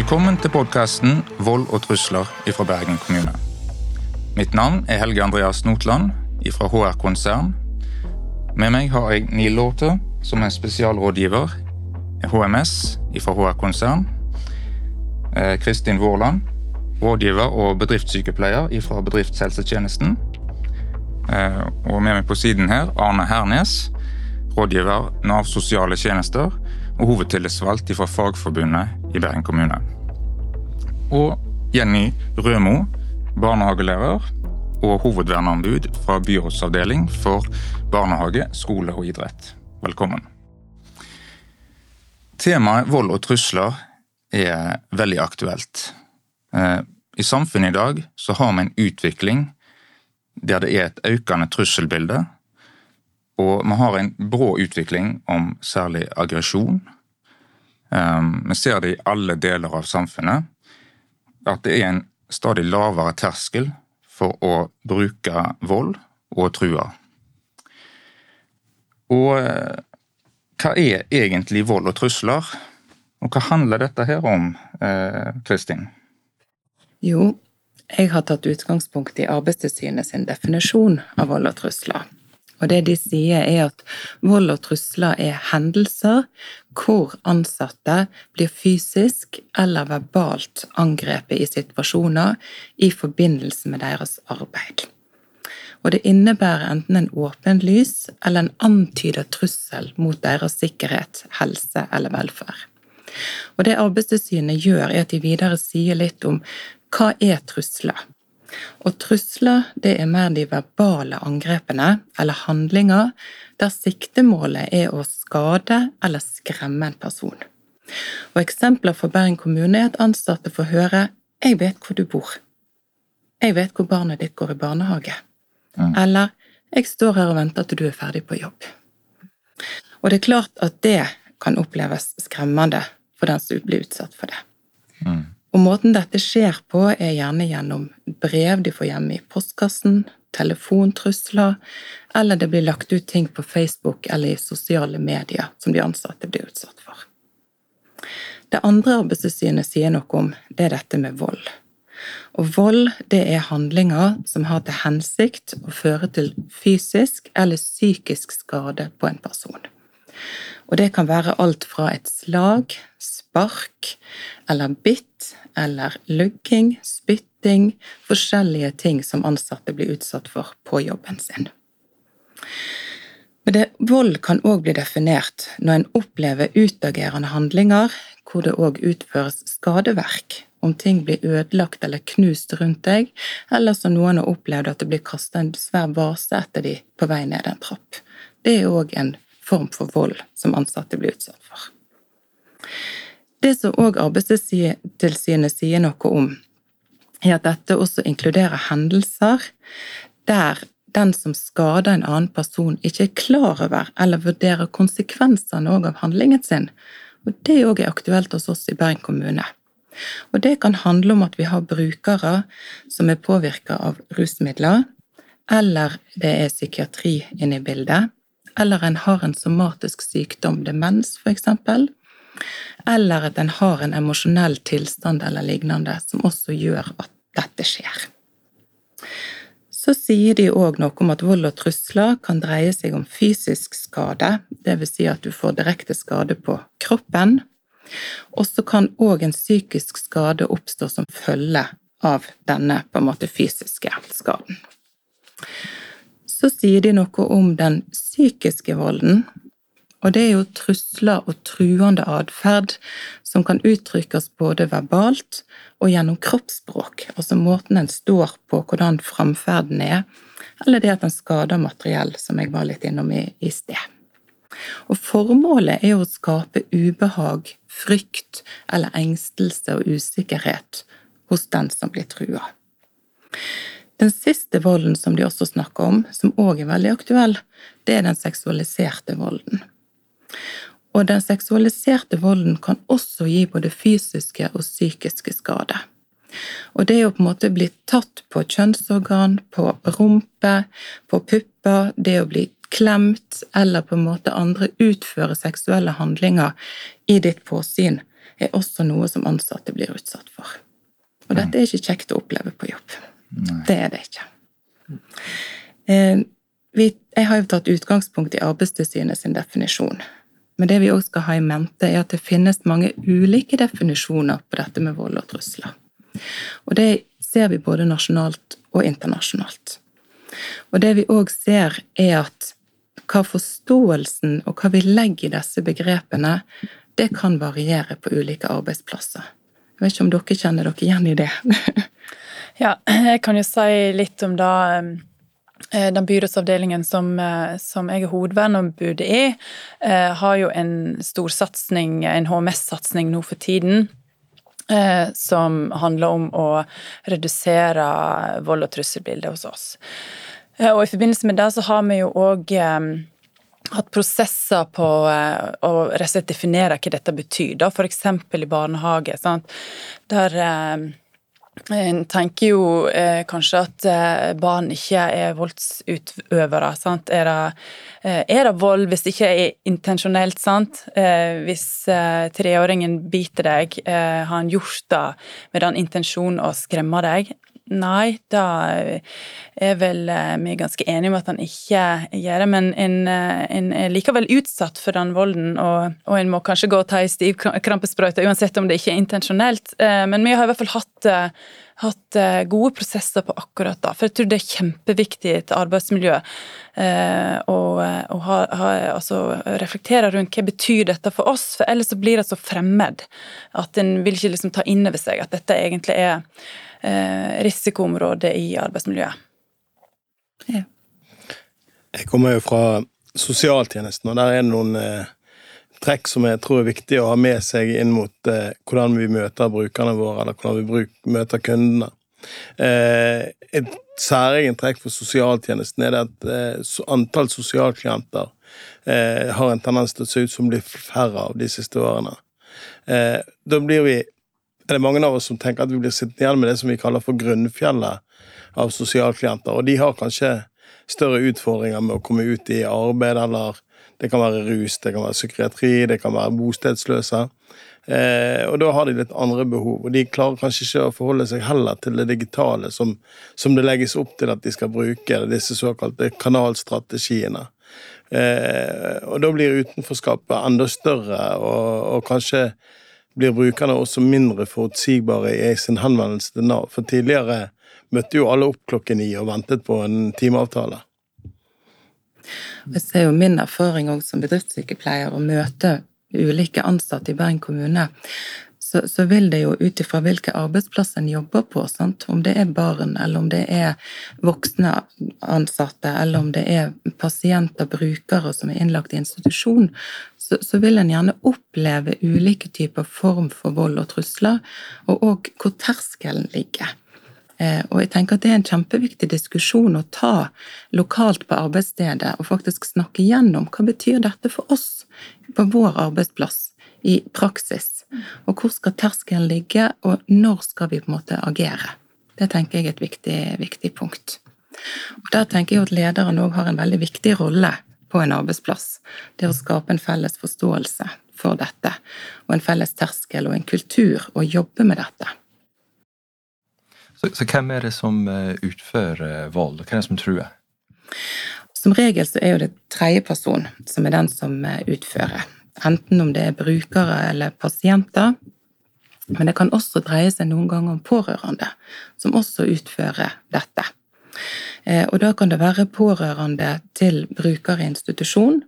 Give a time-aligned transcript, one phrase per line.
[0.00, 3.34] Velkommen til podkasten Vold og trusler fra Bergen kommune.
[4.32, 6.14] Mitt navn er Helge Andreas Notland
[6.54, 7.50] fra HR Konsern.
[8.56, 9.90] Med meg har jeg Neil Låte,
[10.24, 11.52] som er spesialrådgiver
[12.32, 12.72] HMS
[13.20, 14.06] fra HR Konsern.
[15.36, 16.40] Eh, Kristin Vårland,
[17.02, 20.16] rådgiver og bedriftssykepleier fra Bedriftshelsetjenesten.
[21.28, 21.60] Eh,
[21.92, 23.92] og med meg på siden her Arne Hernes,
[24.56, 26.48] rådgiver Nav sosiale tjenester
[26.98, 29.80] og hovedtillitsvalgt fra Fagforbundet i Bergen kommune.
[31.10, 31.38] Og
[31.74, 32.84] Jenny Rømo,
[33.40, 34.26] barnehagelærer
[34.82, 37.46] og hovedverneombud fra byrådsavdeling for
[37.92, 39.54] barnehage, skole og idrett.
[39.82, 40.22] Velkommen.
[42.40, 43.76] Temaet vold og trusler
[44.32, 45.90] er veldig aktuelt.
[46.54, 46.80] Eh,
[47.16, 49.48] I samfunnet i dag så har vi en utvikling
[50.34, 52.22] der det er et økende trusselbilde.
[53.40, 56.80] Og vi har en brå utvikling om særlig aggresjon,
[57.90, 60.46] vi ser det i alle deler av samfunnet.
[61.50, 63.70] At det er en stadig lavere terskel
[64.06, 65.96] for å bruke vold
[66.36, 66.84] og true.
[69.10, 69.80] Og eh,
[70.60, 72.46] hva er egentlig vold og trusler?
[73.20, 75.88] Og hva handler dette her om, eh, Kristin?
[77.00, 77.32] Jo,
[77.96, 82.06] jeg har tatt utgangspunkt i Arbeidstilsynet sin definisjon av vold og trusler.
[82.60, 83.84] Og det de sier, er at
[84.20, 86.26] vold og trusler er hendelser
[86.76, 88.04] hvor ansatte
[88.36, 92.36] blir fysisk eller verbalt angrepet i situasjoner
[92.76, 94.86] i forbindelse med deres arbeid.
[95.80, 102.12] Og det innebærer enten en åpenlys eller en antydet trussel mot deres sikkerhet, helse eller
[102.12, 102.66] velferd.
[103.56, 106.42] Og det Arbeidstilsynet gjør, er at de videre sier litt om
[106.94, 107.96] hva er trusler.
[108.84, 113.12] Og trusler det er mer de verbale angrepene eller handlinger
[113.60, 117.36] der siktemålet er å skade eller skremme en person.
[118.34, 121.08] Og Eksempler for Bergen kommune er at ansatte får høre
[121.42, 122.38] 'Jeg vet hvor du bor'.
[123.42, 125.22] 'Jeg vet hvor barnet ditt går i barnehage'.
[125.76, 125.94] Mm.
[125.96, 126.28] Eller
[126.72, 128.64] 'Jeg står her og venter til du er ferdig på jobb'.
[130.02, 131.06] Og det er klart at det
[131.40, 132.82] kan oppleves skremmende
[133.16, 134.40] for den som blir utsatt for det.
[135.06, 135.26] Mm.
[135.50, 137.88] Og måten dette skjer på, er gjerne gjennom
[138.22, 140.04] brev de får hjemme i postkassen,
[140.36, 141.56] telefontrusler,
[142.14, 146.30] eller det blir lagt ut ting på Facebook eller i sosiale medier som de ansatte
[146.30, 147.06] blir utsatt for.
[148.50, 151.42] Det andre Arbeidstilsynet sier noe om, det er dette med vold.
[152.38, 158.32] Og vold det er handlinger som har til hensikt å føre til fysisk eller psykisk
[158.38, 159.60] skade på en person.
[160.70, 163.96] Og det kan være alt fra et slag, spark
[164.50, 167.72] eller bitt eller lugging, spytting,
[168.06, 171.48] forskjellige ting som ansatte blir utsatt for på jobben sin.
[173.44, 177.94] Men det, vold kan òg bli definert når en opplever utagerende handlinger
[178.30, 183.08] hvor det òg utføres skadeverk, om ting blir ødelagt eller knust rundt deg,
[183.50, 187.08] eller som noen har opplevd at det blir kasta en svær vase etter dem på
[187.10, 188.02] vei ned en trapp.
[188.44, 189.14] Det er òg en
[189.50, 191.70] form for vold som ansatte blir utsatt for.
[193.40, 196.34] Det som òg Arbeidstilsynet sier noe om,
[197.24, 199.44] er at dette også inkluderer hendelser
[200.28, 200.60] der
[200.94, 206.42] den som skader en annen person, ikke er klar over eller vurderer konsekvensene av handlingen
[206.42, 206.68] sin.
[207.26, 209.44] Og Det òg er aktuelt hos oss i Bergen kommune.
[210.32, 212.44] Og Det kan handle om at vi har brukere
[212.88, 214.84] som er påvirka av rusmidler,
[215.50, 218.10] eller det er psykiatri inne i bildet,
[218.60, 221.44] eller en har en somatisk sykdom, demens f.eks.,
[222.86, 228.06] eller at en har en emosjonell tilstand eller lignende som også gjør at dette skjer.
[229.80, 233.76] Så sier de òg noe om at vold og trusler kan dreie seg om fysisk
[233.76, 234.34] skade,
[234.64, 234.92] dvs.
[234.92, 237.38] Si at du får direkte skade på kroppen.
[238.36, 241.64] Og så kan òg en psykisk skade oppstå som følge
[242.04, 244.60] av denne måte fysiske skaden
[246.40, 249.24] så sier de noe om den psykiske volden.
[250.00, 252.78] Og det er jo trusler og truende atferd
[253.26, 255.42] som kan uttrykkes både verbalt
[255.80, 260.04] og gjennom kroppsspråk, altså måten en står på, hvordan framferden er,
[260.64, 263.80] eller det at en skader materiell, som jeg var litt innom i, i sted.
[264.88, 270.84] Og Formålet er å skape ubehag, frykt eller engstelse og usikkerhet
[271.30, 272.42] hos den som blir trua.
[274.00, 277.36] Den siste volden som de også snakker om, som òg er veldig aktuell,
[277.84, 279.60] det er den seksualiserte volden.
[280.96, 285.84] Og den seksualiserte volden kan også gi både fysiske og psykiske skader.
[286.78, 289.68] Og det å på en måte bli tatt på kjønnsorgan, på
[289.98, 290.54] rumpe,
[291.10, 296.54] på pupper, det å bli klemt eller på en måte andre utføre seksuelle handlinger
[297.10, 298.00] i ditt påsyn,
[298.40, 300.58] er også noe som ansatte blir utsatt for.
[301.28, 303.00] Og dette er ikke kjekt å oppleve på jobb.
[303.30, 303.60] Nei.
[303.66, 304.28] Det er det ikke.
[305.90, 306.22] Eh,
[306.76, 310.02] jeg har jo tatt utgangspunkt i Arbeidstilsynet sin definisjon.
[310.60, 314.42] Men det vi òg skal ha i mente, er at det finnes mange ulike definisjoner
[314.50, 315.72] på dette med vold og trusler.
[316.68, 319.78] Og det ser vi både nasjonalt og internasjonalt.
[320.70, 322.52] Og det vi òg ser, er at
[323.10, 326.40] hva forståelsen og hva vi legger i disse begrepene,
[326.94, 329.24] det kan variere på ulike arbeidsplasser.
[329.78, 331.30] Jeg vet ikke om dere kjenner dere igjen i det?
[332.60, 338.06] ja, jeg kan jo si litt om da eh, den byrådsavdelingen som, eh, som jeg
[338.06, 339.22] er hovedverneombudet i,
[339.80, 340.74] eh, har jo en
[341.04, 343.88] stor satsing, en HMS-satsing nå for tiden.
[345.18, 346.44] Som handler om å
[347.10, 347.86] redusere
[348.46, 349.64] vold- og trusselbildet hos oss.
[350.60, 352.88] Eh, og i forbindelse med det så har vi jo òg eh,
[353.70, 355.88] hatt prosesser på eh, å
[356.28, 358.04] definere hva dette betyr, da, f.eks.
[358.04, 359.16] i barnehage.
[359.20, 359.48] Sant?
[360.10, 360.36] Der
[361.70, 366.70] en tenker jo eh, kanskje at eh, barn ikke er voldsutøvere.
[366.78, 367.10] Sant?
[367.14, 367.66] Er det,
[368.06, 370.38] eh, er det vold hvis det ikke er intensjonelt?
[370.40, 370.84] sant?
[371.44, 371.84] hvis
[372.34, 375.02] treåringen biter deg, har han gjort det
[375.52, 377.32] med den intensjonen å skremme deg?
[377.70, 378.44] Nei, da
[379.54, 381.82] er vel eh, vi ganske enige om at han ikke
[382.18, 382.48] gjør det.
[382.50, 386.70] Men en, eh, en er likevel utsatt for den volden, og, og en må kanskje
[386.72, 389.76] gå og ta ei stiv krampesprøyte uansett om det ikke er intensjonelt.
[389.78, 391.10] Eh, men vi har i hvert fall hatt,
[391.84, 392.18] hatt
[392.50, 393.92] gode prosesser på akkurat da.
[393.94, 396.32] For jeg tror det er kjempeviktig til arbeidsmiljøet
[397.50, 399.20] å, å ha, ha, altså,
[399.62, 403.06] reflektere rundt hva betyr dette for oss, for ellers så blir det så fremmed
[403.62, 406.20] at en vil ikke liksom ta inn over seg at dette egentlig er
[406.82, 409.26] eh, risikoområde i arbeidsmiljøet.
[410.50, 410.64] Ja.
[411.90, 412.62] Jeg kommer jo fra
[413.18, 415.10] sosialtjenesten, og der er det noen eh,
[415.82, 419.08] trekk som jeg tror er viktig å ha med seg inn mot eh, hvordan vi
[419.10, 421.90] møter brukerne våre, eller hvordan vi bruk, møter kundene.
[422.60, 428.28] Eh, et særegent trekk for sosialtjenesten er det at eh, antall sosialklienter
[428.84, 432.14] eh, har en tendens til å se ut som blir færre av de siste årene.
[432.86, 433.98] Eh, da blir vi
[434.70, 436.70] er det mange av oss som tenker at vi blir sittende igjen med det som
[436.70, 438.04] vi kaller for grunnfjellet
[438.60, 439.56] av sosialklienter.
[439.56, 440.36] Og de har kanskje
[440.90, 443.58] større utfordringer med å komme ut i arbeid, eller
[444.00, 447.26] det kan være rus, det kan være psykiatri, det kan være bostedsløse.
[447.90, 451.26] Eh, og da har de litt andre behov, og de klarer kanskje ikke å forholde
[451.30, 452.94] seg heller til det digitale som,
[453.38, 457.46] som det legges opp til at de skal bruke, disse såkalte kanalstrategiene.
[458.10, 462.50] Eh, og da blir utenforskapet enda større, og, og kanskje
[463.18, 466.68] blir brukerne også mindre forutsigbare i sin henvendelse til Nav.
[466.70, 467.50] For tidligere
[467.94, 470.82] møtte jo alle opp klokken ni og ventet på en timeavtale.
[472.70, 475.80] Jeg ser jo min erfaring også som bedriftssykepleier å møte
[476.14, 477.88] ulike ansatte i Bergen kommune,
[478.70, 482.04] så, så vil det jo ut ifra hvilke arbeidsplass en jobber på, sant?
[482.12, 483.74] om det er barn, eller om det er
[484.22, 484.76] voksne
[485.26, 486.70] ansatte, eller om det er
[487.02, 489.72] pasienter, brukere som er innlagt i institusjon,
[490.30, 494.38] så, så, vil en gjerne oppleve ulike typer form for vold og trusler,
[494.86, 496.76] og òg hvor terskelen ligger.
[497.42, 500.30] Eh, og jeg tenker at Det er en kjempeviktig diskusjon å ta
[500.76, 504.84] lokalt på arbeidsstedet, og faktisk snakke gjennom hva betyr dette for oss
[505.34, 506.52] på vår arbeidsplass
[506.86, 507.82] i praksis.
[508.30, 511.74] Og hvor skal terskelen ligge, og når skal vi på en måte agere?
[512.20, 514.20] Det tenker jeg er et viktig, viktig punkt.
[515.00, 517.56] Og Der tenker jeg at lederen òg har en veldig viktig rolle
[517.90, 518.80] på en arbeidsplass.
[519.18, 520.88] Det å skape en felles forståelse
[521.20, 521.72] for dette,
[522.28, 525.10] og en felles terskel og en kultur å jobbe med dette.
[527.00, 530.00] Så, så hvem er det som eh, utfører eh, vold, og hvem er det som
[530.00, 530.32] truer?
[531.56, 535.26] Som regel så er jo det tredjeperson som er den som eh, utfører.
[535.66, 538.14] Enten om det er brukere eller pasienter.
[539.10, 541.48] Men det kan også dreie seg noen ganger om pårørende,
[541.98, 543.64] som også utfører dette.
[544.64, 548.40] Eh, og da kan det være pårørende til bruker i institusjon,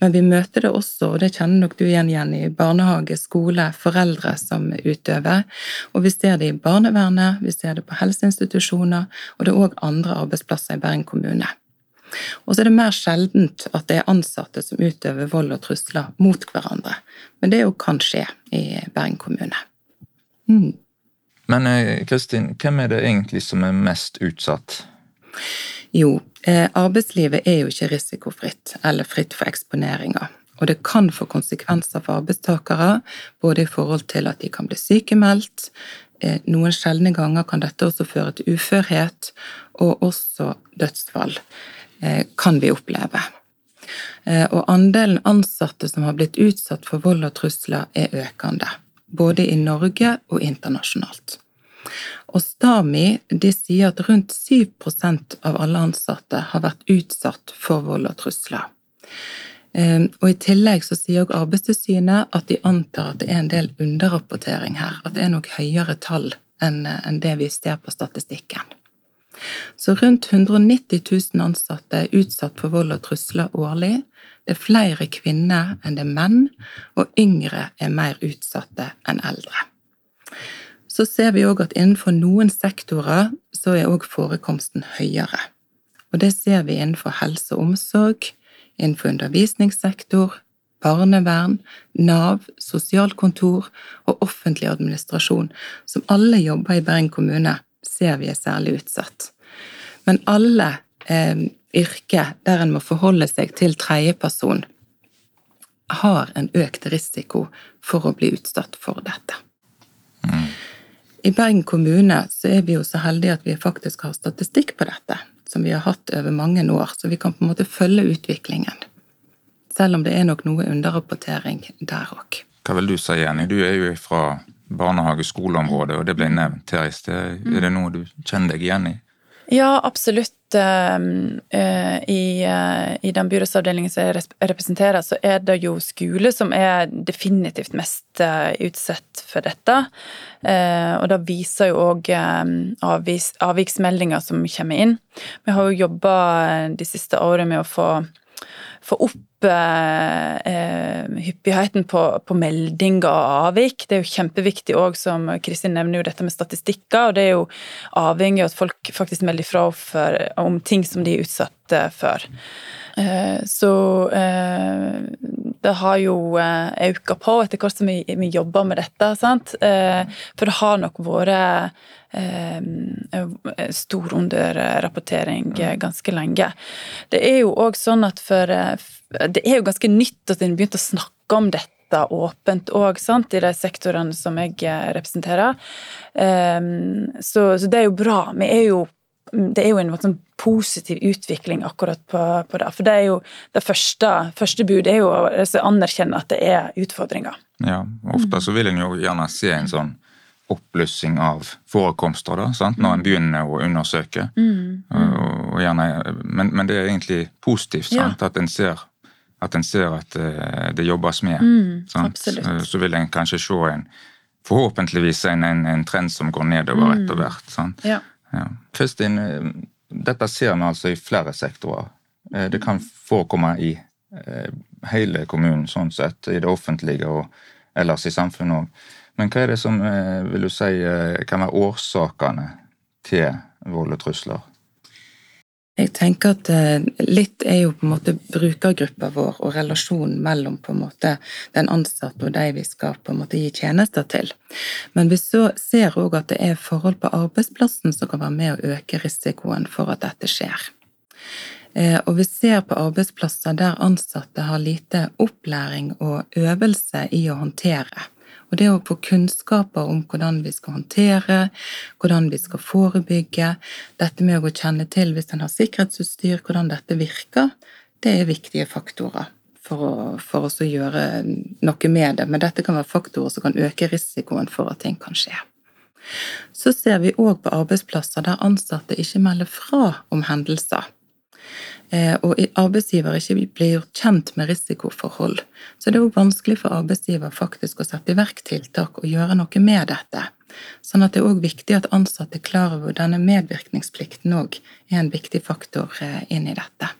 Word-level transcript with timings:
men 0.00 0.14
vi 0.14 0.22
møter 0.24 0.64
det 0.64 0.72
også, 0.72 1.12
og 1.12 1.20
det 1.20 1.34
kjenner 1.36 1.66
nok 1.66 1.76
du 1.76 1.84
igjen 1.84 2.08
igjen 2.08 2.32
i 2.34 2.48
barnehage, 2.48 3.18
skole, 3.20 3.68
foreldre 3.76 4.32
som 4.40 4.70
utøver. 4.72 5.44
Og 5.92 6.06
vi 6.06 6.12
ser 6.14 6.38
det 6.40 6.48
i 6.48 6.56
barnevernet, 6.56 7.42
vi 7.44 7.52
ser 7.52 7.76
det 7.76 7.84
på 7.88 7.98
helseinstitusjoner, 8.00 9.08
og 9.36 9.44
det 9.44 9.52
er 9.52 9.64
òg 9.66 9.76
andre 9.84 10.16
arbeidsplasser 10.22 10.78
i 10.78 10.84
Bergen 10.84 11.04
kommune. 11.04 11.48
Og 12.44 12.54
så 12.54 12.62
er 12.62 12.70
det 12.70 12.74
mer 12.74 12.94
sjeldent 12.94 13.68
at 13.70 13.86
det 13.90 14.00
er 14.00 14.08
ansatte 14.10 14.64
som 14.64 14.80
utøver 14.82 15.30
vold 15.30 15.52
og 15.54 15.60
trusler 15.66 16.10
mot 16.18 16.46
hverandre. 16.50 16.96
Men 17.40 17.52
det 17.52 17.62
jo 17.62 17.74
kan 17.78 18.00
skje 18.02 18.24
i 18.56 18.80
Bergen 18.94 19.18
kommune. 19.20 19.66
Mm. 20.50 20.72
Men 21.50 21.66
eh, 21.66 22.06
Kristin, 22.06 22.54
hvem 22.62 22.80
er 22.80 22.90
det 22.92 23.02
egentlig 23.04 23.42
som 23.42 23.64
er 23.66 23.76
mest 23.76 24.18
utsatt 24.22 24.84
jo, 25.92 26.20
eh, 26.46 26.68
arbeidslivet 26.74 27.46
er 27.46 27.62
jo 27.62 27.70
ikke 27.70 27.90
risikofritt 27.90 28.76
eller 28.84 29.08
fritt 29.08 29.34
for 29.34 29.50
eksponeringer. 29.50 30.28
Og 30.60 30.68
det 30.68 30.82
kan 30.84 31.08
få 31.10 31.24
konsekvenser 31.26 32.02
for 32.04 32.20
arbeidstakere, 32.20 33.00
både 33.40 33.62
i 33.62 33.70
forhold 33.70 34.06
til 34.12 34.28
at 34.28 34.40
de 34.40 34.50
kan 34.52 34.68
bli 34.68 34.76
sykemeldt, 34.76 35.70
eh, 36.20 36.38
noen 36.46 36.72
sjeldne 36.72 37.14
ganger 37.14 37.44
kan 37.48 37.60
dette 37.60 37.86
også 37.86 38.04
føre 38.04 38.32
til 38.32 38.54
uførhet, 38.54 39.32
og 39.80 40.02
også 40.02 40.54
dødsfall 40.78 41.38
eh, 42.02 42.24
kan 42.36 42.60
vi 42.60 42.70
oppleve. 42.70 43.20
Og 44.52 44.68
andelen 44.68 45.18
ansatte 45.24 45.88
som 45.88 46.04
har 46.04 46.12
blitt 46.14 46.36
utsatt 46.38 46.84
for 46.86 47.02
vold 47.02 47.24
og 47.24 47.32
trusler, 47.34 47.88
er 47.94 48.12
økende. 48.12 48.68
både 49.10 49.46
i 49.46 49.56
Norge 49.56 50.18
og 50.28 50.42
internasjonalt. 50.42 51.40
Og 52.30 52.42
STAMI 52.42 53.20
de 53.30 53.52
sier 53.54 53.90
at 53.90 54.02
rundt 54.06 54.34
7% 54.34 55.38
av 55.46 55.58
alle 55.62 55.84
ansatte 55.90 56.42
har 56.52 56.62
vært 56.62 56.84
utsatt 56.90 57.54
for 57.58 57.82
vold 57.86 58.06
og 58.10 58.18
trusler. 58.20 58.68
Ehm, 59.72 60.08
og 60.20 60.30
I 60.30 60.36
tillegg 60.42 60.84
så 60.86 60.98
sier 60.98 61.24
også 61.24 61.40
Arbeidstilsynet 61.44 62.34
at 62.36 62.48
de 62.50 62.58
antar 62.66 63.14
at 63.14 63.22
det 63.22 63.30
er 63.30 63.42
en 63.42 63.50
del 63.52 63.70
underrapportering 63.78 64.78
her. 64.80 65.00
At 65.04 65.14
det 65.14 65.24
er 65.24 65.32
nok 65.34 65.50
høyere 65.56 65.98
tall 66.02 66.32
enn 66.60 66.84
det 67.22 67.38
vi 67.40 67.48
ser 67.48 67.78
på 67.80 67.92
statistikken. 67.92 68.76
Så 69.76 69.94
rundt 69.96 70.28
190 70.32 71.00
000 71.34 71.44
ansatte 71.44 72.02
er 72.02 72.16
utsatt 72.16 72.58
for 72.60 72.72
vold 72.74 72.92
og 72.92 73.00
trusler 73.06 73.48
årlig. 73.56 74.02
Det 74.44 74.56
er 74.56 74.60
flere 74.60 75.06
kvinner 75.08 75.78
enn 75.84 75.96
det 75.96 76.04
er 76.04 76.12
menn, 76.12 76.50
og 77.00 77.08
yngre 77.20 77.70
er 77.80 77.94
mer 77.94 78.20
utsatte 78.20 78.90
enn 79.08 79.22
eldre. 79.24 79.64
Så 81.00 81.06
ser 81.08 81.30
vi 81.32 81.46
òg 81.48 81.62
at 81.64 81.70
innenfor 81.80 82.12
noen 82.12 82.50
sektorer 82.52 83.30
så 83.56 83.72
er 83.72 83.88
òg 83.88 84.02
forekomsten 84.04 84.82
høyere. 84.98 85.38
Og 86.12 86.20
det 86.20 86.28
ser 86.34 86.66
vi 86.68 86.76
innenfor 86.76 87.14
helse 87.22 87.56
og 87.56 87.62
omsorg, 87.70 88.28
innenfor 88.76 89.14
undervisningssektor, 89.14 90.36
barnevern, 90.84 91.56
Nav, 91.96 92.44
sosialkontor 92.60 93.72
og 94.12 94.20
offentlig 94.28 94.68
administrasjon, 94.68 95.48
som 95.88 96.04
alle 96.12 96.42
jobber 96.44 96.76
i 96.76 96.84
Bergen 96.84 97.08
kommune, 97.16 97.56
ser 97.80 98.20
vi 98.20 98.28
er 98.28 98.36
særlig 98.36 98.82
utsatt. 98.82 99.30
Men 100.04 100.20
alle 100.28 100.68
eh, 101.08 101.48
yrker 101.80 102.34
der 102.44 102.60
en 102.60 102.76
må 102.76 102.84
forholde 102.84 103.32
seg 103.32 103.56
til 103.56 103.72
tredjeperson, 103.72 104.66
har 106.04 106.28
en 106.36 106.52
økt 106.52 106.92
risiko 106.92 107.46
for 107.80 108.04
å 108.04 108.12
bli 108.12 108.34
utsatt 108.36 108.76
for 108.76 109.00
dette. 109.00 109.40
Mm. 110.28 110.50
I 111.22 111.32
Bergen 111.32 111.62
kommune 111.62 112.22
så 112.30 112.48
er 112.48 112.62
vi 112.62 112.78
jo 112.78 112.84
så 112.84 113.02
heldige 113.04 113.34
at 113.36 113.44
vi 113.44 113.56
faktisk 113.60 114.06
har 114.06 114.14
statistikk 114.16 114.76
på 114.78 114.86
dette 114.88 115.18
som 115.50 115.64
vi 115.66 115.72
har 115.74 115.82
hatt 115.84 116.12
over 116.14 116.30
mange 116.30 116.62
år, 116.72 116.94
så 116.96 117.08
vi 117.08 117.18
kan 117.20 117.34
på 117.34 117.44
en 117.44 117.50
måte 117.50 117.66
følge 117.66 118.06
utviklingen. 118.14 118.86
Selv 119.76 119.98
om 119.98 120.04
det 120.06 120.14
er 120.14 120.24
nok 120.28 120.44
noe 120.46 120.68
underrapportering 120.70 121.64
der 121.80 122.12
òg. 122.14 122.44
Hva 122.64 122.76
vil 122.78 122.92
du 122.92 122.96
si, 123.00 123.16
Jenny? 123.18 123.48
Du 123.50 123.58
er 123.66 123.74
jo 123.74 123.90
fra 123.98 124.38
barnehage-skoleområdet, 124.70 125.98
og 125.98 126.06
det 126.06 126.14
ble 126.18 126.28
nevnt 126.30 126.70
her 126.70 126.86
i 126.86 126.94
sted. 126.94 127.40
Er 127.50 127.64
det 127.66 127.72
noe 127.74 127.90
du 127.90 128.04
kjenner 128.22 128.54
deg 128.54 128.66
igjen 128.68 128.86
i? 128.92 128.94
Ja, 129.50 129.80
absolutt. 129.82 130.54
Ehm, 130.54 131.40
eh, 131.50 132.10
I, 132.10 132.42
eh, 132.44 132.96
I 133.02 133.12
den 133.12 133.28
byrådsavdelingen 133.28 133.90
som 133.90 134.04
jeg 134.04 134.22
representerer, 134.38 135.02
så 135.02 135.18
er 135.22 135.42
det 135.42 135.56
jo 135.64 135.76
skole 135.82 136.30
som 136.34 136.52
er 136.54 136.86
definitivt 136.86 137.74
mest 137.74 138.22
eh, 138.22 138.52
utsatt 138.62 139.24
for 139.26 139.42
dette. 139.46 139.76
Og 140.40 141.04
det 141.10 141.18
viser 141.28 141.68
jo 141.68 141.82
òg 141.82 142.08
ehm, 142.14 142.54
avviksmeldinger 142.80 144.22
som 144.24 144.46
kommer 144.48 144.84
inn. 144.86 144.94
Vi 145.44 145.52
har 145.52 145.68
jo 145.68 145.82
jobba 145.82 146.14
de 146.72 146.86
siste 146.88 147.20
årene 147.20 147.50
med 147.50 147.60
å 147.60 147.68
få 147.68 147.88
få 148.90 148.98
opp 149.06 149.46
eh, 149.46 150.34
eh, 150.52 151.06
hyppigheten 151.26 151.86
på, 151.90 152.02
på 152.26 152.36
meldinger 152.38 153.08
og 153.08 153.46
avvik. 153.50 153.86
Det 153.86 153.96
er 153.96 154.02
jo 154.02 154.12
kjempeviktig 154.12 154.76
òg, 154.78 154.98
som 154.98 155.28
Kristin 155.44 155.76
nevner 155.78 156.00
jo 156.00 156.08
dette 156.10 156.26
med 156.26 156.34
statistikker. 156.34 157.10
og 157.10 157.16
Det 157.16 157.24
er 157.28 157.32
jo 157.36 157.46
avhengig 158.00 158.44
av 158.44 158.50
at 158.50 158.58
folk 158.58 158.92
faktisk 158.96 159.24
melder 159.26 159.46
ifra 159.46 159.68
for, 159.76 160.20
om 160.40 160.60
ting 160.60 160.84
som 160.86 161.06
de 161.06 161.16
er 161.16 161.26
utsatt 161.26 161.56
for. 161.94 162.26
Eh, 162.96 163.44
så 163.46 164.10
eh, 164.10 164.92
det 165.62 165.74
har 165.82 165.96
jo 166.02 166.16
eh, 166.40 166.90
økt 166.90 167.12
på 167.22 167.36
etter 167.44 167.60
hvert 167.60 167.78
som 167.78 167.90
vi, 167.90 168.02
vi 168.08 168.30
jobber 168.34 168.66
med 168.66 168.80
dette. 168.80 169.12
Sant? 169.20 169.54
For 169.60 170.48
det 170.48 170.58
har 170.60 170.80
nok 170.82 171.00
vært 171.06 171.76
stor 173.70 174.14
underrapportering 174.18 175.52
ganske 175.78 176.14
lenge. 176.14 176.48
Det 177.08 177.20
er 177.22 177.42
jo 177.44 177.52
òg 177.54 177.78
sånn 177.78 178.02
at 178.06 178.18
for 178.18 178.50
Det 178.50 179.42
er 179.44 179.60
jo 179.60 179.66
ganske 179.66 179.90
nytt 179.90 180.32
at 180.34 180.42
en 180.42 180.56
begynte 180.58 180.78
å 180.78 180.82
snakke 180.82 181.38
om 181.38 181.50
dette 181.54 182.04
åpent 182.10 182.70
òg, 182.70 182.98
i 182.98 183.40
de 183.42 183.52
sektorene 183.54 184.14
som 184.14 184.38
jeg 184.38 184.58
representerer. 184.94 185.54
Så, 186.14 187.42
så, 187.58 187.66
det 187.66 187.78
er 187.78 187.88
jo 187.88 187.94
bra. 187.98 188.32
Vi 188.34 188.46
er 188.46 188.64
jo 188.68 188.86
det 189.32 189.62
er 189.62 189.70
jo 189.70 189.78
en 189.78 189.92
sånn 190.00 190.18
positiv 190.40 190.98
utvikling 191.06 191.62
akkurat 191.66 192.00
på, 192.10 192.20
på, 192.50 192.58
det. 192.58 192.70
For 192.74 192.86
det 192.86 192.94
er 192.96 193.04
jo 193.10 193.18
det 193.54 193.62
første, 193.62 194.10
første 194.38 194.66
bud 194.66 194.88
er 194.90 195.00
jo 195.02 195.10
å 195.12 195.62
anerkjenne 195.62 196.18
at 196.18 196.30
det 196.32 196.40
er 196.42 196.70
utfordringer. 196.80 197.36
Ja, 197.62 197.84
ofte 198.14 198.40
så 198.42 198.54
vil 198.56 198.70
en 198.70 198.80
jo 198.80 198.94
gjerne 198.98 199.28
se 199.30 199.52
en 199.54 199.70
sånn 199.70 199.92
oppblussing 200.50 201.18
av 201.22 201.46
forekomster 201.70 202.40
da, 202.40 202.50
sant? 202.56 202.78
når 202.82 202.96
en 202.96 203.02
begynner 203.06 203.48
å 203.48 203.60
undersøke. 203.62 204.28
Mm, 204.36 204.82
mm. 204.90 205.10
Og, 205.54 205.58
gjerne, 205.62 205.88
men, 206.24 206.52
men, 206.52 206.68
det 206.70 206.78
er 206.78 206.88
egentlig 206.88 207.20
positivt 207.44 207.92
sant? 207.92 208.20
Ja. 208.20 208.30
at 208.30 208.38
en 208.40 208.50
ser 208.50 208.86
at 209.40 209.54
en 209.56 209.64
ser 209.64 209.94
at 209.96 210.16
uh, 210.20 210.68
det 210.76 210.84
jobbes 210.84 211.22
med. 211.24 211.40
Mm, 211.40 211.86
absolutt. 211.96 212.66
Så 212.68 212.76
vil 212.82 212.92
en 212.98 213.08
kanskje 213.08 213.38
se 213.40 213.60
en 213.70 213.86
forhåpentligvis 214.46 215.24
en, 215.24 215.44
en, 215.44 215.66
en 215.66 215.84
trend 215.84 216.12
som 216.12 216.32
går 216.32 216.44
nedover 216.44 216.92
etter 216.92 217.14
mm. 217.14 217.22
hvert. 217.22 217.48
sant? 217.48 217.84
Ja. 217.88 218.02
Ja. 218.30 218.46
Kristin, 218.72 219.18
eh, 219.18 219.48
dette 219.88 220.28
ser 220.28 220.54
vi 220.54 220.62
altså 220.62 220.88
i 220.88 220.96
flere 220.96 221.32
sektorer. 221.32 221.88
Eh, 222.34 222.50
det 222.50 222.62
kan 222.62 222.80
forekomme 222.80 223.56
i 223.58 223.72
eh, 224.16 224.52
hele 224.92 225.26
kommunen, 225.26 225.66
sånn 225.68 225.90
sett, 225.92 226.28
i 226.28 226.40
det 226.40 226.48
offentlige 226.48 227.08
og 227.08 227.26
ellers 227.74 228.06
i 228.06 228.14
samfunnet 228.14 228.62
òg. 228.62 228.86
Men 229.18 229.32
hva 229.32 229.42
er 229.42 229.52
det 229.52 229.58
som 229.60 229.80
vil 230.30 230.46
du 230.46 230.50
si, 230.52 230.70
kan 231.28 231.42
være 231.42 231.64
årsakene 231.66 232.46
til 233.04 233.34
vold 233.68 233.96
og 233.96 234.00
trusler? 234.04 234.46
Jeg 235.80 235.92
tenker 235.96 236.34
at 236.34 236.48
eh, 236.52 236.82
litt 237.08 237.44
er 237.46 237.62
jo 237.62 237.70
på 237.72 237.86
en 237.86 237.92
måte 237.94 238.14
brukergruppa 238.32 239.08
vår 239.14 239.38
og 239.38 239.54
relasjonen 239.54 240.18
mellom 240.24 240.58
på 240.60 240.74
en 240.74 240.82
måte 240.82 241.14
den 241.56 241.70
ansatte 241.72 242.26
og 242.26 242.34
de 242.34 242.50
vi 242.56 242.64
skal 242.66 242.98
på 243.00 243.14
en 243.14 243.22
måte 243.22 243.40
gi 243.40 243.52
tjenester 243.62 244.04
til. 244.10 244.32
Men 244.98 245.08
vi 245.12 245.16
så 245.20 245.48
ser 245.60 245.96
òg 246.00 246.18
at 246.18 246.28
det 246.34 246.40
er 246.50 246.60
forhold 246.60 247.00
på 247.00 247.12
arbeidsplassen 247.16 247.96
som 247.96 248.10
kan 248.10 248.24
være 248.24 248.36
med 248.36 248.52
å 248.52 248.74
øke 248.76 249.00
risikoen 249.00 249.68
for 249.70 249.92
at 249.94 250.04
dette 250.04 250.28
skjer. 250.28 250.68
Eh, 251.78 251.98
og 252.04 252.16
vi 252.18 252.28
ser 252.28 252.64
på 252.66 252.76
arbeidsplasser 252.76 253.56
der 253.56 253.80
ansatte 253.80 254.48
har 254.50 254.60
lite 254.60 255.06
opplæring 255.22 255.94
og 256.00 256.36
øvelse 256.36 257.06
i 257.16 257.24
å 257.30 257.40
håndtere 257.40 258.10
og 258.50 258.58
det 258.58 258.68
å 258.70 258.80
få 258.86 258.96
kunnskaper 259.06 259.90
om 259.90 260.02
hvordan 260.10 260.42
vi 260.44 260.52
skal 260.54 260.80
håndtere, 260.80 261.40
hvordan 262.02 262.30
vi 262.32 262.40
skal 262.42 262.62
forebygge, 262.62 263.52
dette 264.02 264.26
med 264.26 264.42
å 264.42 264.50
kjenne 264.50 264.88
til 264.90 265.14
hvis 265.14 265.30
en 265.34 265.44
har 265.44 265.52
sikkerhetsutstyr, 265.52 266.42
hvordan 266.46 266.72
dette 266.72 266.98
virker, 266.98 267.52
det 268.02 268.16
er 268.20 268.30
viktige 268.30 268.66
faktorer 268.66 269.30
for 269.60 269.84
å, 269.86 269.94
for 270.18 270.48
å 270.48 270.66
gjøre 270.66 271.04
noe 271.62 271.92
med 271.92 272.18
det. 272.18 272.26
Men 272.26 272.42
dette 272.42 272.64
kan 272.66 272.78
være 272.78 272.90
faktorer 272.90 273.32
som 273.32 273.46
kan 273.46 273.58
øke 273.58 273.90
risikoen 273.92 274.50
for 274.50 274.72
at 274.72 274.82
ting 274.82 274.98
kan 275.00 275.16
skje. 275.16 275.36
Så 276.56 276.72
ser 276.74 276.98
vi 277.02 277.12
òg 277.20 277.42
på 277.44 277.52
arbeidsplasser 277.54 278.24
der 278.26 278.40
ansatte 278.42 278.96
ikke 278.98 279.20
melder 279.22 279.50
fra 279.50 280.00
om 280.10 280.24
hendelser. 280.26 280.88
Eh, 281.90 282.14
og 282.22 282.38
arbeidsgiver 282.60 283.16
ikke 283.18 283.46
blir 283.56 283.72
gjort 283.74 284.02
kjent 284.02 284.34
med 284.38 284.50
risikoforhold. 284.50 285.40
Så 285.78 285.90
det 285.90 285.98
er 285.98 286.06
òg 286.06 286.18
vanskelig 286.18 286.60
for 286.62 286.76
arbeidsgiver 286.76 287.34
faktisk 287.34 287.82
å 287.82 287.88
sette 287.88 288.14
i 288.14 288.18
verk 288.18 288.44
tiltak 288.46 289.02
og 289.02 289.08
gjøre 289.10 289.38
noe 289.40 289.64
med 289.64 289.90
dette. 289.90 290.28
Sånn 290.86 291.02
at 291.06 291.14
det 291.14 291.22
er 291.22 291.30
òg 291.30 291.42
viktig 291.42 291.76
at 291.76 291.90
ansatte 291.94 292.38
er 292.38 292.46
klar 292.46 292.76
over 292.78 292.94
denne 292.96 293.18
medvirkningsplikten 293.22 294.34
òg 294.38 294.60
er 294.90 295.02
en 295.02 295.12
viktig 295.12 295.42
faktor 295.46 295.90
eh, 296.02 296.22
inn 296.30 296.48
i 296.50 296.56
dette. 296.58 296.94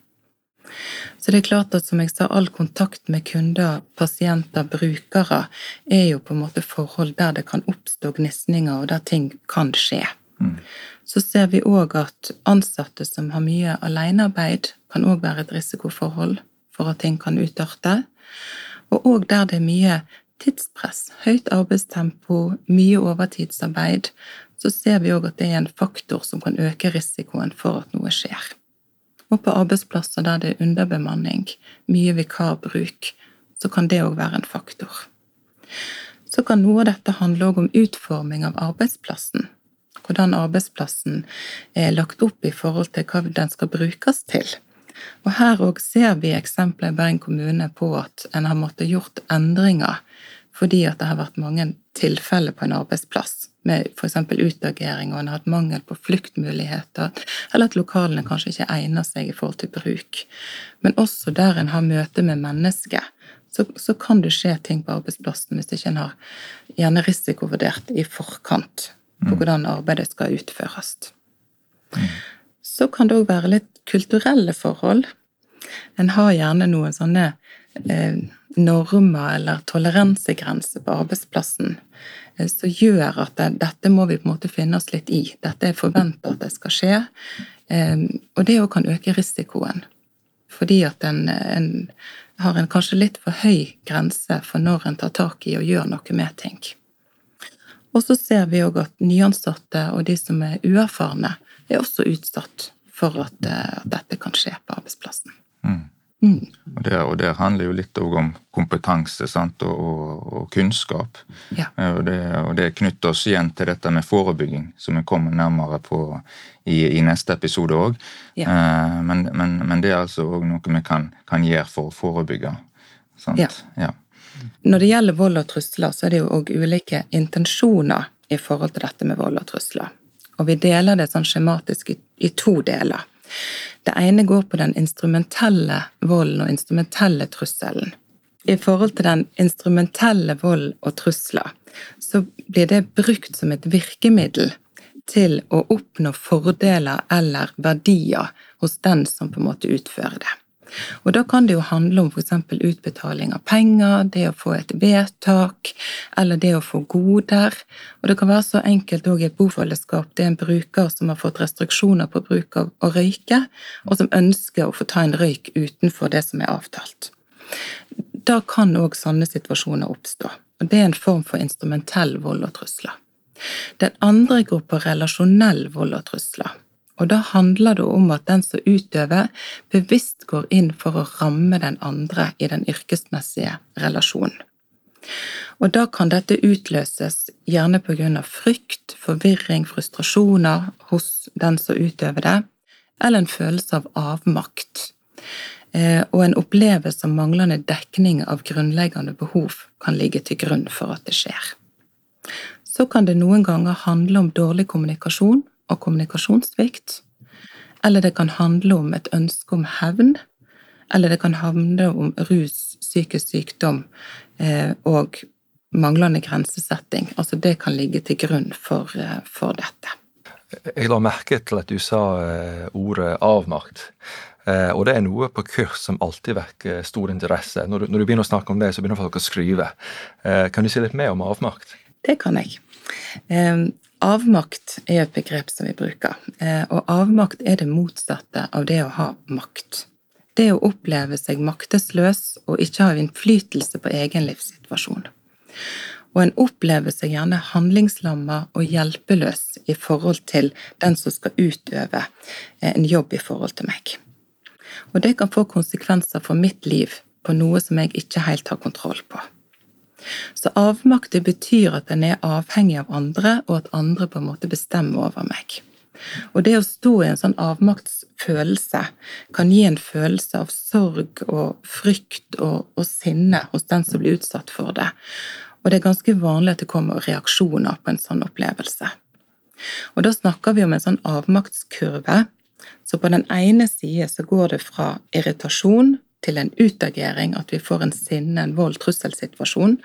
Så 1.19 1.31
det 1.31 1.41
er 1.41 1.49
klart 1.49 1.75
at 1.75 1.87
som 1.87 2.01
jeg 2.03 2.13
sa, 2.13 2.29
all 2.31 2.49
kontakt 2.55 3.11
med 3.13 3.25
kunder, 3.29 3.83
pasienter, 3.99 4.67
brukere 4.71 5.45
er 5.91 6.07
jo 6.13 6.21
på 6.23 6.35
en 6.35 6.43
måte 6.45 6.63
forhold 6.65 7.17
der 7.19 7.35
det 7.37 7.47
kan 7.51 7.65
oppstå 7.71 8.15
gnisninger, 8.19 8.83
og 8.83 8.91
der 8.93 9.03
ting 9.05 9.33
kan 9.51 9.75
skje. 9.77 10.05
Mm. 10.41 10.57
Så 11.11 11.19
ser 11.21 11.49
vi 11.51 11.59
òg 11.67 11.97
at 11.99 12.31
ansatte 12.47 13.03
som 13.09 13.33
har 13.35 13.43
mye 13.43 13.75
alenearbeid, 13.83 14.69
kan 14.93 15.07
òg 15.11 15.25
være 15.25 15.43
et 15.43 15.55
risikoforhold 15.57 16.37
for 16.71 16.91
at 16.93 17.01
ting 17.03 17.17
kan 17.19 17.39
utarte. 17.41 18.05
Og 18.95 19.09
òg 19.11 19.27
der 19.33 19.49
det 19.51 19.59
er 19.59 19.65
mye 19.65 19.97
tidspress, 20.41 21.11
høyt 21.25 21.51
arbeidstempo, 21.51 22.55
mye 22.71 23.03
overtidsarbeid, 23.03 24.13
så 24.61 24.71
ser 24.71 25.03
vi 25.03 25.11
òg 25.11 25.27
at 25.33 25.39
det 25.43 25.51
er 25.51 25.59
en 25.65 25.71
faktor 25.83 26.23
som 26.27 26.43
kan 26.45 26.59
øke 26.63 26.93
risikoen 26.95 27.51
for 27.59 27.83
at 27.83 27.95
noe 27.97 28.15
skjer. 28.15 28.55
Og 29.35 29.43
på 29.43 29.55
arbeidsplasser 29.55 30.27
der 30.27 30.39
det 30.43 30.55
er 30.55 30.63
underbemanning, 30.63 31.49
mye 31.91 32.15
vikarbruk, 32.23 33.15
så 33.59 33.69
kan 33.69 33.91
det 33.91 34.05
òg 34.07 34.15
være 34.19 34.41
en 34.41 34.47
faktor. 34.47 35.07
Så 36.31 36.47
kan 36.47 36.63
noe 36.63 36.85
av 36.85 36.93
dette 36.93 37.19
handle 37.19 37.51
òg 37.51 37.65
om 37.65 37.73
utforming 37.75 38.47
av 38.47 38.59
arbeidsplassen 38.63 39.51
hvordan 40.11 40.35
arbeidsplassen 40.35 41.23
er 41.79 41.95
lagt 41.95 42.23
opp 42.27 42.45
i 42.45 42.53
forhold 42.55 42.91
til 42.97 43.07
hva 43.07 43.23
den 43.31 43.53
skal 43.53 43.71
brukes 43.71 44.25
til. 44.27 44.59
Og 45.25 45.37
Her 45.39 45.63
òg 45.65 45.79
ser 45.81 46.19
vi 46.21 46.35
eksempler 46.37 46.91
i 46.91 46.97
Bergen 46.99 47.23
kommune 47.23 47.71
på 47.77 47.95
at 48.01 48.27
en 48.35 48.49
har 48.51 48.59
måttet 48.59 48.91
gjort 48.91 49.23
endringer 49.33 50.03
fordi 50.61 50.83
at 50.85 50.99
det 51.01 51.07
har 51.09 51.17
vært 51.17 51.39
mange 51.41 51.71
tilfeller 51.97 52.53
på 52.53 52.67
en 52.67 52.75
arbeidsplass, 52.77 53.47
med 53.65 53.87
f.eks. 53.95 54.19
utagering, 54.29 55.15
og 55.15 55.21
en 55.21 55.31
har 55.31 55.39
hatt 55.39 55.49
mangel 55.49 55.81
på 55.87 55.97
fluktmuligheter, 55.97 57.15
eller 57.55 57.71
at 57.71 57.79
lokalene 57.79 58.25
kanskje 58.27 58.53
ikke 58.53 58.69
egner 58.75 59.07
seg 59.07 59.31
i 59.31 59.37
forhold 59.37 59.61
til 59.63 59.73
bruk. 59.73 60.21
Men 60.85 60.99
også 61.01 61.33
der 61.33 61.63
en 61.63 61.73
har 61.73 61.87
møte 61.87 62.25
med 62.27 62.43
mennesker, 62.45 63.09
så, 63.51 63.65
så 63.81 63.97
kan 63.97 64.21
det 64.21 64.35
skje 64.37 64.59
ting 64.67 64.85
på 64.85 64.99
arbeidsplassen 64.99 65.57
hvis 65.57 65.73
ikke 65.75 65.95
en 65.95 66.03
har 66.03 66.13
gjerne 66.77 67.07
risikovurdert 67.09 67.91
i 67.97 68.05
forkant 68.05 68.91
på 69.27 69.37
hvordan 69.37 69.67
arbeidet 69.69 70.11
skal 70.11 70.37
utføres. 70.37 70.97
Så 72.63 72.89
kan 72.89 73.11
det 73.11 73.19
òg 73.21 73.29
være 73.29 73.55
litt 73.57 73.83
kulturelle 73.91 74.55
forhold. 74.57 75.07
En 76.01 76.13
har 76.17 76.33
gjerne 76.33 76.69
noen 76.71 76.95
sånne 76.95 77.33
eh, 77.85 78.17
normer 78.57 79.35
eller 79.37 79.63
toleransegrenser 79.71 80.85
på 80.87 80.97
arbeidsplassen 81.03 81.77
eh, 82.37 82.49
som 82.49 82.73
gjør 82.73 83.21
at 83.27 83.37
det, 83.39 83.51
dette 83.61 83.93
må 83.93 84.07
vi 84.11 84.19
på 84.19 84.29
en 84.29 84.35
måte 84.35 84.51
finne 84.51 84.81
oss 84.81 84.91
litt 84.95 85.11
i. 85.13 85.23
Dette 85.45 85.71
er 85.71 85.79
forventa 85.79 86.33
at 86.33 86.43
det 86.43 86.51
skal 86.55 86.77
skje. 86.77 86.99
Eh, 87.69 88.07
og 88.37 88.47
det 88.49 88.61
òg 88.63 88.71
kan 88.75 88.89
øke 88.91 89.15
risikoen. 89.19 89.85
Fordi 90.51 90.83
at 90.89 91.05
en, 91.07 91.29
en 91.29 91.71
har 92.41 92.57
en 92.59 92.69
kanskje 92.71 92.99
litt 92.99 93.21
for 93.23 93.37
høy 93.45 93.77
grense 93.87 94.41
for 94.47 94.63
når 94.63 94.89
en 94.89 94.99
tar 95.01 95.13
tak 95.17 95.47
i 95.47 95.57
og 95.61 95.67
gjør 95.67 95.89
noe 95.93 96.17
med 96.17 96.37
ting. 96.41 96.59
Og 97.93 98.05
så 98.05 98.17
ser 98.19 98.47
vi 98.51 98.63
òg 98.63 98.83
at 98.85 98.93
nyansatte 99.03 99.89
og 99.95 100.05
de 100.07 100.17
som 100.19 100.43
er 100.47 100.61
uerfarne, 100.67 101.37
er 101.71 101.81
også 101.81 102.07
utsatt 102.11 102.71
for 103.01 103.17
at, 103.23 103.39
eh, 103.47 103.79
at 103.81 103.89
dette 103.89 104.19
kan 104.21 104.35
skje 104.37 104.55
på 104.67 104.77
arbeidsplassen. 104.77 105.33
Mm. 105.67 105.89
Mm. 106.23 106.51
Og, 106.77 106.83
det, 106.85 106.97
og 107.01 107.15
det 107.17 107.31
handler 107.39 107.65
jo 107.65 107.75
litt 107.79 107.99
om 107.99 108.35
kompetanse 108.53 109.25
sant? 109.31 109.63
Og, 109.65 109.79
og, 109.81 110.33
og 110.37 110.51
kunnskap. 110.53 111.19
Ja. 111.57 111.71
Eh, 111.77 111.95
Og 111.97 112.05
det, 112.05 112.19
og 112.45 112.53
det 112.59 112.75
knytter 112.77 113.15
oss 113.15 113.25
igjen 113.27 113.51
til 113.57 113.71
dette 113.73 113.91
med 113.91 114.05
forebygging, 114.05 114.73
som 114.77 114.99
vi 114.99 115.05
kommer 115.09 115.33
nærmere 115.33 115.81
på 115.81 116.21
i, 116.65 116.99
i 116.99 117.01
neste 117.01 117.33
episode 117.33 117.75
òg. 117.75 117.97
Ja. 118.37 118.53
Men, 119.03 119.31
men, 119.33 119.59
men 119.65 119.81
det 119.81 119.95
er 119.95 120.03
altså 120.03 120.29
òg 120.29 120.45
noe 120.45 120.61
vi 120.77 120.83
kan, 120.85 121.11
kan 121.27 121.47
gjøre 121.47 121.67
for 121.73 121.89
å 121.89 121.95
forebygge. 121.95 122.53
Sant? 123.21 123.41
Ja. 123.41 123.49
ja. 123.77 123.91
Når 124.63 124.83
det 124.83 124.91
gjelder 124.91 125.19
vold 125.19 125.41
og 125.41 125.47
trusler, 125.51 125.95
så 125.95 126.07
er 126.07 126.15
det 126.15 126.23
jo 126.23 126.33
òg 126.37 126.51
ulike 126.51 127.05
intensjoner 127.11 128.11
i 128.31 128.39
forhold 128.39 128.75
til 128.75 128.87
dette 128.87 129.09
med 129.09 129.19
vold 129.21 129.41
og 129.41 129.47
trusler. 129.51 129.89
Og 130.39 130.47
vi 130.49 130.57
deler 130.61 130.97
det 130.97 131.11
sånn 131.11 131.27
skjematisk 131.27 131.91
i, 131.93 131.97
i 132.25 132.31
to 132.39 132.61
deler. 132.65 133.03
Det 133.85 133.95
ene 133.97 134.25
går 134.29 134.47
på 134.51 134.61
den 134.61 134.73
instrumentelle 134.79 135.83
volden 136.01 136.45
og 136.45 136.53
instrumentelle 136.53 137.27
trusselen. 137.33 137.93
I 138.49 138.57
forhold 138.57 138.97
til 138.97 139.05
den 139.05 139.27
instrumentelle 139.41 140.37
vold 140.41 140.73
og 140.81 140.97
trusler, 140.97 141.53
så 142.01 142.25
blir 142.49 142.67
det 142.67 142.87
brukt 142.97 143.37
som 143.37 143.53
et 143.53 143.67
virkemiddel 143.69 144.55
til 145.11 145.41
å 145.51 145.63
oppnå 145.75 146.13
fordeler 146.17 147.05
eller 147.13 147.53
verdier 147.57 148.31
hos 148.63 148.79
den 148.85 149.05
som 149.07 149.31
på 149.33 149.41
en 149.41 149.51
måte 149.51 149.71
utfører 149.71 150.21
det. 150.23 150.37
Og 151.05 151.15
da 151.17 151.23
kan 151.29 151.47
det 151.47 151.57
jo 151.57 151.65
handle 151.65 152.05
om 152.05 152.11
f.eks. 152.11 152.33
utbetaling 152.51 153.33
av 153.37 153.43
penger, 153.49 154.05
det 154.05 154.27
å 154.31 154.37
få 154.37 154.55
et 154.57 154.75
vedtak, 154.83 155.73
eller 156.21 156.41
det 156.41 156.55
å 156.57 156.63
få 156.65 156.83
goder. 156.91 157.57
Og 158.03 158.11
det 158.11 158.19
kan 158.21 158.31
være 158.31 158.47
så 158.47 158.63
enkelt 158.65 159.09
òg 159.11 159.25
i 159.25 159.29
et 159.31 159.39
bofellesskap. 159.39 160.11
Det 160.15 160.27
er 160.27 160.33
en 160.33 160.41
bruker 160.41 160.91
som 160.93 161.13
har 161.13 161.21
fått 161.21 161.41
restriksjoner 161.43 162.11
på 162.11 162.25
bruk 162.27 162.61
av 162.61 162.71
å 162.81 162.93
røyke, 162.95 163.45
og 163.87 164.01
som 164.01 164.13
ønsker 164.17 164.69
å 164.69 164.77
få 164.77 164.87
ta 164.91 165.05
en 165.07 165.17
røyk 165.19 165.53
utenfor 165.57 166.13
det 166.15 166.25
som 166.29 166.45
er 166.45 166.53
avtalt. 166.53 167.13
Da 168.29 168.41
kan 168.47 168.77
òg 168.79 168.95
sånne 168.99 169.27
situasjoner 169.27 169.91
oppstå. 169.91 170.31
Og 170.61 170.69
det 170.69 170.79
er 170.79 170.91
en 170.91 170.97
form 170.97 171.23
for 171.27 171.41
instrumentell 171.41 172.19
vold 172.21 172.45
og 172.45 172.53
trusler. 172.59 172.99
Den 173.81 173.95
andre 174.05 174.43
gruppa 174.45 174.83
relasjonell 174.85 175.69
vold 175.73 175.97
og 175.97 176.05
trusler. 176.11 176.53
Og 177.01 177.09
da 177.09 177.23
handler 177.33 177.79
det 177.79 177.87
om 177.89 178.11
at 178.13 178.27
den 178.29 178.43
som 178.45 178.61
utøver, 178.67 179.31
bevisst 179.73 180.27
går 180.29 180.47
inn 180.53 180.71
for 180.77 181.01
å 181.01 181.09
ramme 181.17 181.59
den 181.63 181.79
andre 181.81 182.31
i 182.39 182.51
den 182.53 182.67
yrkesmessige 182.69 183.57
relasjonen. 183.81 184.37
Og 185.61 185.73
da 185.73 185.87
kan 185.89 186.13
dette 186.13 186.37
utløses 186.45 187.31
gjerne 187.49 187.81
av 187.81 188.29
frykt, 188.29 188.95
forvirring, 189.01 189.65
frustrasjoner 189.65 190.71
hos 190.91 191.29
den 191.35 191.59
som 191.59 191.77
utøver 191.77 192.21
det, 192.21 192.43
eller 193.01 193.19
en 193.19 193.27
følelse 193.27 193.77
av 193.77 193.89
avmakt. 193.95 194.93
Eh, 195.73 196.03
og 196.13 196.25
en 196.25 196.35
opplevelse 196.35 197.07
av 197.07 197.15
manglende 197.15 197.59
dekning 197.59 198.25
av 198.27 198.43
grunnleggende 198.43 199.15
behov 199.15 199.55
kan 199.81 199.97
ligge 199.97 200.21
til 200.21 200.37
grunn 200.37 200.67
for 200.69 200.93
at 200.93 201.05
det 201.07 201.15
skjer. 201.15 201.55
Så 202.65 202.87
kan 202.91 203.07
det 203.07 203.17
noen 203.17 203.45
ganger 203.47 203.79
handle 203.87 204.19
om 204.19 204.31
dårlig 204.35 204.67
kommunikasjon 204.69 205.45
og 205.71 205.81
kommunikasjonssvikt. 205.85 207.01
Eller 207.85 208.05
det 208.05 208.15
kan 208.19 208.29
handle 208.37 208.81
om 208.83 208.95
et 208.95 209.09
ønske 209.17 209.57
om 209.57 209.65
hevn. 209.79 210.17
Eller 210.95 211.13
det 211.13 211.21
kan 211.23 211.37
handle 211.39 211.89
om 211.89 212.15
rus, 212.31 212.77
psykisk 212.83 213.31
sykdom 213.31 213.85
eh, 214.43 214.75
og 214.85 215.23
manglende 215.71 216.21
grensesetting. 216.21 217.13
Altså 217.17 217.39
det 217.39 217.59
kan 217.63 217.77
ligge 217.77 218.03
til 218.05 218.19
grunn 218.19 218.51
for, 218.53 218.91
eh, 218.99 219.21
for 219.25 219.55
dette. 219.57 219.97
Jeg 220.51 220.91
la 220.91 220.99
merke 220.99 221.39
til 221.47 221.61
at 221.61 221.71
du 221.71 221.79
sa 221.79 222.03
eh, 222.25 222.67
ordet 222.75 223.15
avmakt. 223.23 223.93
Eh, 224.49 224.71
og 224.75 224.87
det 224.89 224.97
er 224.97 225.05
noe 225.05 225.29
på 225.31 225.45
kurs 225.47 225.85
som 225.85 225.99
alltid 226.03 226.35
vekker 226.41 226.83
stor 226.87 227.13
interesse. 227.13 227.67
Når 227.69 227.85
du, 227.85 227.93
når 227.93 228.03
du 228.03 228.09
begynner 228.09 228.27
å 228.27 228.31
snakke 228.31 228.55
om 228.55 228.63
det, 228.63 228.73
så 228.75 228.83
begynner 228.83 228.99
folk 228.99 229.21
å 229.21 229.23
skrive. 229.23 229.71
Eh, 230.25 230.49
kan 230.51 230.67
du 230.67 230.73
si 230.73 230.83
litt 230.83 230.97
mer 230.99 231.15
om 231.15 231.23
avmakt? 231.23 231.77
Det 232.07 232.17
kan 232.19 232.39
jeg. 232.41 232.59
Avmakt 234.01 234.79
er 234.89 235.03
et 235.03 235.13
begrep 235.13 235.51
som 235.53 235.67
vi 235.69 235.75
bruker. 235.77 236.17
Eh, 236.41 236.65
og 236.73 236.89
avmakt 236.89 237.43
er 237.45 237.59
det 237.61 237.69
motsatte 237.69 238.47
av 238.49 238.65
det 238.71 238.79
å 238.81 238.93
ha 238.97 239.09
makt. 239.29 239.85
Det 240.39 240.49
å 240.55 240.61
oppleve 240.71 241.19
seg 241.21 241.43
maktesløs 241.45 242.39
og 242.47 242.63
ikke 242.65 242.87
ha 242.87 242.97
innflytelse 242.97 243.81
på 243.83 243.93
egen 243.93 244.25
livssituasjon. 244.25 245.05
Og 246.17 246.23
en 246.23 246.33
opplever 246.41 246.95
seg 246.95 247.13
gjerne 247.13 247.43
handlingslamma 247.51 248.39
og 248.57 248.73
hjelpeløs 248.73 249.61
i 249.69 249.77
forhold 249.77 250.25
til 250.33 250.49
den 250.81 250.97
som 250.97 251.13
skal 251.13 251.37
utøve 251.37 252.07
eh, 252.07 252.73
en 252.73 252.89
jobb 252.89 253.13
i 253.13 253.21
forhold 253.21 253.59
til 253.61 253.69
meg. 253.69 253.99
Og 254.95 255.05
det 255.05 255.19
kan 255.21 255.29
få 255.29 255.45
konsekvenser 255.45 256.25
for 256.25 256.39
mitt 256.39 256.65
liv 256.65 257.03
på 257.27 257.37
noe 257.37 257.61
som 257.61 257.79
jeg 257.83 257.93
ikke 258.01 258.25
helt 258.25 258.49
har 258.49 258.65
kontroll 258.65 259.05
på. 259.13 259.21
Så 260.35 260.53
avmakt 260.59 261.13
det 261.13 261.25
betyr 261.27 261.77
at 261.81 261.91
en 261.93 262.05
er 262.07 262.21
avhengig 262.27 262.79
av 262.83 262.95
andre, 262.95 263.41
og 263.49 263.57
at 263.61 263.75
andre 263.77 264.09
på 264.11 264.21
en 264.21 264.31
måte 264.31 264.51
bestemmer 264.51 265.11
over 265.11 265.27
meg. 265.29 265.61
Og 266.33 266.45
det 266.47 266.57
å 266.57 266.65
stå 266.65 266.93
i 267.03 267.11
en 267.11 267.21
sånn 267.21 267.37
avmaktsfølelse 267.41 268.81
kan 269.37 269.53
gi 269.53 269.65
en 269.69 269.79
følelse 269.81 270.41
av 270.41 270.53
sorg 270.55 271.23
og 271.27 271.61
frykt 271.67 272.39
og, 272.41 272.71
og 272.77 272.87
sinne 272.89 273.45
hos 273.53 273.69
den 273.69 273.85
som 273.85 274.03
blir 274.03 274.17
utsatt 274.19 274.53
for 274.55 274.73
det. 274.77 274.89
Og 275.61 275.71
det 275.71 275.81
er 275.81 275.89
ganske 275.91 276.17
vanlig 276.23 276.55
at 276.55 276.65
det 276.65 276.71
kommer 276.73 277.05
reaksjoner 277.05 277.81
på 277.83 277.93
en 277.93 278.01
sånn 278.01 278.25
opplevelse. 278.25 278.89
Og 279.95 280.05
da 280.07 280.13
snakker 280.15 280.57
vi 280.57 280.65
om 280.65 280.73
en 280.73 280.83
sånn 280.83 281.03
avmaktskurve. 281.05 282.23
Så 282.89 282.99
på 283.01 283.11
den 283.13 283.27
ene 283.33 283.67
side 283.69 284.09
så 284.09 284.25
går 284.27 284.55
det 284.55 284.63
fra 284.65 284.95
irritasjon 285.17 285.99
til 286.25 286.39
en 286.41 286.51
utagering, 286.59 287.35
at 287.39 287.53
vi 287.53 287.59
får 287.63 287.85
en 287.85 287.95
sinne, 287.95 288.43
en 288.43 288.57
vold, 288.57 288.79
trusselsituasjon. 288.83 289.79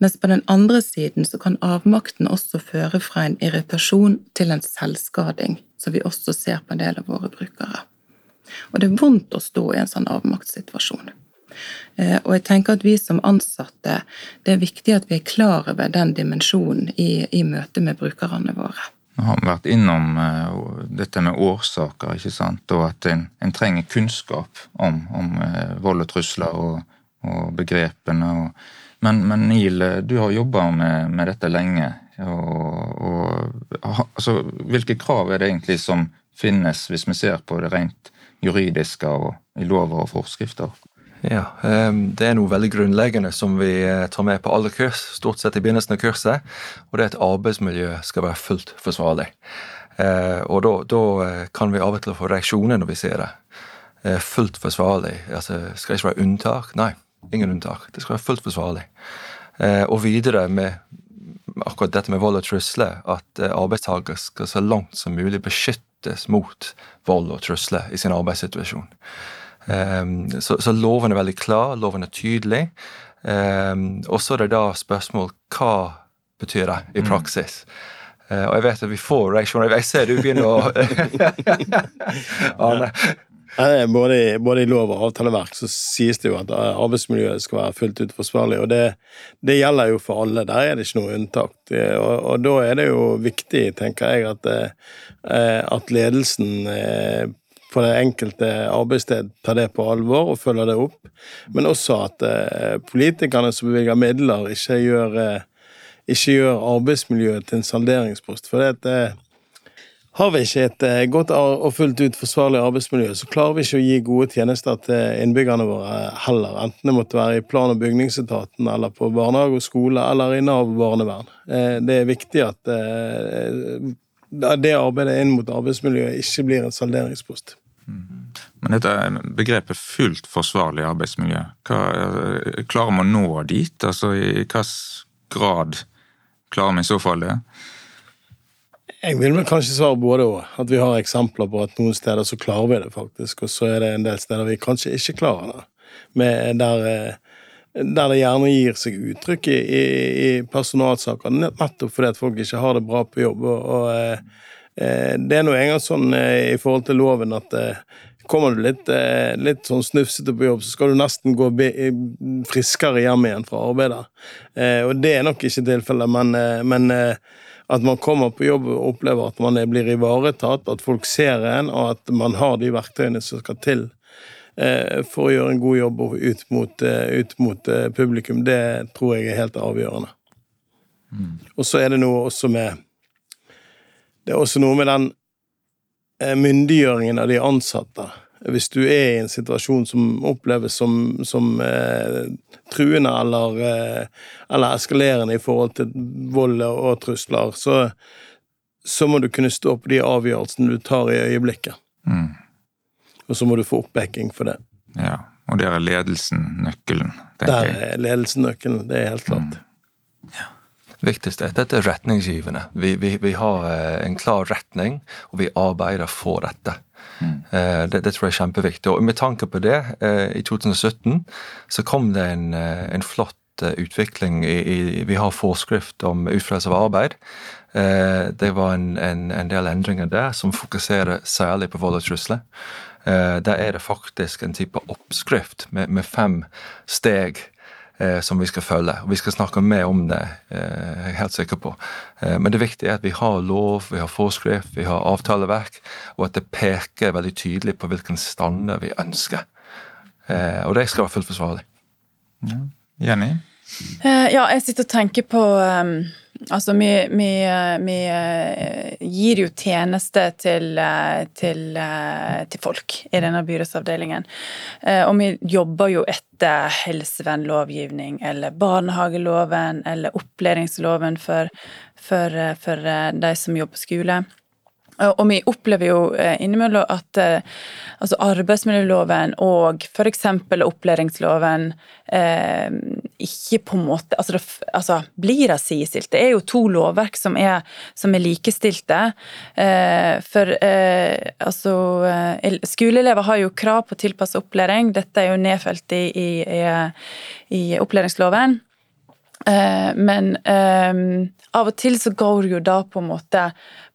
Mens 0.00 0.16
på 0.16 0.30
den 0.30 0.42
andre 0.46 0.80
siden 0.82 1.26
så 1.28 1.38
kan 1.42 1.58
avmakten 1.64 2.30
også 2.30 2.60
føre 2.62 3.00
fra 3.04 3.26
en 3.26 3.38
irritasjon 3.44 4.18
til 4.38 4.54
en 4.54 4.64
selvskading, 4.64 5.58
som 5.78 5.94
vi 5.94 6.04
også 6.04 6.32
ser 6.36 6.64
på 6.64 6.74
en 6.74 6.82
del 6.82 7.00
av 7.00 7.08
våre 7.10 7.30
brukere. 7.32 7.84
Og 8.72 8.80
det 8.80 8.88
er 8.88 9.00
vondt 9.00 9.34
å 9.36 9.42
stå 9.42 9.64
i 9.74 9.80
en 9.82 9.90
sånn 9.90 10.08
avmaktssituasjon. 10.08 11.10
Eh, 11.98 12.18
og 12.22 12.32
jeg 12.36 12.44
tenker 12.46 12.78
at 12.78 12.84
vi 12.86 12.94
som 13.00 13.20
ansatte, 13.26 14.02
det 14.46 14.54
er 14.54 14.62
viktig 14.62 14.94
at 14.94 15.08
vi 15.10 15.18
er 15.18 15.26
klar 15.26 15.68
over 15.68 15.90
den 15.92 16.14
dimensjonen 16.16 16.92
i, 16.96 17.26
i 17.34 17.42
møte 17.44 17.82
med 17.84 17.98
brukerne 18.00 18.54
våre. 18.56 18.92
Nå 19.18 19.24
har 19.26 19.38
vi 19.40 19.48
vært 19.48 19.66
innom 19.66 20.12
uh, 20.14 20.82
dette 20.94 21.20
med 21.26 21.40
årsaker, 21.42 22.14
ikke 22.14 22.30
sant? 22.30 22.70
og 22.74 22.84
at 22.86 23.08
en, 23.10 23.24
en 23.42 23.54
trenger 23.54 23.88
kunnskap 23.90 24.60
om, 24.78 25.00
om 25.10 25.32
uh, 25.42 25.72
vold 25.82 26.04
og 26.04 26.10
trusler 26.12 26.54
og, 26.54 26.84
og 27.26 27.48
begrepene. 27.58 28.28
Og, 28.44 28.68
men, 29.02 29.24
men 29.26 29.48
Neil, 29.50 29.82
du 30.06 30.20
har 30.22 30.34
jobba 30.36 30.68
med, 30.70 31.10
med, 31.10 31.32
dette 31.32 31.50
lenge. 31.50 31.90
Og, 32.22 33.50
altså, 33.82 34.38
hvilke 34.70 34.94
krav 34.98 35.34
er 35.34 35.42
det 35.42 35.50
egentlig 35.50 35.80
som 35.82 36.06
finnes, 36.38 36.86
hvis 36.90 37.08
vi 37.10 37.18
ser 37.18 37.42
på 37.42 37.58
det 37.62 37.72
rent 37.74 38.12
juridiske 38.42 39.10
og 39.10 39.32
i 39.58 39.66
lover 39.66 40.04
og 40.04 40.12
forskrifter? 40.14 40.70
Ja, 41.20 41.44
Det 41.62 42.26
er 42.26 42.36
noe 42.38 42.50
veldig 42.50 42.70
grunnleggende 42.70 43.32
som 43.34 43.56
vi 43.58 43.82
tar 44.10 44.26
med 44.26 44.42
på 44.42 44.52
alle 44.54 44.70
kurs, 44.70 45.00
stort 45.16 45.40
sett 45.40 45.56
i 45.58 45.62
begynnelsen 45.64 45.96
av 45.96 46.02
kurset. 46.02 46.46
Og 46.90 46.98
det 46.98 47.04
er 47.04 47.10
at 47.12 47.22
arbeidsmiljøet 47.22 48.06
skal 48.06 48.26
være 48.28 48.38
fullt 48.38 48.74
forsvarlig. 48.78 49.26
Og 50.46 50.62
da, 50.62 50.72
da 50.86 51.02
kan 51.54 51.74
vi 51.74 51.82
av 51.82 51.96
og 51.98 52.04
til 52.04 52.14
få 52.14 52.30
reaksjoner 52.30 52.78
når 52.78 52.92
vi 52.92 52.98
ser 53.00 53.18
det. 53.24 53.28
Fullt 54.22 54.60
forsvarlig. 54.62 55.16
Altså, 55.34 55.58
skal 55.74 55.94
det 55.94 55.98
ikke 55.98 56.10
være 56.12 56.22
unntak? 56.22 56.70
Nei, 56.78 56.92
ingen 57.32 57.56
unntak. 57.56 57.88
Det 57.94 58.04
skal 58.04 58.14
være 58.14 58.26
fullt 58.28 58.46
forsvarlig. 58.46 58.86
Og 59.90 59.98
videre 60.04 60.46
med 60.48 60.78
akkurat 61.66 61.96
dette 61.96 62.14
med 62.14 62.22
vold 62.22 62.38
og 62.38 62.46
trusler, 62.46 63.00
at 63.10 63.42
arbeidstaker 63.48 64.14
skal 64.20 64.46
så 64.46 64.62
langt 64.62 64.94
som 64.94 65.18
mulig 65.18 65.42
beskyttes 65.42 66.28
mot 66.30 66.70
vold 67.10 67.32
og 67.34 67.42
trusler 67.42 67.90
i 67.90 67.98
sin 67.98 68.14
arbeidssituasjon. 68.14 68.86
Um, 69.68 70.40
så, 70.40 70.56
så, 70.60 70.72
loven 70.72 71.12
er 71.12 71.20
veldig 71.20 71.36
klar, 71.36 71.76
loven 71.76 72.06
er 72.06 72.12
tydelig. 72.14 72.68
Um, 73.22 74.00
og 74.08 74.22
så 74.24 74.36
er 74.36 74.46
det 74.46 74.54
da 74.56 74.70
spørsmål 74.78 75.32
hva 75.52 75.76
betyr 76.40 76.70
det 76.70 76.80
i 76.94 77.04
mm. 77.04 77.08
praksis. 77.08 77.62
Uh, 78.30 78.46
og 78.48 78.58
jeg 78.58 78.66
vet 78.68 78.84
at 78.86 78.92
vi 78.92 79.00
får 79.00 79.32
reaksjoner. 79.36 79.78
Jeg 79.78 79.88
ser 79.88 80.08
du 80.08 80.20
begynner 80.20 80.48
å 80.48 80.60
Arne. 82.68 82.92
Både, 83.90 84.38
både, 84.44 84.62
i 84.62 84.68
lov 84.70 84.92
og 84.92 85.00
avtaleverk 85.08 85.56
så 85.56 85.66
sies 85.72 86.20
det 86.22 86.28
jo 86.28 86.36
at 86.38 86.50
arbeidsmiljøet 86.52 87.42
skal 87.42 87.58
være 87.58 87.74
fullt 87.74 88.02
ut 88.04 88.12
forsvarlig, 88.14 88.58
og 88.62 88.68
det, 88.70 88.82
det 89.42 89.56
gjelder 89.56 89.94
jo 89.94 89.98
for 90.04 90.22
alle. 90.22 90.44
Der 90.46 90.68
er 90.68 90.76
det 90.78 90.84
ikke 90.86 91.00
noe 91.00 91.16
unntak. 91.16 91.56
Og, 91.72 92.12
og 92.14 92.44
da 92.44 92.54
er 92.68 92.78
det 92.78 92.86
jo 92.90 93.02
viktig, 93.24 93.64
tenker 93.80 94.14
jeg, 94.14 94.36
at, 94.36 94.48
uh, 95.26 95.60
at 95.74 95.90
ledelsen 95.92 96.68
på 97.72 97.82
det 97.84 97.92
enkelte 98.00 98.48
arbeidssted 98.72 99.28
tar 99.44 99.58
det 99.58 99.68
på 99.76 99.84
alvor 99.92 100.32
og 100.32 100.40
følger 100.40 100.70
det 100.70 100.78
opp, 100.80 101.10
men 101.52 101.68
også 101.68 101.98
at 102.06 102.24
politikerne 102.88 103.52
som 103.52 103.68
bevilger 103.68 103.98
midler, 103.98 104.48
ikke 104.54 104.78
gjør 104.86 105.18
ikke 106.08 106.38
gjør 106.38 106.66
arbeidsmiljøet 106.74 107.48
til 107.48 107.60
en 107.60 107.66
salderingspost. 107.66 108.48
For 108.48 108.62
det, 108.62 108.88
eh, 108.88 109.12
har 110.18 110.30
vi 110.34 110.40
ikke 110.42 110.64
et 110.64 110.82
eh, 110.82 111.06
godt 111.06 111.30
og 111.30 111.72
fullt 111.74 112.00
ut 112.00 112.16
forsvarlig 112.16 112.58
arbeidsmiljø, 112.58 113.12
så 113.14 113.28
klarer 113.30 113.54
vi 113.54 113.66
ikke 113.66 113.78
å 113.78 113.84
gi 113.84 114.00
gode 114.06 114.32
tjenester 114.32 114.80
til 114.86 115.22
innbyggerne 115.22 115.68
våre 115.68 116.10
heller. 116.24 116.56
Enten 116.64 116.90
det 116.90 116.96
måtte 116.96 117.20
være 117.20 117.38
i 117.38 117.46
plan- 117.46 117.70
og 117.70 117.78
bygningsetaten, 117.78 118.68
eller 118.72 118.90
på 118.90 119.12
barnehage 119.14 119.60
og 119.60 119.62
skole, 119.62 120.02
eller 120.10 120.34
i 120.34 120.42
Nav 120.42 120.72
barnevern. 120.80 121.28
Eh, 121.46 121.78
det 121.84 122.00
er 122.00 122.12
viktig 122.12 122.44
at 122.48 122.72
det 124.30 124.74
arbeidet 124.76 125.16
inn 125.22 125.32
mot 125.36 125.48
arbeidsmiljøet 125.48 126.20
ikke 126.20 126.44
blir 126.48 126.66
en 126.66 126.74
salderingspost. 126.74 127.56
Mm. 127.88 128.28
Men 128.60 128.74
dette 128.74 128.92
begrepet 129.38 129.78
fullt 129.80 130.28
forsvarlig 130.28 130.84
arbeidsmiljø, 130.84 131.44
hva, 131.68 131.78
klarer 132.68 132.96
man 132.98 133.14
å 133.14 133.22
nå 133.22 133.42
dit? 133.48 133.76
Altså 133.84 134.12
i 134.16 134.26
hvilken 134.42 134.74
grad 135.32 135.84
Klarer 136.48 136.78
vi 136.78 136.80
i 136.80 136.88
så 136.88 136.96
fall 136.96 137.20
det? 137.20 137.34
Jeg 139.02 139.18
vil 139.20 139.34
vel 139.36 139.46
kanskje 139.46 139.76
svare 139.76 139.98
både 140.00 140.24
òg. 140.26 140.54
At 140.58 140.70
vi 140.72 140.80
har 140.80 140.96
eksempler 140.98 141.50
på 141.50 141.60
at 141.60 141.74
noen 141.76 141.92
steder 141.94 142.24
så 142.26 142.38
klarer 142.40 142.70
vi 142.70 142.78
det 142.86 142.94
faktisk, 142.94 143.44
og 143.44 143.52
så 143.52 143.68
er 143.68 143.82
det 143.84 143.90
en 143.94 144.06
del 144.06 144.18
steder 144.22 144.48
vi 144.48 144.56
kanskje 144.60 144.94
ikke 144.96 145.18
klarer 145.20 145.52
det. 145.52 145.66
Med, 146.18 146.58
der, 146.62 146.86
eh, 146.88 147.27
der, 147.82 148.08
det 148.08 148.20
gjerne 148.20 148.50
gir 148.50 148.76
seg 148.78 148.98
uttrykk 149.12 149.48
i, 149.52 149.56
i, 149.58 149.82
i 150.26 150.30
personalsaker, 150.50 151.34
nettopp 151.34 151.94
fordi 151.94 152.12
at 152.12 152.20
folk 152.20 152.38
ikke 152.42 152.62
har 152.62 152.78
det 152.78 152.84
bra 152.88 153.04
på 153.06 153.22
jobb. 153.22 153.44
og, 153.44 153.64
og 153.76 153.88
eh, 153.94 154.44
eh 154.78 155.16
det 155.18 155.40
er 155.40 155.46
nå 155.46 155.56
engang 155.56 155.82
sånn 155.82 156.12
eh, 156.14 156.54
i 156.54 156.60
forhold 156.60 156.88
til 156.88 157.00
loven 157.02 157.36
at 157.38 157.58
kommer 158.28 158.52
du 158.52 158.60
litt, 158.60 158.90
litt 159.40 159.64
sånn 159.64 159.80
snufsete 159.80 160.34
på 160.36 160.44
jobb, 160.44 160.60
så 160.60 160.74
skal 160.74 160.90
du 160.92 160.98
nesten 161.00 161.32
gå 161.32 161.46
friskere 162.50 163.00
hjem 163.00 163.24
igjen 163.24 163.46
fra 163.48 163.62
arbeidet. 163.70 164.02
Og 164.84 164.92
det 165.00 165.14
er 165.16 165.24
nok 165.24 165.46
ikke 165.48 165.64
tilfellet, 165.64 166.12
men, 166.12 166.36
men 166.68 166.92
at 167.72 167.86
man 167.88 167.96
kommer 168.04 168.28
på 168.36 168.44
jobb 168.44 168.68
og 168.68 168.82
opplever 168.90 169.30
at 169.32 169.40
man 169.40 169.56
blir 169.72 169.88
ivaretatt, 169.94 170.68
at 170.68 170.84
folk 170.84 171.08
ser 171.08 171.40
en, 171.48 171.72
og 171.72 171.94
at 171.94 172.12
man 172.12 172.36
har 172.36 172.60
de 172.60 172.68
verktøyene 172.76 173.24
som 173.24 173.40
skal 173.40 173.56
til 173.64 173.88
for 175.06 175.28
å 175.28 175.30
gjøre 175.30 175.52
en 175.54 175.60
god 175.62 175.76
jobb 175.78 176.00
ut 176.18 176.40
mot, 176.50 176.82
ut 176.82 177.34
mot 177.38 177.68
publikum, 177.94 178.40
det 178.42 178.88
tror 178.96 179.12
jeg 179.14 179.28
er 179.28 179.38
helt 179.38 179.58
avgjørende. 179.60 180.10
Mm. 181.14 181.36
Og 181.54 181.68
så 181.68 181.84
er 181.84 181.92
det 181.94 182.00
noe 182.02 182.24
også 182.26 182.50
med 182.50 182.82
Det 184.26 184.34
er 184.34 184.42
også 184.42 184.60
noe 184.60 184.76
med 184.76 184.90
den 184.90 185.06
Eh, 186.22 186.36
myndiggjøringen 186.36 187.18
av 187.18 187.28
de 187.28 187.38
ansatte. 187.38 188.10
Hvis 188.40 188.68
du 188.68 188.80
er 188.82 189.10
i 189.12 189.18
en 189.18 189.30
situasjon 189.30 189.84
som 189.86 190.24
oppleves 190.26 190.74
som, 190.74 191.20
som 191.24 191.60
eh, 191.62 192.24
truende 192.74 193.12
eller, 193.20 193.60
eh, 193.62 194.24
eller, 194.48 194.74
eskalerende 194.74 195.36
i 195.38 195.42
forhold 195.42 195.76
til 195.78 195.92
vold 196.34 196.62
og 196.62 196.98
trusler, 197.02 197.54
så, 197.54 197.90
så, 198.84 199.06
må 199.06 199.22
du 199.22 199.28
kunne 199.30 199.50
stå 199.50 199.76
på 199.78 199.94
de 199.94 200.02
avgjørelsene 200.02 200.74
du 200.74 200.82
tar 200.82 201.10
i 201.14 201.20
øyeblikket. 201.34 201.78
Mm. 202.06 202.34
Og 203.28 203.36
så 203.36 203.48
må 203.48 203.56
du 203.56 203.64
få 203.66 203.82
oppbacking 203.84 204.32
for 204.34 204.48
det. 204.48 204.58
Ja, 204.96 205.16
Og 205.48 205.58
der 205.60 205.72
er 205.76 205.80
ledelsen 205.80 206.62
nøkkelen? 206.64 207.12
Der 207.40 207.52
er 207.64 207.96
ledelsen 208.00 208.44
nøkkelen, 208.44 208.86
det 208.88 209.02
er 209.02 209.10
helt 209.14 209.24
klart. 209.24 209.58
Mm. 209.58 210.32
Ja 210.34 210.48
viktigste 211.04 211.46
er 211.46 211.52
at 211.52 211.58
dette 211.58 211.78
er 211.78 211.86
retningsgivende. 211.86 212.66
Vi, 212.74 212.94
vi, 213.00 213.16
vi, 213.22 213.32
har 213.38 213.66
eh, 213.70 214.06
en 214.06 214.16
klar 214.18 214.48
retning, 214.50 215.00
og 215.32 215.42
vi 215.42 215.50
arbeider 215.56 216.10
for 216.10 216.42
dette. 216.44 216.78
Mm. 217.20 217.34
Eh, 217.50 217.84
det, 217.90 218.02
det, 218.04 218.14
tror 218.14 218.28
jeg 218.28 218.34
er 218.34 218.40
kjempeviktig. 218.40 218.92
Og 218.92 219.04
med 219.04 219.18
tanke 219.18 219.46
på 219.46 219.62
det, 219.62 219.78
eh, 220.00 220.28
i 220.38 220.42
2017 220.42 221.24
så 221.70 221.84
kom 221.86 222.12
det 222.16 222.26
en, 222.32 222.50
en 222.54 223.06
flott 223.06 223.36
utvikling 223.58 224.44
i, 224.46 224.58
i, 224.62 225.04
Vi 225.06 225.16
har 225.18 225.34
forskrift 225.34 226.04
om 226.06 226.28
utførelse 226.30 226.70
av 226.70 226.76
arbeid. 226.78 227.16
Det 228.38 228.50
var 228.54 228.76
en, 228.76 228.92
en, 229.02 229.32
en, 229.34 229.50
del 229.50 229.66
endringer 229.66 230.06
der 230.06 230.30
som 230.32 230.54
fokuserer 230.54 231.24
særlig 231.26 231.66
på 231.72 231.80
vold 231.82 231.98
og 231.98 232.06
trusler. 232.06 232.44
Der 233.08 233.54
er 233.54 233.72
det 233.72 233.80
faktisk 233.80 234.42
en 234.42 234.54
type 234.54 234.80
oppskrift 234.90 235.66
med, 235.72 235.88
med 235.88 236.04
fem 236.04 236.42
steg 236.86 237.38
eh, 237.98 238.20
som 238.20 238.40
vi 238.40 238.46
skal 238.46 238.62
følge. 238.62 238.94
Og 239.02 239.10
Vi 239.10 239.16
skal 239.16 239.32
snakke 239.32 239.60
mer 239.60 239.84
om 239.84 240.08
det, 240.08 240.28
eh, 240.50 240.58
jeg 240.58 241.10
er 241.12 241.18
helt 241.18 241.32
sikker 241.32 241.56
på. 241.56 241.74
Eh, 242.22 242.38
men 242.38 242.52
det 242.52 242.60
viktige 242.60 242.90
er 242.90 242.94
at 242.94 243.02
vi 243.02 243.10
har 243.10 243.40
lov, 243.40 243.82
vi 243.90 243.98
har 243.98 244.06
forskrift, 244.06 244.76
vi 244.76 244.84
har 244.84 245.00
avtaleverk, 245.00 245.80
og 246.16 246.24
at 246.24 246.34
det 246.34 246.50
peker 246.50 247.12
veldig 247.12 247.34
tydelig 247.34 247.78
på 247.78 247.86
hvilken 247.86 248.16
standard 248.16 248.80
vi 248.80 248.92
ønsker. 248.98 249.44
Eh, 250.28 250.66
og 250.66 250.74
det 250.74 250.88
skal 250.88 251.02
være 251.02 251.10
fullt 251.10 251.26
forsvarlig. 251.26 251.64
Ja. 252.48 252.56
Jenny? 253.00 253.30
Eh, 254.04 254.32
ja, 254.32 254.46
jeg 254.46 254.62
sitter 254.62 254.82
og 254.82 254.88
tenker 254.88 255.22
på 255.22 255.42
um 255.58 256.04
Altså, 256.50 256.72
vi, 256.72 257.08
vi, 257.10 257.30
vi, 257.82 257.96
eh, 258.06 258.94
gir 259.00 259.40
jo 259.42 259.48
tjenester 259.58 260.30
til, 260.38 260.70
eh, 260.78 261.24
til, 261.34 261.76
eh, 261.76 262.44
til, 262.46 262.62
folk 262.62 262.94
i 263.10 263.20
denne 263.24 263.42
byrådsavdelingen. 263.46 264.26
Og 265.08 265.14
vi 265.18 265.28
jobber 265.42 265.90
jo 265.90 266.04
etter 266.08 266.70
helsevernlovgivning 266.84 268.20
eller 268.22 268.54
barnehageloven 268.54 269.82
eller 269.86 270.14
opplæringsloven 270.16 271.18
for, 271.18 271.50
for, 271.96 272.38
for 272.62 272.86
de 273.12 273.34
som 273.36 273.58
jobber 273.58 273.74
på 273.74 273.82
skole. 273.82 274.22
Og 274.98 275.22
vi 275.30 275.38
opplever 275.46 275.90
jo 275.92 275.98
eh, 276.18 276.34
innimellom 276.42 276.86
at 276.90 277.20
eh, 277.22 277.58
altså 278.02 278.18
arbeidsmiljøloven 278.24 279.36
og 279.44 279.84
f.eks. 279.86 280.24
opplæringsloven 280.66 281.68
eh, 282.10 282.74
ikke 283.22 283.60
på 283.70 283.78
en 283.78 283.86
måte 283.86 284.18
altså, 284.18 284.34
det, 284.34 284.42
altså 284.74 284.98
blir 285.14 285.52
det 285.52 285.60
sidestilt. 285.62 286.10
Det 286.10 286.24
er 286.24 286.34
jo 286.34 286.42
to 286.42 286.64
lovverk 286.74 287.18
som 287.18 287.38
er, 287.38 287.62
som 287.98 288.14
er 288.14 288.24
likestilte. 288.24 289.00
Eh, 289.54 290.18
for 290.26 290.54
eh, 290.58 291.34
altså 291.38 291.76
Skoleelever 292.66 293.26
har 293.26 293.42
jo 293.44 293.54
krav 293.54 293.84
på 293.88 293.98
tilpasset 293.98 294.42
opplæring. 294.42 294.90
Dette 294.96 295.22
er 295.22 295.32
jo 295.32 295.42
nedfelt 295.42 295.94
i, 295.94 296.04
i, 296.10 296.30
i, 296.42 296.62
i 297.54 297.62
opplæringsloven. 297.78 298.58
Eh, 299.46 299.90
men 299.94 300.34
av 301.56 301.70
og 301.70 301.76
til 301.78 301.98
så 302.00 302.12
går 302.16 302.44
det 302.44 302.56
jo 302.56 302.64
da 302.64 302.80
på 302.84 303.02
en 303.02 303.12
måte 303.12 303.48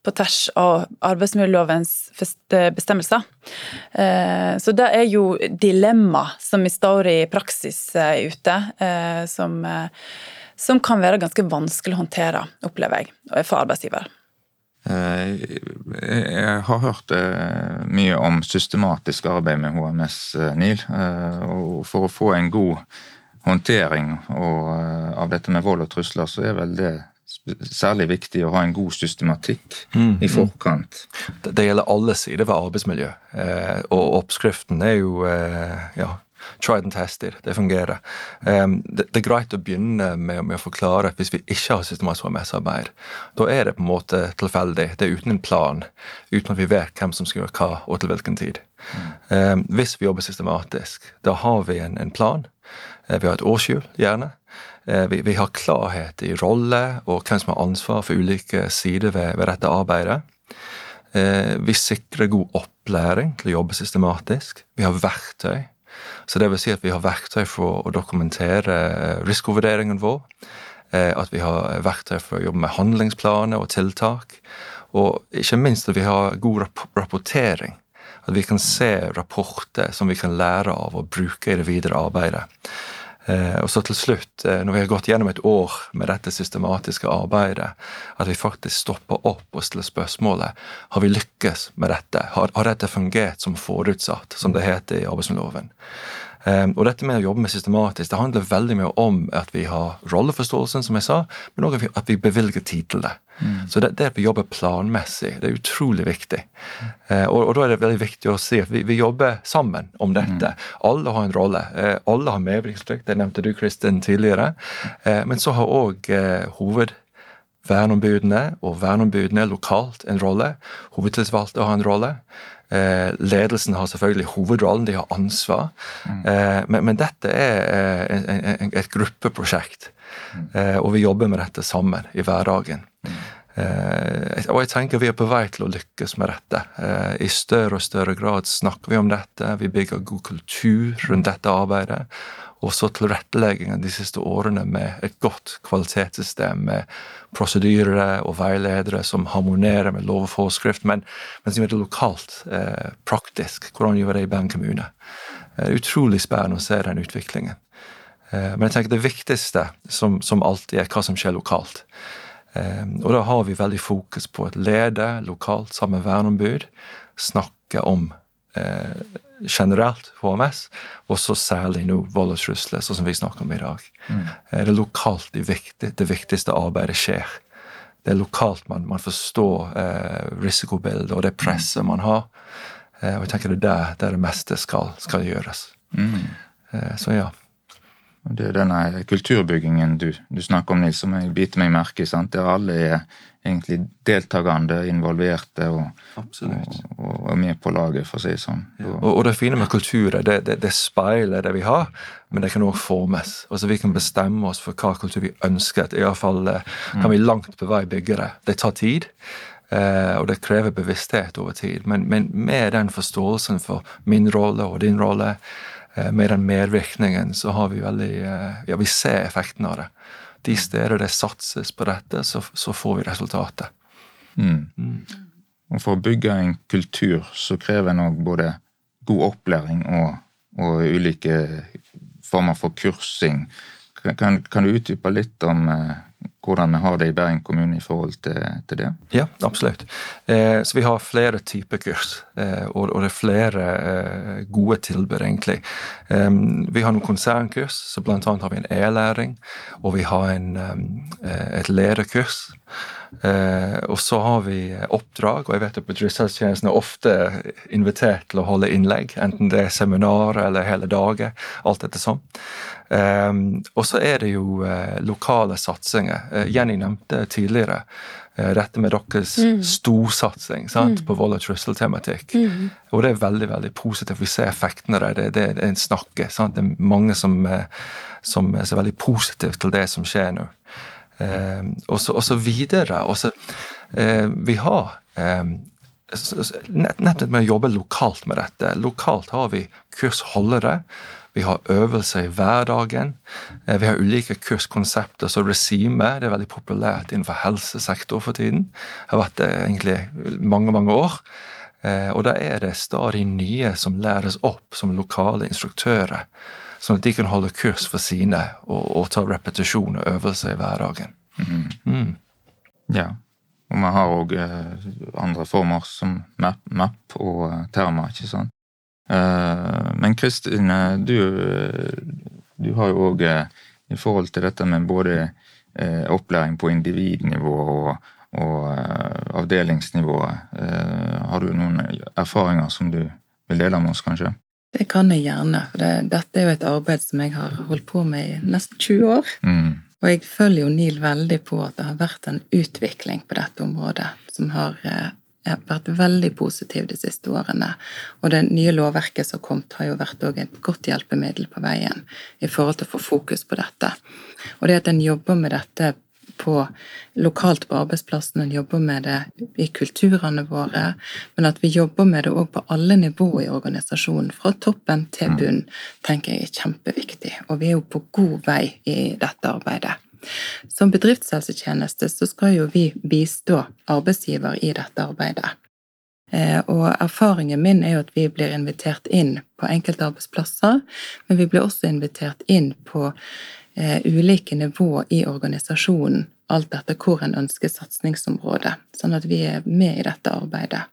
på 0.03 0.11
tvers 0.11 0.49
av 0.59 0.85
arbeidsmiljølovens 0.99 1.93
bestemmelser. 2.75 3.23
Eh, 3.91 4.57
så 4.59 4.73
det 4.75 4.89
er 4.91 5.05
jo 5.07 5.37
dilemma 5.49 6.25
som 6.43 6.63
vi 6.65 6.71
står 6.73 7.07
i 7.07 7.19
praksis 7.31 7.95
eh, 7.95 8.27
ute, 8.27 8.57
eh, 8.83 9.23
som, 9.31 9.61
som 10.59 10.81
kan 10.83 11.03
være 11.03 11.21
ganske 11.23 11.47
vanskelig 11.47 11.95
å 11.95 12.01
håndtere, 12.03 12.43
opplever 12.67 13.03
jeg, 13.03 13.15
for 13.47 13.63
arbeidsgiver. 13.63 14.11
Jeg 14.83 16.55
har 16.67 16.79
hørt 16.83 17.11
mye 17.87 18.17
om 18.19 18.41
systematisk 18.43 19.29
arbeid 19.31 19.61
med 19.61 19.77
HMS, 19.77 20.17
NIL. 20.59 20.81
Og 21.47 21.85
for 21.87 22.03
å 22.03 22.11
få 22.11 22.33
en 22.35 22.49
god 22.51 22.81
håndtering 23.47 24.11
av 24.27 25.31
dette 25.31 25.55
med 25.55 25.63
vold 25.63 25.85
og 25.85 25.93
trusler, 25.93 26.27
så 26.27 26.43
er 26.49 26.59
vel 26.59 26.75
det 26.75 26.91
særlig 27.71 28.09
viktig 28.11 28.43
å 28.45 28.51
ha 28.53 28.63
en 28.63 28.75
god 28.75 28.93
systematikk 28.95 29.77
mm, 29.95 30.17
i 30.23 30.29
forkant. 30.31 31.05
Det, 31.43 31.53
det, 31.55 31.67
gjelder 31.67 31.89
alle 31.91 32.15
sider 32.19 32.47
ved 32.47 32.55
arbeidsmiljø. 32.55 33.09
Eh, 33.43 33.79
og 33.95 34.19
oppskriften 34.19 34.83
er 34.85 34.97
jo 34.99 35.23
eh, 35.27 35.87
ja, 35.99 36.09
tried 36.65 36.83
and 36.83 36.93
tested. 36.93 37.33
Det 37.43 37.55
fungerer. 37.55 37.99
Um, 38.39 38.81
det, 38.85 39.07
det, 39.11 39.21
er 39.21 39.27
greit 39.27 39.55
å 39.55 39.59
begynne 39.61 40.13
med, 40.17 40.43
med, 40.45 40.57
å 40.57 40.63
forklare 40.63 41.11
at 41.11 41.19
hvis 41.19 41.33
vi 41.33 41.41
ikke 41.45 41.79
har 41.79 41.87
systematisk 41.87 42.27
HMS-arbeid, 42.27 42.91
da 43.39 43.49
er 43.51 43.67
det 43.67 43.77
på 43.77 43.85
en 43.85 43.91
måte 43.91 44.21
tilfeldig. 44.39 44.89
Det 44.99 45.07
er 45.07 45.17
uten 45.17 45.35
en 45.35 45.41
plan, 45.43 45.83
uten 46.31 46.55
at 46.55 46.59
vi 46.59 46.69
vet 46.71 46.99
hvem 46.99 47.15
som 47.15 47.29
skal 47.29 47.43
gjøre 47.43 47.57
hva 47.59 47.81
og 47.87 48.01
til 48.01 48.13
hvilken 48.13 48.39
tid. 48.39 48.61
Um, 49.29 49.65
hvis 49.71 49.97
vi 49.99 50.07
jobber 50.09 50.25
systematisk, 50.25 51.11
da 51.25 51.35
har 51.43 51.67
vi 51.69 51.79
en, 51.83 51.97
en 52.01 52.11
plan. 52.11 52.47
Vi 53.09 53.27
har 53.27 53.35
et 53.35 53.45
årshjul, 53.45 53.83
gjerne. 53.99 54.31
Vi, 54.85 55.21
vi, 55.23 55.33
har 55.37 55.53
klarhet 55.55 56.19
i 56.27 56.33
rolle 56.35 56.99
og 57.07 57.23
hvem 57.23 57.39
som 57.39 57.53
har 57.53 57.61
ansvar 57.63 58.01
for 58.03 58.19
ulike 58.19 58.65
sider 58.73 59.13
ved, 59.15 59.37
ved 59.39 59.47
dette 59.47 59.69
arbeidet. 59.71 60.17
Vi 61.63 61.75
sikrer 61.77 62.27
god 62.27 62.57
opplæring 62.57 63.35
til 63.39 63.51
å 63.51 63.55
jobbe 63.59 63.77
systematisk. 63.77 64.65
Vi 64.75 64.83
har 64.83 64.97
verktøy. 64.97 65.69
Så 66.27 66.41
det 66.41 66.49
vil 66.51 66.61
si 66.61 66.73
at 66.73 66.83
vi 66.83 66.91
har 66.91 67.03
verktøy 67.03 67.45
for 67.47 67.83
å 67.83 67.93
dokumentere 67.93 69.21
risikovurderingen 69.27 70.01
vår. 70.03 70.21
At 70.93 71.31
vi 71.33 71.41
har 71.41 71.79
verktøy 71.85 72.19
for 72.21 72.39
å 72.39 72.47
jobbe 72.47 72.63
med 72.65 72.75
handlingsplaner 72.77 73.61
og 73.61 73.71
tiltak. 73.73 74.37
Og 74.93 75.23
ikke 75.33 75.59
minst 75.61 75.89
at 75.89 75.97
vi 75.97 76.05
har 76.05 76.37
god 76.41 76.67
rapportering. 76.97 77.77
At 78.23 78.35
vi 78.37 78.43
kan 78.45 78.61
se 78.61 78.91
rapporter 79.17 79.91
som 79.91 80.11
vi 80.11 80.17
kan 80.17 80.37
lære 80.39 80.73
av 80.73 80.95
og 80.95 81.09
bruke 81.11 81.51
i 81.51 81.57
det 81.59 81.67
videre 81.67 81.99
arbeidet. 81.99 82.45
Eh, 83.25 83.55
og 83.63 83.69
så 83.71 83.81
til 83.85 83.95
slutt, 83.95 84.45
eh, 84.45 84.63
når 84.65 84.73
vi 84.73 84.79
har 84.81 84.89
gått 84.91 85.07
gjennom 85.07 85.29
et 85.31 85.39
år 85.47 85.71
med 85.95 86.09
dette 86.11 86.31
systematiske 86.31 87.07
arbeidet, 87.07 87.69
at 88.19 88.27
vi 88.27 88.35
faktisk 88.35 88.75
stopper 88.75 89.23
opp 89.23 89.47
og 89.55 89.63
stiller 89.63 89.87
spørsmålet 89.87 90.59
har 90.95 91.03
vi 91.03 91.11
lykkes 91.11 91.69
med 91.79 91.93
dette. 91.93 92.25
Har, 92.35 92.51
har 92.55 92.67
dette 92.67 92.91
fungert 92.91 93.41
som 93.41 93.55
forutsatt, 93.55 94.35
som 94.35 94.55
det 94.55 94.65
heter 94.67 94.99
i 94.99 95.07
arbeidsmiljøloven? 95.07 95.71
Um, 96.43 96.73
og 96.75 96.83
dette 96.89 97.07
med 97.07 97.21
å 97.21 97.29
jobbe 97.29 97.45
med 97.45 97.53
systematisk 97.53 98.11
det 98.11 98.19
handler 98.19 98.47
veldig 98.49 98.75
mye 98.81 98.89
om 98.99 99.19
at 99.35 99.53
vi 99.55 99.63
har 99.69 100.01
rolleforståelsen, 100.11 100.83
som 100.83 100.97
jeg 100.99 101.05
sa, 101.05 101.19
men 101.55 101.67
også 101.69 101.91
at 101.95 102.09
vi 102.11 102.17
bevilger 102.19 102.65
tid 102.67 102.89
til 102.91 103.03
det. 103.05 103.13
Mm. 103.39 103.61
Så 103.71 103.79
det, 103.79 103.93
det, 103.97 104.09
at 104.11 104.17
vi 104.19 104.25
jobber 104.25 104.45
planmessig, 104.51 105.37
det 105.41 105.49
er 105.49 105.55
utrolig 105.57 106.07
viktig. 106.07 106.41
Uh, 107.09 107.27
og, 107.29 107.39
og, 107.39 107.53
da 107.55 107.65
er 107.65 107.73
det 107.73 107.79
veldig 107.85 108.01
viktig 108.01 108.33
å 108.33 108.39
si 108.41 108.59
at 108.63 108.73
vi, 108.73 108.83
vi 108.87 108.99
jobber 108.99 109.39
sammen 109.47 109.87
om 110.03 110.15
dette. 110.17 110.51
Mm. 110.51 110.65
Alle 110.89 111.15
har 111.15 111.29
en 111.29 111.37
rolle. 111.37 111.63
Eh, 111.79 111.95
alle 112.11 112.35
har 112.35 112.43
medvirkningsplikt, 112.43 113.07
det 113.07 113.17
nevnte 113.21 113.45
du, 113.45 113.53
Kristin, 113.57 114.01
tidligere. 114.03 114.51
Eh, 115.07 115.23
men 115.29 115.39
så 115.39 115.55
har 115.55 115.71
òg 115.71 116.11
hoved 116.59 116.93
verneombudene 117.67 118.41
og 118.61 118.81
verneombudene 118.81 119.45
lokalt 119.47 120.03
en 120.09 120.19
rolle. 120.21 120.53
Hovedtillitsvalgte 120.97 121.63
har 121.63 121.77
en 121.77 121.85
rolle. 121.85 122.15
Eh, 122.73 123.13
ledelsen 123.19 123.75
har 123.77 123.85
selvfølgelig 123.91 124.31
hovedrollen, 124.33 124.85
de 124.85 124.95
har 124.97 125.05
ansvar. 125.13 125.69
Mm. 126.05 126.25
Eh, 126.25 126.63
men, 126.67 126.85
men, 126.89 126.97
dette 126.97 127.29
er 127.29 128.09
eh, 128.09 128.65
et 128.71 128.89
gruppeprosjekt, 128.89 129.91
mm. 130.33 130.49
og 130.81 130.93
vi 130.95 131.03
jobber 131.03 131.29
med 131.29 131.41
dette 131.43 131.65
sammen 131.65 132.09
i 132.13 132.25
hverdagen. 132.25 132.85
Mm. 133.05 133.21
Og 134.49 134.63
jeg 134.63 134.69
tenker 134.71 134.97
vi 134.97 135.11
er 135.11 135.17
på 135.17 135.27
vei 135.29 135.43
til 135.53 135.67
å 135.67 135.69
lykkes 135.69 136.15
med 136.17 136.31
dette. 136.31 136.61
I 137.21 137.27
større 137.29 137.77
og 137.77 137.83
større 137.85 138.15
grad 138.17 138.49
snakker 138.49 138.89
vi 138.89 138.97
om 138.97 139.11
dette. 139.11 139.51
Vi 139.61 139.69
bygger 139.69 140.01
god 140.01 140.23
kultur 140.25 141.05
rundt 141.05 141.29
dette 141.29 141.53
arbeidet 141.53 141.99
og 142.63 142.71
så 142.75 142.87
tilretteleggingen 142.95 143.81
de 143.83 143.91
siste 143.91 144.21
årene 144.23 144.63
med 144.65 145.03
et 145.03 145.17
godt 145.23 145.57
kvalitetssystem 145.67 146.63
med 146.69 146.89
prosedyrer 147.35 148.23
og 148.23 148.37
veiledere 148.39 149.03
som 149.03 149.27
harmonerer 149.33 149.91
med 149.91 150.07
lov 150.07 150.27
og 150.27 150.31
forskrift, 150.31 150.85
men, 150.87 151.03
men 151.43 151.55
som 151.55 151.65
er 151.65 151.73
det 151.73 151.81
lokalt, 151.81 152.39
eh, 152.47 152.93
praktisk. 153.09 153.71
Hvordan 153.75 153.99
gjør 153.99 154.15
det 154.15 154.23
i 154.25 154.31
Bergen 154.31 154.51
kommune? 154.53 154.87
Det 155.57 155.67
er 155.67 155.77
utrolig 155.77 156.21
spennende 156.23 156.61
å 156.61 156.63
se 156.63 156.79
den 156.87 157.03
utviklingen. 157.03 157.59
Eh, 158.31 158.53
men 158.55 158.67
jeg 158.67 158.77
tenker 158.77 158.95
det 158.95 159.03
viktigste, 159.03 159.67
som, 159.89 160.21
som, 160.25 160.45
alltid, 160.45 160.79
er 160.81 160.91
hva 160.91 161.03
som 161.05 161.17
skjer 161.19 161.35
lokalt. 161.35 161.83
Eh, 162.57 162.85
og 163.03 163.11
da 163.15 163.25
har 163.27 163.45
vi 163.49 163.59
veldig 163.59 163.81
fokus 163.81 164.29
på 164.29 164.47
et 164.49 164.57
lede 164.57 165.09
lokalt 165.27 165.75
sammen 165.75 165.99
med 165.99 166.07
verneombud, 166.07 166.67
snakke 167.19 167.83
om 167.85 168.11
eh, 168.57 169.03
generelt 169.49 170.11
HMS, 170.21 170.67
og 171.11 171.19
så 171.19 171.35
særlig 171.37 171.85
nå 171.87 171.99
vold 172.13 172.35
og 172.35 172.41
trusler, 172.41 172.83
sånn 172.83 172.99
som 172.99 173.07
vi 173.07 173.15
snakker 173.17 173.45
om 173.45 173.53
i 173.53 173.61
dag. 173.61 173.83
Mm. 174.07 174.23
Det 174.51 174.61
er 174.61 174.71
lokalt 174.73 175.31
det, 175.35 175.45
viktig, 175.49 175.93
det, 175.99 176.07
viktigste 176.09 176.55
arbeidet 176.55 176.97
skjer. 176.99 177.37
Det 178.03 178.13
er 178.13 178.19
lokalt 178.19 178.67
man, 178.71 178.87
man 178.87 179.01
forstår 179.01 179.77
eh, 179.79 180.31
risikobildet 180.43 181.13
og 181.15 181.23
det 181.25 181.35
presset 181.39 181.85
man 181.87 182.03
har. 182.03 182.25
Eh, 183.01 183.15
og 183.15 183.25
jeg 183.25 183.33
tenker 183.35 183.53
det 183.53 183.61
er 183.61 183.67
der, 183.67 183.95
der 184.01 184.17
det 184.17 184.23
meste 184.23 184.59
skal, 184.59 184.91
skal 185.03 185.25
gjøres. 185.27 185.69
Mm. 185.95 186.27
Eh, 186.73 186.93
så 186.99 187.15
ja. 187.15 187.29
Det 188.23 188.47
er 188.47 188.55
denne 188.55 189.03
kulturbyggingen 189.03 189.97
du, 189.99 190.09
du 190.31 190.41
snakker 190.41 190.75
om, 190.75 190.83
Nils, 190.85 191.01
som 191.03 191.13
jeg 191.17 191.33
biter 191.35 191.59
meg 191.59 191.73
merke 191.75 192.05
i. 192.05 192.09
Der 192.31 192.47
alle 192.47 192.75
er 192.79 193.01
egentlig 193.43 193.81
deltakende, 194.07 194.77
involverte 194.87 195.67
og, 195.67 195.89
og, 196.15 196.85
og, 196.97 197.33
med 197.37 197.59
på 197.59 197.73
laget, 197.75 198.07
for 198.07 198.21
å 198.21 198.23
si 198.23 198.31
det 198.31 198.39
sånn. 198.39 198.63
Ja. 198.79 198.93
Og, 199.01 199.09
og, 199.09 199.21
det 199.27 199.35
fine 199.35 199.59
med 199.59 199.67
kultur 199.71 200.15
det, 200.15 200.37
det, 200.47 200.55
det 200.63 200.71
speiler 200.75 201.43
det 201.43 201.51
vi 201.57 201.65
har, 201.67 201.89
men 202.31 202.45
det 202.45 202.53
kan 202.53 202.63
òg 202.63 202.77
formes. 202.79 203.41
Altså 203.51 203.67
Vi 203.67 203.81
kan 203.81 203.95
bestemme 203.95 204.47
oss 204.47 204.63
for 204.63 204.77
hva 204.79 204.95
kultur 204.99 205.25
vi 205.25 205.33
ønsker. 205.43 205.91
Iallfall 205.99 206.47
eh, 206.47 206.77
kan 206.93 207.11
vi 207.11 207.19
langt 207.19 207.57
på 207.59 207.67
vei 207.67 207.83
bygge 207.89 208.21
det. 208.21 208.29
Det 208.47 208.61
tar 208.63 208.77
tid. 208.79 209.11
Eh, 209.73 210.15
og 210.19 210.27
det 210.29 210.41
krever 210.45 210.71
bevissthet 210.75 211.37
over 211.41 211.55
tid. 211.57 211.87
Men, 211.89 212.07
men 212.09 212.29
med 212.31 212.71
den 212.75 212.91
forståelsen 212.93 213.59
for 213.63 213.83
min 214.05 214.31
rolle 214.31 214.63
og 214.63 214.81
din 214.83 214.99
rolle, 215.01 215.35
med 215.95 216.29
den 216.29 216.45
medvirkningen 216.45 217.33
så 217.37 217.51
har 217.53 217.69
vi 217.69 217.83
veldig 217.83 218.13
eh, 218.25 218.63
Ja, 218.67 218.77
vi 218.77 218.85
ser 218.89 219.21
effekten 219.27 219.65
av 219.69 219.77
det. 219.77 219.87
De 220.41 220.55
steder 220.57 220.97
det 220.97 221.11
satses 221.13 221.71
på 221.71 221.85
dette, 221.87 222.23
så, 222.23 222.41
så 222.53 222.73
får 222.73 222.95
vi 222.97 223.05
resultatet. 223.07 223.69
Mm. 224.35 224.65
Mm. 224.77 225.05
Og 225.73 225.81
For 225.81 225.95
å 225.95 226.03
bygge 226.03 226.33
en 226.33 226.57
kultur 226.69 227.23
så 227.37 227.57
krever 227.61 227.93
en 227.93 228.03
òg 228.07 228.19
både 228.25 228.49
god 229.07 229.23
opplæring 229.29 229.85
og, 229.85 230.17
og, 230.59 230.81
ulike 230.83 231.37
former 232.23 232.57
for 232.57 232.73
kursing. 232.75 233.45
Kan, 234.17 234.41
kan 234.51 234.65
du 234.65 234.73
utdype 234.73 235.11
litt 235.13 235.45
om 235.47 235.67
eh, 235.71 235.95
hvordan 236.43 236.75
vi 236.75 236.81
har 236.83 236.97
det 236.97 237.07
i 237.07 237.15
Bergen 237.15 237.41
kommune 237.43 237.77
i 237.77 237.83
forhold 237.83 238.17
til, 238.25 238.39
til 238.67 238.79
det? 238.79 238.89
Ja, 239.15 239.27
absolutt. 239.41 239.85
Eh, 240.25 240.61
så 240.63 240.77
vi 240.77 240.85
har 240.85 240.99
flere 240.99 241.39
typer 241.39 241.77
kurs, 241.77 242.23
eh, 242.37 242.65
og, 242.67 242.89
og, 242.89 242.99
det 243.01 243.09
er 243.09 243.15
flere 243.15 243.67
eh, 243.77 244.41
gode 244.51 244.79
tilbud, 244.89 245.21
egentlig. 245.21 245.61
vi 246.73 246.81
har 246.83 246.91
noen 246.93 247.05
konsernkurs, 247.05 247.73
så 247.73 248.03
annet 248.05 248.43
har 248.43 248.51
vi 248.51 248.59
en 248.61 248.69
e-læring, 248.69 249.37
og 249.81 249.95
vi 249.95 250.03
har 250.03 250.29
en, 250.31 250.55
eh, 251.23 251.59
et 251.59 251.69
lederkurs. 251.69 252.51
Eh, 253.21 253.77
og 253.89 253.99
så 253.99 254.19
har 254.19 254.41
vi 254.47 254.59
oppdrag, 254.89 255.47
og 255.47 255.55
jeg 255.55 255.61
vet 255.61 255.77
at 255.79 255.87
bedriftshelsetjenesten 255.87 256.69
er 256.69 256.77
ofte 256.77 257.13
invitert 257.69 258.25
til 258.31 258.41
å 258.41 258.47
holde 258.47 258.71
innlegg, 258.73 259.13
enten 259.21 259.51
det 259.53 259.67
er 259.67 259.73
seminar 259.73 260.39
eller 260.41 260.67
hele 260.67 260.89
dager, 260.89 261.35
alt 261.63 261.85
etter 261.85 262.01
sånn. 262.01 262.23
Um, 262.93 263.63
og 263.73 263.85
så 263.89 263.97
er 264.05 264.19
det 264.21 264.33
jo 264.33 264.59
uh, 264.61 264.99
lokale 265.01 265.57
satsinger. 265.57 266.27
Uh, 266.33 266.43
Jenny 266.51 266.75
nevnte 266.77 267.23
tidligere 267.31 267.79
uh, 268.37 268.51
dette 268.53 268.81
med 268.83 268.93
deres 268.93 269.37
mm. 269.39 269.63
storsatsing 269.65 270.69
sant, 270.69 271.01
mm. 271.01 271.07
på 271.07 271.15
vold 271.17 271.37
og 271.39 271.41
trusseltematikk. 271.41 272.35
Mm. 272.37 272.67
Og 272.93 273.03
det 273.03 273.13
er 273.13 273.23
veldig 273.23 273.49
veldig 273.49 273.71
positivt. 273.79 274.21
Vi 274.21 274.29
ser 274.29 274.51
effektene 274.51 275.01
av 275.01 275.15
det. 275.17 275.31
Det, 275.33 275.47
er 275.55 275.63
en 275.65 275.79
snakke. 275.79 276.29
Sant? 276.29 276.59
Det 276.59 276.61
er 276.61 276.85
mange 276.93 277.17
som, 277.17 277.39
som 278.21 278.53
ser 278.61 278.81
veldig 278.81 278.95
positivt 279.01 279.61
til 279.63 279.73
det 279.73 279.87
som 279.89 280.05
skjer 280.05 280.35
nå. 280.37 280.47
Um, 281.17 281.73
og, 281.87 281.97
så, 282.01 282.13
og 282.13 282.23
så 282.25 282.37
videre. 282.37 283.03
Og 283.09 283.17
så, 283.17 283.31
vi 283.93 284.57
har 284.57 284.99
um, 285.17 285.55
Nettopp 286.13 287.31
med 287.31 287.41
å 287.41 287.55
jobbe 287.55 287.71
lokalt 287.73 288.27
med 288.29 288.37
dette. 288.37 288.75
Lokalt 288.77 289.31
har 289.33 289.47
vi 289.49 289.63
kursholdere 289.97 290.83
vi 291.33 291.41
har 291.41 291.61
øvelser 291.69 292.27
i 292.27 292.27
hverdagen. 292.27 293.15
Eh, 293.67 293.79
vi 293.81 293.85
har 293.85 293.97
ulike 293.97 294.35
kurskonsepter. 294.35 295.27
Så 295.27 295.41
regime 295.41 296.19
det 296.19 296.27
er 296.29 296.35
veldig 296.35 296.49
populært 296.51 297.11
innenfor 297.11 297.39
helsesektor 297.43 298.19
for 298.19 298.37
tiden. 298.37 298.69
Det 298.73 299.15
har 299.15 299.23
vært 299.23 299.37
det 299.37 299.49
egentlig 299.49 299.97
mange, 300.39 300.71
mange 300.71 300.93
år. 300.93 301.19
Eh, 301.83 302.11
og 302.13 302.23
da 302.23 302.35
er 302.39 302.59
det 302.59 302.75
stadig 302.77 303.25
nye 303.27 303.73
som 303.75 303.99
læres 304.01 304.37
opp 304.43 304.75
som 304.75 304.95
lokale 304.95 305.49
instruktører. 305.49 306.27
Sånn 306.79 306.99
at 306.99 307.03
de 307.03 307.13
kan 307.15 307.31
holde 307.31 307.51
kurs 307.55 307.87
for 307.87 307.97
sine 308.03 308.39
og, 308.67 308.87
og 308.95 309.09
ta 309.11 309.23
repetisjon 309.25 309.97
og 309.97 310.07
øvelser 310.07 310.53
i 310.53 310.59
hverdagen. 310.59 311.13
Mm. 311.39 311.67
Mm. 311.85 312.15
Ja. 312.93 313.09
Og 313.73 313.79
vi 313.79 313.91
har 313.97 314.11
òg 314.13 314.33
eh, 314.37 314.89
andre 315.17 315.45
former 315.49 315.85
som 315.87 316.19
MAP, 316.37 316.59
MAP 316.69 317.15
og 317.17 317.71
Terma, 317.73 318.09
ikke 318.11 318.29
sant? 318.29 318.53
Eh, 319.13 319.91
men 319.95 320.15
Kristin, 320.15 320.71
du, 320.97 321.17
du 322.55 322.73
har 322.73 322.89
jo 322.89 323.09
òg 323.11 323.21
eh, 323.27 323.45
i 323.93 323.97
forhold 323.99 324.31
til 324.33 324.47
dette 324.47 324.65
med 324.65 324.87
både 324.89 325.17
eh, 325.21 326.05
opplæring 326.09 326.57
på 326.57 326.71
individnivå 326.73 327.57
og, 327.75 328.13
og 328.41 328.63
avdelingsnivå, 329.43 330.17
har 331.29 331.43
du 331.43 331.51
noen 331.53 331.83
erfaringer 332.17 332.71
som 332.73 332.89
du 332.89 333.03
vil 333.03 333.61
dele 333.61 333.77
med 333.83 333.93
oss, 333.93 334.01
kanskje? 334.01 334.31
Det 334.73 334.87
kan 334.89 335.11
jeg 335.13 335.27
gjerne. 335.27 335.67
for 335.69 335.83
det, 335.83 335.91
Dette 336.09 336.39
er 336.39 336.47
jo 336.47 336.53
et 336.55 336.65
arbeid 336.65 337.03
som 337.03 337.21
jeg 337.21 337.35
har 337.35 337.59
holdt 337.67 337.85
på 337.91 338.01
med 338.07 338.31
i 338.31 338.39
nesten 338.55 338.79
20 338.81 339.11
år. 339.19 339.33
Mm. 339.45 339.67
Og 340.01 340.09
jeg 340.09 340.23
følger 340.25 340.63
jo 340.63 340.71
NIL 340.73 340.97
veldig 341.03 341.39
på 341.45 341.59
at 341.61 341.77
det 341.77 341.85
har 341.91 341.99
vært 341.99 342.31
en 342.31 342.41
utvikling 342.49 343.21
på 343.27 343.37
dette 343.37 343.63
området 343.63 344.09
som 344.33 344.49
har 344.55 344.81
har 345.51 345.63
vært 345.67 345.91
veldig 345.97 346.31
positiv 346.39 346.87
de 346.87 346.97
siste 346.97 347.31
årene. 347.33 347.73
Og 348.21 348.31
det 348.33 348.45
nye 348.49 348.73
lovverket 348.75 349.27
som 349.27 349.39
har 349.39 349.47
kommet, 349.47 349.75
har 349.79 349.91
jo 349.91 349.99
vært 349.99 350.23
et 350.31 350.61
godt 350.63 350.87
hjelpemiddel 350.87 351.49
på 351.51 351.63
veien 351.63 352.05
i 352.39 352.47
forhold 352.47 352.79
til 352.79 352.89
å 352.89 352.93
få 352.95 353.03
fokus 353.11 353.43
på 353.43 353.59
dette. 353.59 353.91
Og 354.61 354.67
det 354.69 354.81
at 354.81 354.89
en 354.91 355.03
jobber 355.03 355.39
med 355.39 355.55
dette 355.55 355.93
på, 356.37 356.67
lokalt 357.13 357.67
på 357.69 357.75
arbeidsplassen, 357.75 358.41
en 358.41 358.51
jobber 358.51 358.79
med 358.79 359.03
det 359.03 359.19
i 359.61 359.67
kulturene 359.67 360.45
våre, 360.49 360.93
men 361.35 361.45
at 361.45 361.59
vi 361.63 361.71
jobber 361.73 362.07
med 362.09 362.25
det 362.25 362.33
òg 362.33 362.49
på 362.55 362.63
alle 362.73 362.97
nivåer 362.99 363.45
i 363.45 363.51
organisasjonen, 363.53 364.31
fra 364.31 364.53
toppen 364.65 365.07
til 365.13 365.35
bunn, 365.39 365.61
tenker 366.07 366.33
jeg 366.33 366.47
er 366.47 366.55
kjempeviktig. 366.61 367.35
Og 367.49 367.61
vi 367.61 367.71
er 367.71 367.77
jo 367.77 367.85
på 367.85 368.05
god 368.11 368.39
vei 368.47 368.63
i 368.89 369.13
dette 369.19 369.51
arbeidet. 369.51 369.99
Som 370.71 370.91
bedriftshelsetjeneste 370.93 372.09
så 372.09 372.27
skal 372.29 372.55
jo 372.57 372.69
vi 372.73 372.89
bistå 373.03 373.63
arbeidsgiver 373.91 374.59
i 374.63 374.73
dette 374.75 375.03
arbeidet. 375.03 375.55
Eh, 376.33 376.59
og 376.67 376.87
erfaringen 376.97 377.61
min 377.61 377.83
er 377.83 377.97
jo 377.97 378.03
at 378.03 378.13
vi 378.15 378.25
blir 378.29 378.55
invitert 378.55 379.07
inn 379.07 379.35
på 379.59 379.69
enkelte 379.69 380.07
arbeidsplasser, 380.07 380.79
men 381.27 381.37
vi 381.37 381.45
blir 381.45 381.61
også 381.61 381.91
invitert 381.91 382.41
inn 382.47 382.71
på 382.89 383.11
eh, 383.75 383.99
ulike 384.05 384.57
nivå 384.57 385.03
i 385.13 385.25
organisasjonen, 385.29 386.25
alt 386.49 386.73
etter 386.73 386.97
hvor 386.97 387.21
en 387.23 387.37
ønsker 387.37 387.69
satsingsområde, 387.69 388.73
sånn 388.97 389.13
at 389.13 389.29
vi 389.29 389.43
er 389.45 389.61
med 389.65 390.01
i 390.01 390.07
dette 390.07 390.33
arbeidet. 390.33 390.87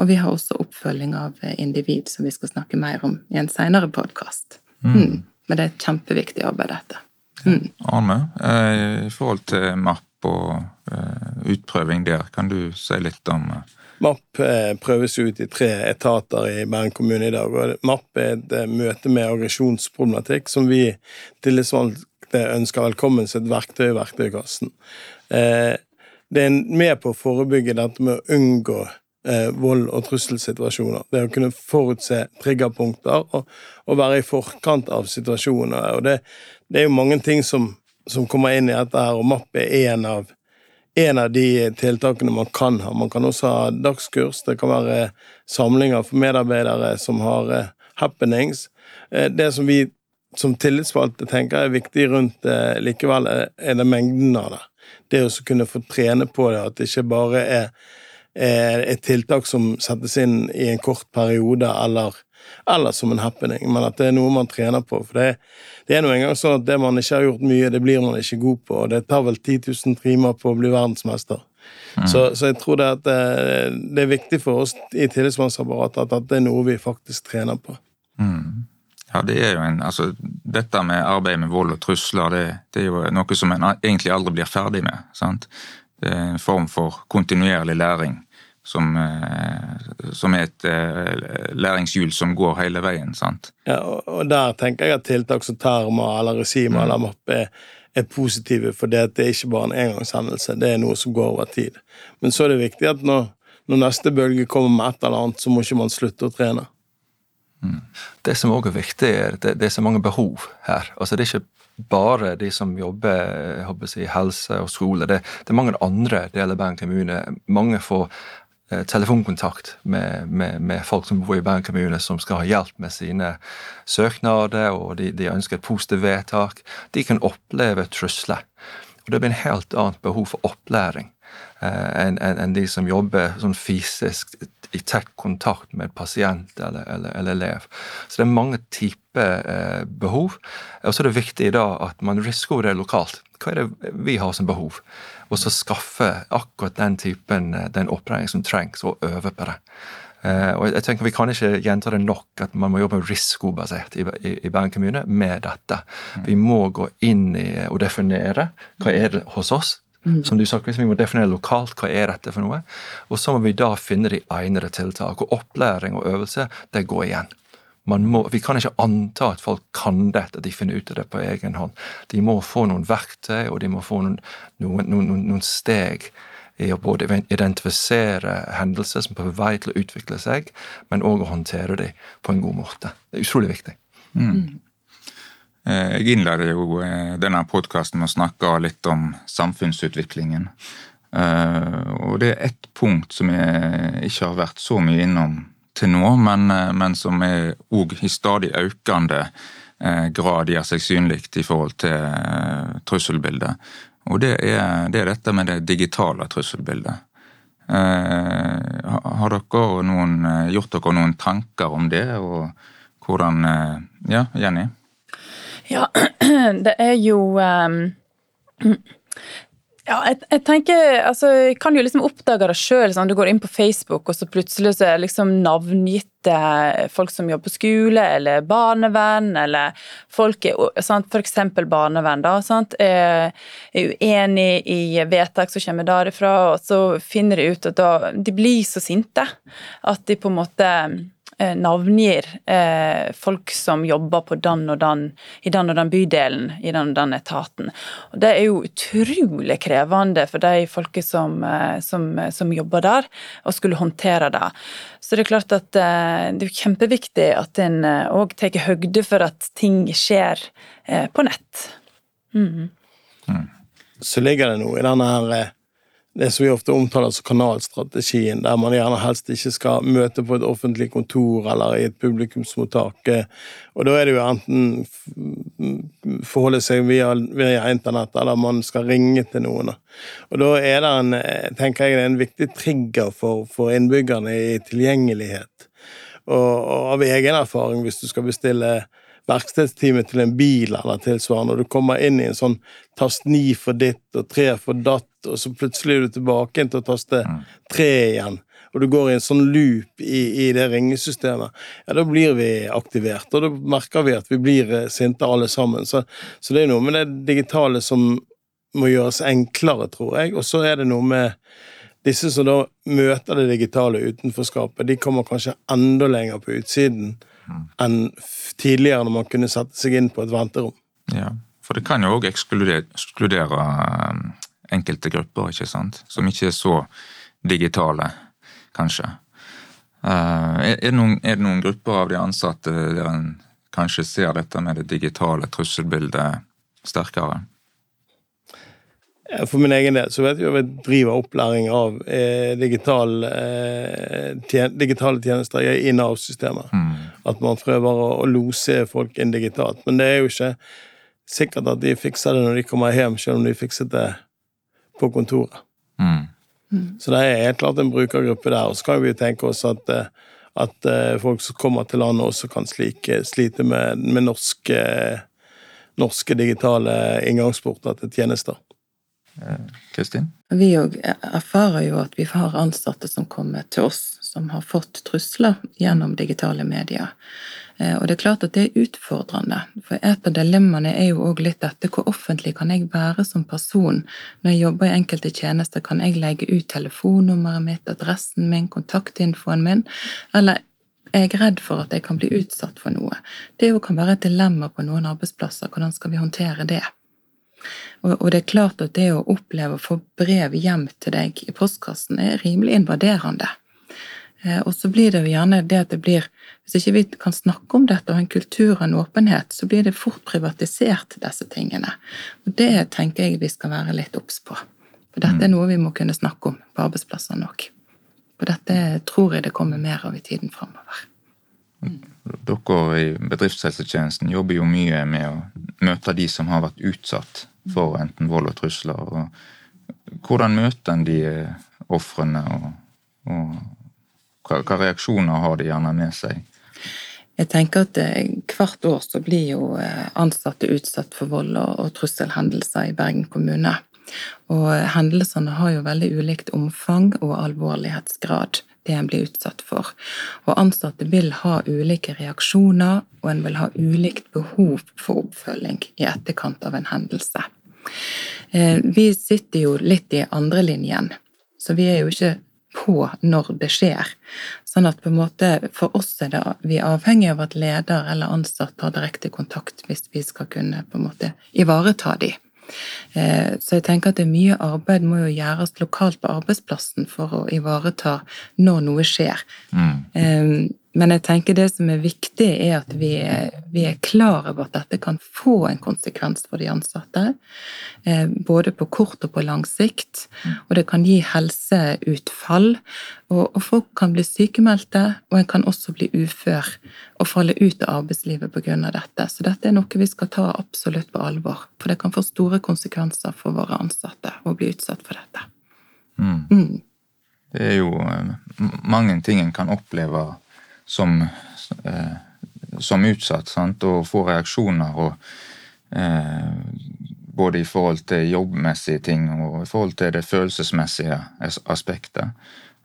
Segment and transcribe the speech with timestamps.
[0.00, 3.36] Og vi har også oppfølging av eh, individ, som vi skal snakke mer om i
[3.42, 4.62] en seinere podkast.
[4.80, 4.96] Mm.
[4.96, 5.22] Mm.
[5.48, 7.04] Men det er et kjempeviktig arbeid, dette.
[7.46, 7.70] Mm.
[7.78, 10.56] Arne, eh, i forhold til MAP og
[10.92, 13.76] eh, utprøving der, kan du si litt om eh?
[14.00, 14.40] MAP
[14.80, 17.52] prøves ut i tre etater i Bergen kommune i dag.
[17.52, 20.86] og MAP er et møte med aggresjonsproblematikk som vi
[21.44, 24.72] tillitsvalgte ønsker velkommen som et verktøy i verktøykassen.
[25.28, 28.78] Det er med på å forebygge dette med å unngå
[29.52, 31.02] vold- og trusselsituasjoner.
[31.12, 33.48] Det å kunne forutse triggerpunkter og,
[33.84, 35.90] og være i forkant av situasjoner.
[35.98, 36.14] og det,
[36.72, 37.74] det er jo mange ting som,
[38.08, 40.32] som kommer inn i dette her, og MAP er en av,
[40.94, 42.94] en av de tiltakene man kan ha.
[42.96, 45.10] Man kan også ha dagskurs, det kan være
[45.50, 48.68] samlinger for medarbeidere som har eh, happenings.
[49.10, 49.84] Eh, det som vi
[50.36, 54.60] som tillitsvalgte tenker er viktig rundt uh, likevel, er, er det mengden av det.
[55.10, 57.72] Det å kunne få trene på det, at det ikke bare er
[58.38, 62.14] et tiltak som settes inn i en kort periode, eller,
[62.70, 65.02] eller som en happening, men at det er noe man trener på.
[65.08, 65.28] For det,
[65.90, 68.18] det er nå engang sånn at det man ikke har gjort mye, det blir man
[68.20, 68.80] ikke god på.
[68.84, 71.42] og Det tar vel 10 000 timer på å bli verdensmester.
[71.96, 72.06] Mm.
[72.06, 76.12] Så, så, jeg tror det, det, eh, det, er viktig for oss i tillitsmannsapparatet at,
[76.20, 77.74] at det er noe vi faktisk trener på.
[78.20, 78.66] Mm.
[79.10, 80.12] Ja, det er jo en, altså,
[80.50, 84.12] Dette med arbeid med vold og trusler det, det, er jo noe som en egentlig
[84.14, 85.10] aldri blir ferdig med.
[85.14, 85.48] sant?
[86.00, 88.18] Det er en form for kontinuerlig læring
[88.62, 93.14] som, eh, som, er et eh, læringshjul som går hele veien.
[93.14, 93.52] sant?
[93.66, 96.82] Ja, og Der tenker jeg at tiltak som terma eller regime mm.
[96.82, 97.46] eller MAP er,
[97.94, 101.32] er positive, for det, det er ikke bare en engangshendelse, det er noe som går
[101.32, 101.78] over tid.
[102.20, 103.32] Men så er det viktig at når,
[103.66, 106.68] når neste bølge kommer med et eller annet, så må ikke man slutte å trene.
[107.60, 107.80] Mm.
[108.24, 110.92] Det som òg er viktig, er det, det er så mange behov her.
[110.96, 113.64] Altså Det er ikke bare de som jobber
[113.96, 115.06] i helse og skole.
[115.06, 117.22] Det, det, er mange andre deler av Bergen kommune.
[117.48, 118.08] Mange får
[118.72, 122.76] Eh, telefonkontakt med, med, med, folk som bor i Bergen kommune, som skal ha hjelp
[122.78, 123.32] med sine
[123.82, 126.62] søknader, og de, de ønsker et positivt vedtak.
[126.94, 128.44] De kan oppleve trusler.
[129.02, 131.10] Og Det blir en helt annet behov for opplæring
[131.62, 134.38] eh, enn en, en de som jobber sånn fysisk
[134.76, 137.66] i tett kontakt med pasient eller, eller, eller elev.
[138.08, 140.36] Så det er mange typer eh, behov.
[140.84, 143.22] Og så er det viktig da at man risikoer det lokalt.
[143.40, 144.82] Hva er det vi har som behov?
[145.30, 149.56] og så skaffe akkurat den typen eh, den opplæring som trengs, og øve på det.
[150.22, 153.96] Eh, og jeg tenker Vi kan ikke gjenta det nok at man må jobbe risikobasert
[153.96, 155.82] i, i, i Bergen kommune med dette.
[156.16, 156.26] Mm.
[156.26, 158.50] Vi må gå inn i og definere
[158.82, 159.78] hva er det hos oss.
[160.06, 160.22] Mm.
[160.24, 162.62] Som du sa, Vi må definere lokalt hva er dette for noe.
[163.10, 165.20] Og så må vi da finne de egnede tiltak.
[165.20, 167.28] Og opplæring og øvelse det går igjen
[167.98, 171.06] må, vi kan ikke anta at folk kan dette, at de finner ut av det
[171.10, 171.72] på egen hånd.
[172.12, 174.18] De må få noen verktøy, og de må få noen,
[174.62, 176.10] noen, noen, noen steg
[176.60, 180.50] i å både identifisere hendelser som er på vei til å utvikle seg,
[180.92, 182.92] men òg å håndtere dem på en god måte.
[183.10, 183.76] Det er utrolig viktig.
[184.12, 184.60] Mm.
[185.66, 190.48] Eh, jeg innleder jo eh, denne podkasten med å snakke litt om samfunnsutviklingen.
[191.12, 195.42] Eh, og det er ett punkt som jeg ikke har vært så mye innom
[195.76, 199.28] til nå, men, men som er òg i stadig økende
[200.12, 203.70] grad gjør seg synlig i forhold til trusselbildet.
[204.12, 207.06] Og det er, det er, dette med det digitale trusselbildet.
[207.70, 210.18] Har dere noen,
[210.52, 212.50] gjort dere noen tanker om det, og
[213.06, 213.40] hvordan
[214.10, 214.66] Ja, Jenny?
[215.70, 215.86] Ja,
[216.66, 217.82] det er jo um
[219.90, 222.92] ja, jeg, jeg, tenker, altså, jeg kan jo liksom oppdage det sjøl.
[222.94, 226.36] Sånn, du går inn på Facebook, og så plutselig så er liksom navngitte
[226.92, 229.74] folk som jobber på skole, eller barnevern, eller
[230.12, 231.34] folk er sant, F.eks.
[231.64, 233.32] barnevern da, sant, er,
[233.72, 238.36] er uenig i vedtak som kommer derifra, og så finner de ut at da, de
[238.36, 241.00] blir så sinte at de på en måte eh,
[241.40, 245.06] navngir eh, folk som jobber på den og den,
[245.42, 247.70] i den og den bydelen, i den og den etaten.
[248.12, 253.08] Og Det er jo utrolig krevende for de folket som, eh, som, som, jobber der,
[253.44, 254.50] å skulle håndtere det.
[255.00, 259.24] Så det er klart at eh, det er kjempeviktig at en òg tar høgde for
[259.24, 260.42] at ting skjer
[260.86, 261.70] eh, på nett.
[262.34, 262.68] Mm.
[263.30, 263.48] Mm.
[264.00, 265.56] Så ligger det noe i denne her
[266.14, 270.34] det som vi ofte omtaler som kanalstrategien, der man gjerne helst ikke skal møte på
[270.36, 273.10] et offentlig kontor eller i et publikumsmottak.
[273.78, 275.76] Og da er det jo enten
[276.26, 279.70] forholde seg via, via internett, eller man skal ringe til noen.
[280.34, 281.18] Og da er det en,
[281.60, 285.70] tenker jeg, en viktig trigger for, for innbyggerne i tilgjengelighet.
[286.26, 288.80] Og, og av egen erfaring, hvis du skal bestille
[289.30, 292.58] verkstedstime til en bil eller tilsvarende, og du kommer inn i en sånn
[292.98, 296.72] tast ni for ditt og tre for datt, og så plutselig er du tilbake inn
[296.72, 297.42] til å taste mm.
[297.72, 302.06] tre igjen, og du går i en sånn loop i, i det ringesystemet, ja, da
[302.06, 305.88] blir vi aktivert, og da merker vi at vi blir eh, sinte alle sammen.
[305.88, 306.04] Så,
[306.40, 308.12] så det er noe med det digitale som
[308.78, 311.34] må gjøres enklere, tror jeg, og så er det noe med
[312.06, 317.16] disse som da møter det digitale utenforskapet, de kommer kanskje enda lenger på utsiden.
[317.80, 317.98] Enn
[318.60, 320.74] tidligere, når man kunne sette seg inn på et venterom.
[321.14, 321.32] Ja,
[321.64, 323.64] for det kan jo òg ekskludere, ekskludere
[324.10, 324.22] um,
[324.74, 326.76] enkelte grupper, ikke sant, som ikke er så
[327.46, 328.10] digitale,
[328.76, 329.06] kanskje.
[330.00, 333.24] Uh, er, det noen, er, det noen, grupper av de ansatte der en
[333.74, 336.46] kanskje ser dette med det digitale trusselbildet
[336.86, 337.42] sterkere?
[339.46, 344.32] For min egen del så vet vi at vi driver opplæring av eh, digital, eh,
[344.50, 346.72] tjen digitale tjenester i Nav-systemet.
[346.74, 346.88] Mm.
[347.30, 349.84] At man prøver å, å, lose folk inn digitalt.
[349.86, 350.50] Men det er jo ikke
[351.30, 354.08] sikkert at de fikser det når de kommer hjem, selv om de fikset det
[354.98, 355.62] på kontoret.
[356.02, 356.24] Mm.
[356.72, 356.88] Mm.
[356.98, 358.66] Så det er helt klart en brukergruppe der.
[358.66, 360.08] Og så kan vi jo tenke oss at, eh,
[360.58, 364.82] at eh, folk som kommer til landet, også kan slike, slite med, med norske,
[366.02, 366.98] norske digitale
[367.30, 368.58] inngangsporter til tjenester.
[369.94, 370.30] Kristin?
[370.50, 375.04] Vi òg erfarer jo at vi har ansatte som kommer til oss som har fått
[375.06, 377.14] trusler gjennom digitale medier.
[377.80, 379.62] Eh, og det er klart at det er utfordrende.
[379.86, 383.46] For et av dilemmaene er jo òg litt dette hvor offentlig kan jeg være som
[383.48, 384.02] person?
[384.42, 389.64] Når jeg jobber i enkelte tjenester, kan jeg legge ut telefonnummeret mitt, adressen min, kontaktinfoen
[389.64, 389.86] min?
[390.36, 390.60] Eller
[391.10, 393.18] er jeg redd for at jeg kan bli utsatt for noe?
[393.58, 395.72] Det kan være et dilemma på noen arbeidsplasser.
[395.72, 396.84] Hvordan skal vi håndtere det?
[398.02, 401.52] Og, det er klart at det å oppleve å få brev hjem til deg i
[401.56, 403.50] postkassen er rimelig invaderende.
[404.42, 406.28] Eh, og så blir det jo gjerne det at det blir
[406.64, 409.66] Hvis ikke vi kan snakke om dette og ha en kultur og en åpenhet, så
[409.66, 411.96] blir det fort privatisert, disse tingene.
[412.46, 414.54] Og det tenker jeg vi skal være litt obs på.
[415.10, 415.56] For dette er mm.
[415.56, 417.66] noe vi må kunne snakke om på arbeidsplassene òg.
[418.38, 421.02] For dette tror jeg det kommer mer av i tiden framover.
[422.46, 425.36] Dere i bedriftshelsetjenesten jobber jo mye med å
[425.82, 429.00] møte de som har vært utsatt for enten vold og trusler.
[429.00, 431.20] Og hvordan møter en de
[431.90, 432.70] ofrene, og,
[433.30, 436.40] og hva, reaksjoner har de gjerne med seg?
[437.40, 441.78] Jeg tenker at eh, Hvert år så blir jo eh, ansatte utsatt for vold og,
[441.80, 443.78] og trusselhendelser i Bergen kommune.
[444.50, 449.92] Og hendelsene har jo veldig ulikt omfang og alvorlighetsgrad det en blir utsatt for.
[450.48, 456.08] Og ansatte vil ha ulike reaksjoner, og en vil ha ulikt behov for oppfølging i
[456.08, 457.44] etterkant av en hendelse.
[458.50, 461.12] Eh, vi sitter jo litt i andrelinjen,
[461.58, 462.36] så vi er jo ikke
[462.74, 464.12] på når det skjer.
[464.68, 468.06] Sånn at på en måte for oss er det, vi er avhengig av at leder
[468.12, 472.38] eller ansatt har direkte kontakt hvis vi skal kunne på en måte ivareta dem.
[473.18, 477.08] Eh, så jeg tenker at det er mye arbeid må jo gjøres lokalt på arbeidsplassen
[477.10, 478.20] for å ivareta
[478.62, 479.42] når noe skjer.
[479.74, 480.68] Mm.
[480.98, 484.66] Men jeg tenker det som er viktig, er at vi er, vi er klar over
[484.66, 487.22] at dette kan få en konsekvens for de ansatte.
[488.02, 490.24] Eh, både på kort og på lang sikt.
[490.66, 492.72] Og det kan gi helseutfall.
[493.30, 496.66] Og, og folk kan bli sykemeldte, og en kan også bli ufør
[497.22, 498.76] og falle ut av arbeidslivet pga.
[498.90, 499.30] dette.
[499.30, 501.68] Så dette er noe vi skal ta absolutt på alvor.
[501.78, 505.46] For det kan få store konsekvenser for våre ansatte å bli utsatt for dette.
[506.18, 506.46] Mm.
[506.50, 506.80] Mm.
[507.54, 508.34] Det er jo eh,
[508.82, 510.32] mange ting en kan oppleve
[510.90, 511.22] som,
[511.84, 512.16] eh,
[512.78, 513.84] som utsatt, sant?
[513.86, 514.96] og få reaksjoner.
[514.96, 515.12] og
[515.96, 516.50] eh,
[517.40, 521.20] Både i forhold til jobbmessige ting og i forhold til det følelsesmessige
[521.66, 522.34] aspektet.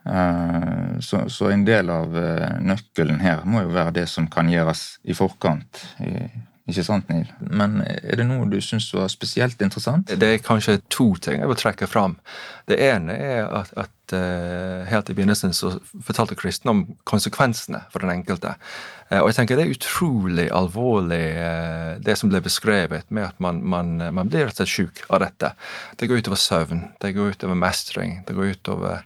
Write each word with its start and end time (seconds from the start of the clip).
Eh, 0.06 1.00
så, 1.00 1.30
så, 1.30 1.50
en 1.50 1.66
del 1.66 1.90
av 1.90 2.18
eh, 2.18 2.60
nøkkelen 2.62 3.24
her 3.26 3.42
må 3.50 3.66
jo 3.66 3.74
være 3.74 3.98
det 4.02 4.10
som 4.12 4.30
kan 4.32 4.52
gjøres 4.54 4.84
i 5.04 5.18
forkant. 5.18 5.82
I, 6.06 6.28
Ikke 6.66 6.82
sant, 6.82 7.10
Neil? 7.14 7.28
Men 7.46 7.78
er 7.86 8.18
det 8.18 8.26
noe 8.26 8.48
du 8.50 8.58
syns 8.64 8.88
var 8.96 9.06
spesielt 9.14 9.60
interessant? 9.62 10.10
Det 10.10 10.30
er 10.34 10.42
kanskje 10.42 10.80
to 10.90 11.12
ting 11.22 11.44
jeg 11.44 11.50
vil 11.52 11.60
trekke 11.60 11.86
fram. 11.86 12.16
Det 12.66 12.80
ene 12.82 13.14
er 13.14 13.46
at, 13.46 13.70
at 13.78 14.16
uh, 14.18 14.82
helt 14.90 15.12
i 15.12 15.16
begynnelsen 15.18 15.54
så 15.54 15.76
fortalte 16.08 16.38
kristne 16.40 16.74
om 16.74 16.82
konsekvensene 17.06 17.84
for 17.94 18.02
den 18.02 18.16
enkelte. 18.16 18.56
Uh, 19.12 19.20
og 19.20 19.30
jeg 19.30 19.38
tenker 19.38 19.62
det 19.62 19.68
er 19.68 19.76
utrolig 19.78 20.48
alvorlig 20.58 21.22
uh, 21.38 21.92
det 22.02 22.18
som 22.18 22.34
ble 22.34 22.42
beskrevet 22.42 23.14
med 23.14 23.30
at 23.30 23.46
man, 23.46 23.62
man, 23.62 24.00
man 24.18 24.34
blir 24.34 24.50
rett 24.50 24.58
og 24.58 24.66
slett 24.66 24.74
syk 24.74 25.06
av 25.06 25.22
dette. 25.22 25.54
Det 26.02 26.10
går 26.10 26.26
utover 26.26 26.42
søvn, 26.48 26.86
det 27.06 27.14
går 27.14 27.38
utover 27.38 27.62
mestring, 27.62 28.24
det 28.26 28.38
går 28.38 28.56
utover 28.58 29.06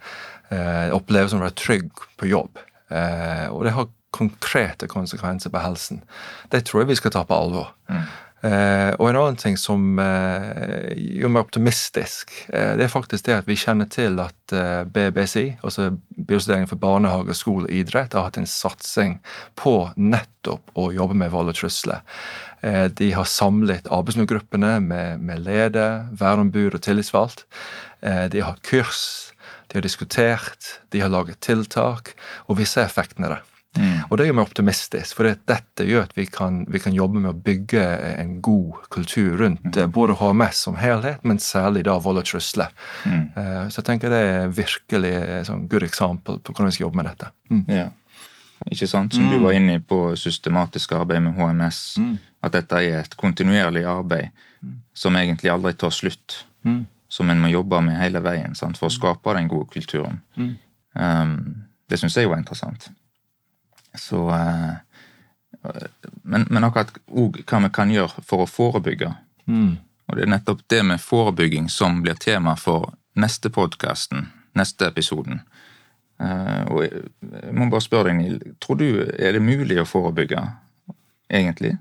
opplevelsen 0.50 1.38
av 1.38 1.44
å 1.44 1.46
være 1.46 1.62
trygg 1.62 2.00
på 2.18 2.26
jobb. 2.26 2.58
og 2.90 3.60
det 3.68 3.74
har 3.76 3.86
konkrete 4.16 4.88
konsekvenser 4.90 5.54
på 5.54 5.62
helsen. 5.62 6.04
Det 6.50 6.66
tror 6.68 6.84
jeg 6.84 6.94
vi 6.94 7.00
skal 7.00 7.14
ta 7.14 7.24
på 7.28 7.38
alvor. 7.38 7.74
Mm. 7.90 8.08
Eh, 8.40 8.94
og 8.96 9.10
en 9.10 9.18
annen 9.20 9.38
ting 9.40 9.58
som 9.60 9.98
eh, 10.00 10.94
gjør 10.96 11.32
meg 11.34 11.44
optimistisk, 11.44 12.32
eh, 12.48 12.72
det 12.80 12.86
er 12.86 12.92
faktisk 12.94 13.26
det 13.28 13.36
at 13.36 13.50
vi 13.50 13.58
kjenner 13.60 13.90
til 13.92 14.16
at 14.24 14.54
eh, 14.56 14.86
BBCI, 14.88 15.58
altså 15.60 15.90
Biostuderingen 16.16 16.70
for 16.72 16.80
barnehage, 16.80 17.36
skole 17.36 17.68
og 17.68 17.74
idrett, 17.82 18.16
har 18.16 18.30
hatt 18.30 18.40
en 18.40 18.48
satsing 18.48 19.18
på 19.60 19.74
nettopp 20.00 20.72
å 20.80 20.88
jobbe 20.96 21.20
med 21.20 21.34
vold 21.36 21.52
og 21.52 21.60
trusler. 21.60 22.00
Eh, 22.64 22.86
de 22.88 23.12
har 23.18 23.28
samlet 23.28 23.92
arbeidsmiljøgruppene 23.92 24.78
med, 24.88 25.20
med 25.20 25.44
leder, 25.44 26.08
værombud 26.16 26.80
og 26.80 26.84
tillitsvalgt. 26.88 27.44
Eh, 28.00 28.30
de 28.32 28.40
har 28.40 28.54
hatt 28.54 28.64
kurs, 28.64 29.04
de 29.68 29.82
har 29.82 29.84
diskutert, 29.84 30.78
de 30.96 31.04
har 31.04 31.12
laget 31.12 31.44
tiltak, 31.44 32.16
og 32.48 32.64
vi 32.64 32.68
ser 32.68 32.88
effektene 32.88 33.28
av 33.28 33.36
det. 33.36 33.49
Mm. 33.78 34.00
Og 34.10 34.18
det 34.18 34.26
gjør 34.26 34.36
meg 34.40 34.48
optimistisk, 34.48 35.14
for 35.20 35.30
dette 35.30 35.86
gjør 35.86 36.08
at 36.08 36.16
vi 36.18 36.26
kan, 36.32 36.64
vi 36.74 36.82
kan, 36.82 36.96
jobbe 36.96 37.22
med 37.22 37.30
å 37.32 37.42
bygge 37.46 37.84
en 38.18 38.40
god 38.44 38.80
kultur 38.90 39.38
rundt 39.44 39.62
mm. 39.68 39.78
Eh, 39.84 39.90
både 39.94 40.16
HMS 40.18 40.64
som 40.66 40.80
helhet, 40.80 41.22
men 41.24 41.42
særlig 41.44 41.86
da 41.86 42.00
vold 42.02 42.24
og 42.24 42.26
trusler. 42.26 42.74
Mm. 43.06 43.24
Uh, 43.38 43.64
så 43.70 43.80
jeg 43.80 43.88
tenker 43.92 44.14
det 44.14 44.22
er 44.26 44.56
virkelig 44.58 45.14
et 45.14 45.48
sånn 45.48 45.68
good 45.70 45.86
example 45.86 46.40
på 46.42 46.56
hvordan 46.56 46.72
vi 46.72 46.78
skal 46.80 46.88
jobbe 46.88 47.02
med 47.02 47.10
dette. 47.12 47.32
Mm. 47.54 47.64
Ja. 47.70 47.88
Ikke 48.74 48.90
sant, 48.92 49.14
Som 49.16 49.30
du 49.30 49.38
mm. 49.38 49.44
var 49.46 49.56
inne 49.56 49.80
på 49.80 50.02
systematisk 50.20 50.98
arbeid 50.98 51.24
med 51.28 51.38
HMS, 51.38 51.84
mm. 52.02 52.16
at 52.44 52.58
dette 52.58 52.82
er 52.84 53.04
et 53.04 53.16
kontinuerlig 53.22 53.86
arbeid 53.88 54.34
som 54.98 55.16
egentlig 55.16 55.54
aldri 55.54 55.78
tar 55.80 55.94
slutt. 55.96 56.42
Som 57.10 57.32
en 57.32 57.40
må 57.42 57.54
jobbe 57.54 57.80
med 57.82 57.96
hele 57.98 58.20
veien 58.22 58.58
sant, 58.58 58.78
for 58.78 58.90
å 58.90 58.94
skape 58.94 59.34
den 59.38 59.48
gode 59.50 59.72
kulturen. 59.72 60.20
Um, 60.36 61.38
det 61.90 61.98
syns 62.02 62.18
jeg 62.20 62.30
var 62.30 62.42
interessant. 62.42 62.90
Så 63.98 64.30
eh, 64.36 64.76
Men, 66.24 66.46
men 66.50 66.64
akkurat 66.64 66.94
òg 67.10 67.42
hva 67.44 67.60
vi 67.66 67.70
kan 67.76 67.92
gjøre 67.92 68.24
for 68.24 68.46
å 68.46 68.50
forebygge. 68.50 69.12
Mm. 69.50 69.78
Og 70.10 70.18
det 70.18 70.24
er 70.24 70.32
nettopp 70.32 70.62
det 70.72 70.82
med 70.86 71.02
forebygging 71.02 71.68
som 71.70 72.02
blir 72.06 72.16
tema 72.16 72.56
for 72.58 72.94
neste 73.20 73.52
podkasten, 73.54 74.30
neste 74.58 74.88
episoden. 74.88 75.42
Uh, 76.20 76.64
og 76.72 76.80
jeg, 76.84 77.04
jeg, 77.32 77.54
må 77.56 77.70
bare 77.72 77.86
spørre 77.86 78.10
deg, 78.10 78.18
Neil, 78.18 78.56
tror 78.60 78.80
du 78.80 78.88
er 79.04 79.36
det 79.36 79.44
mulig 79.44 79.78
å 79.80 79.88
forebygge, 79.88 80.42
egentlig? 81.32 81.78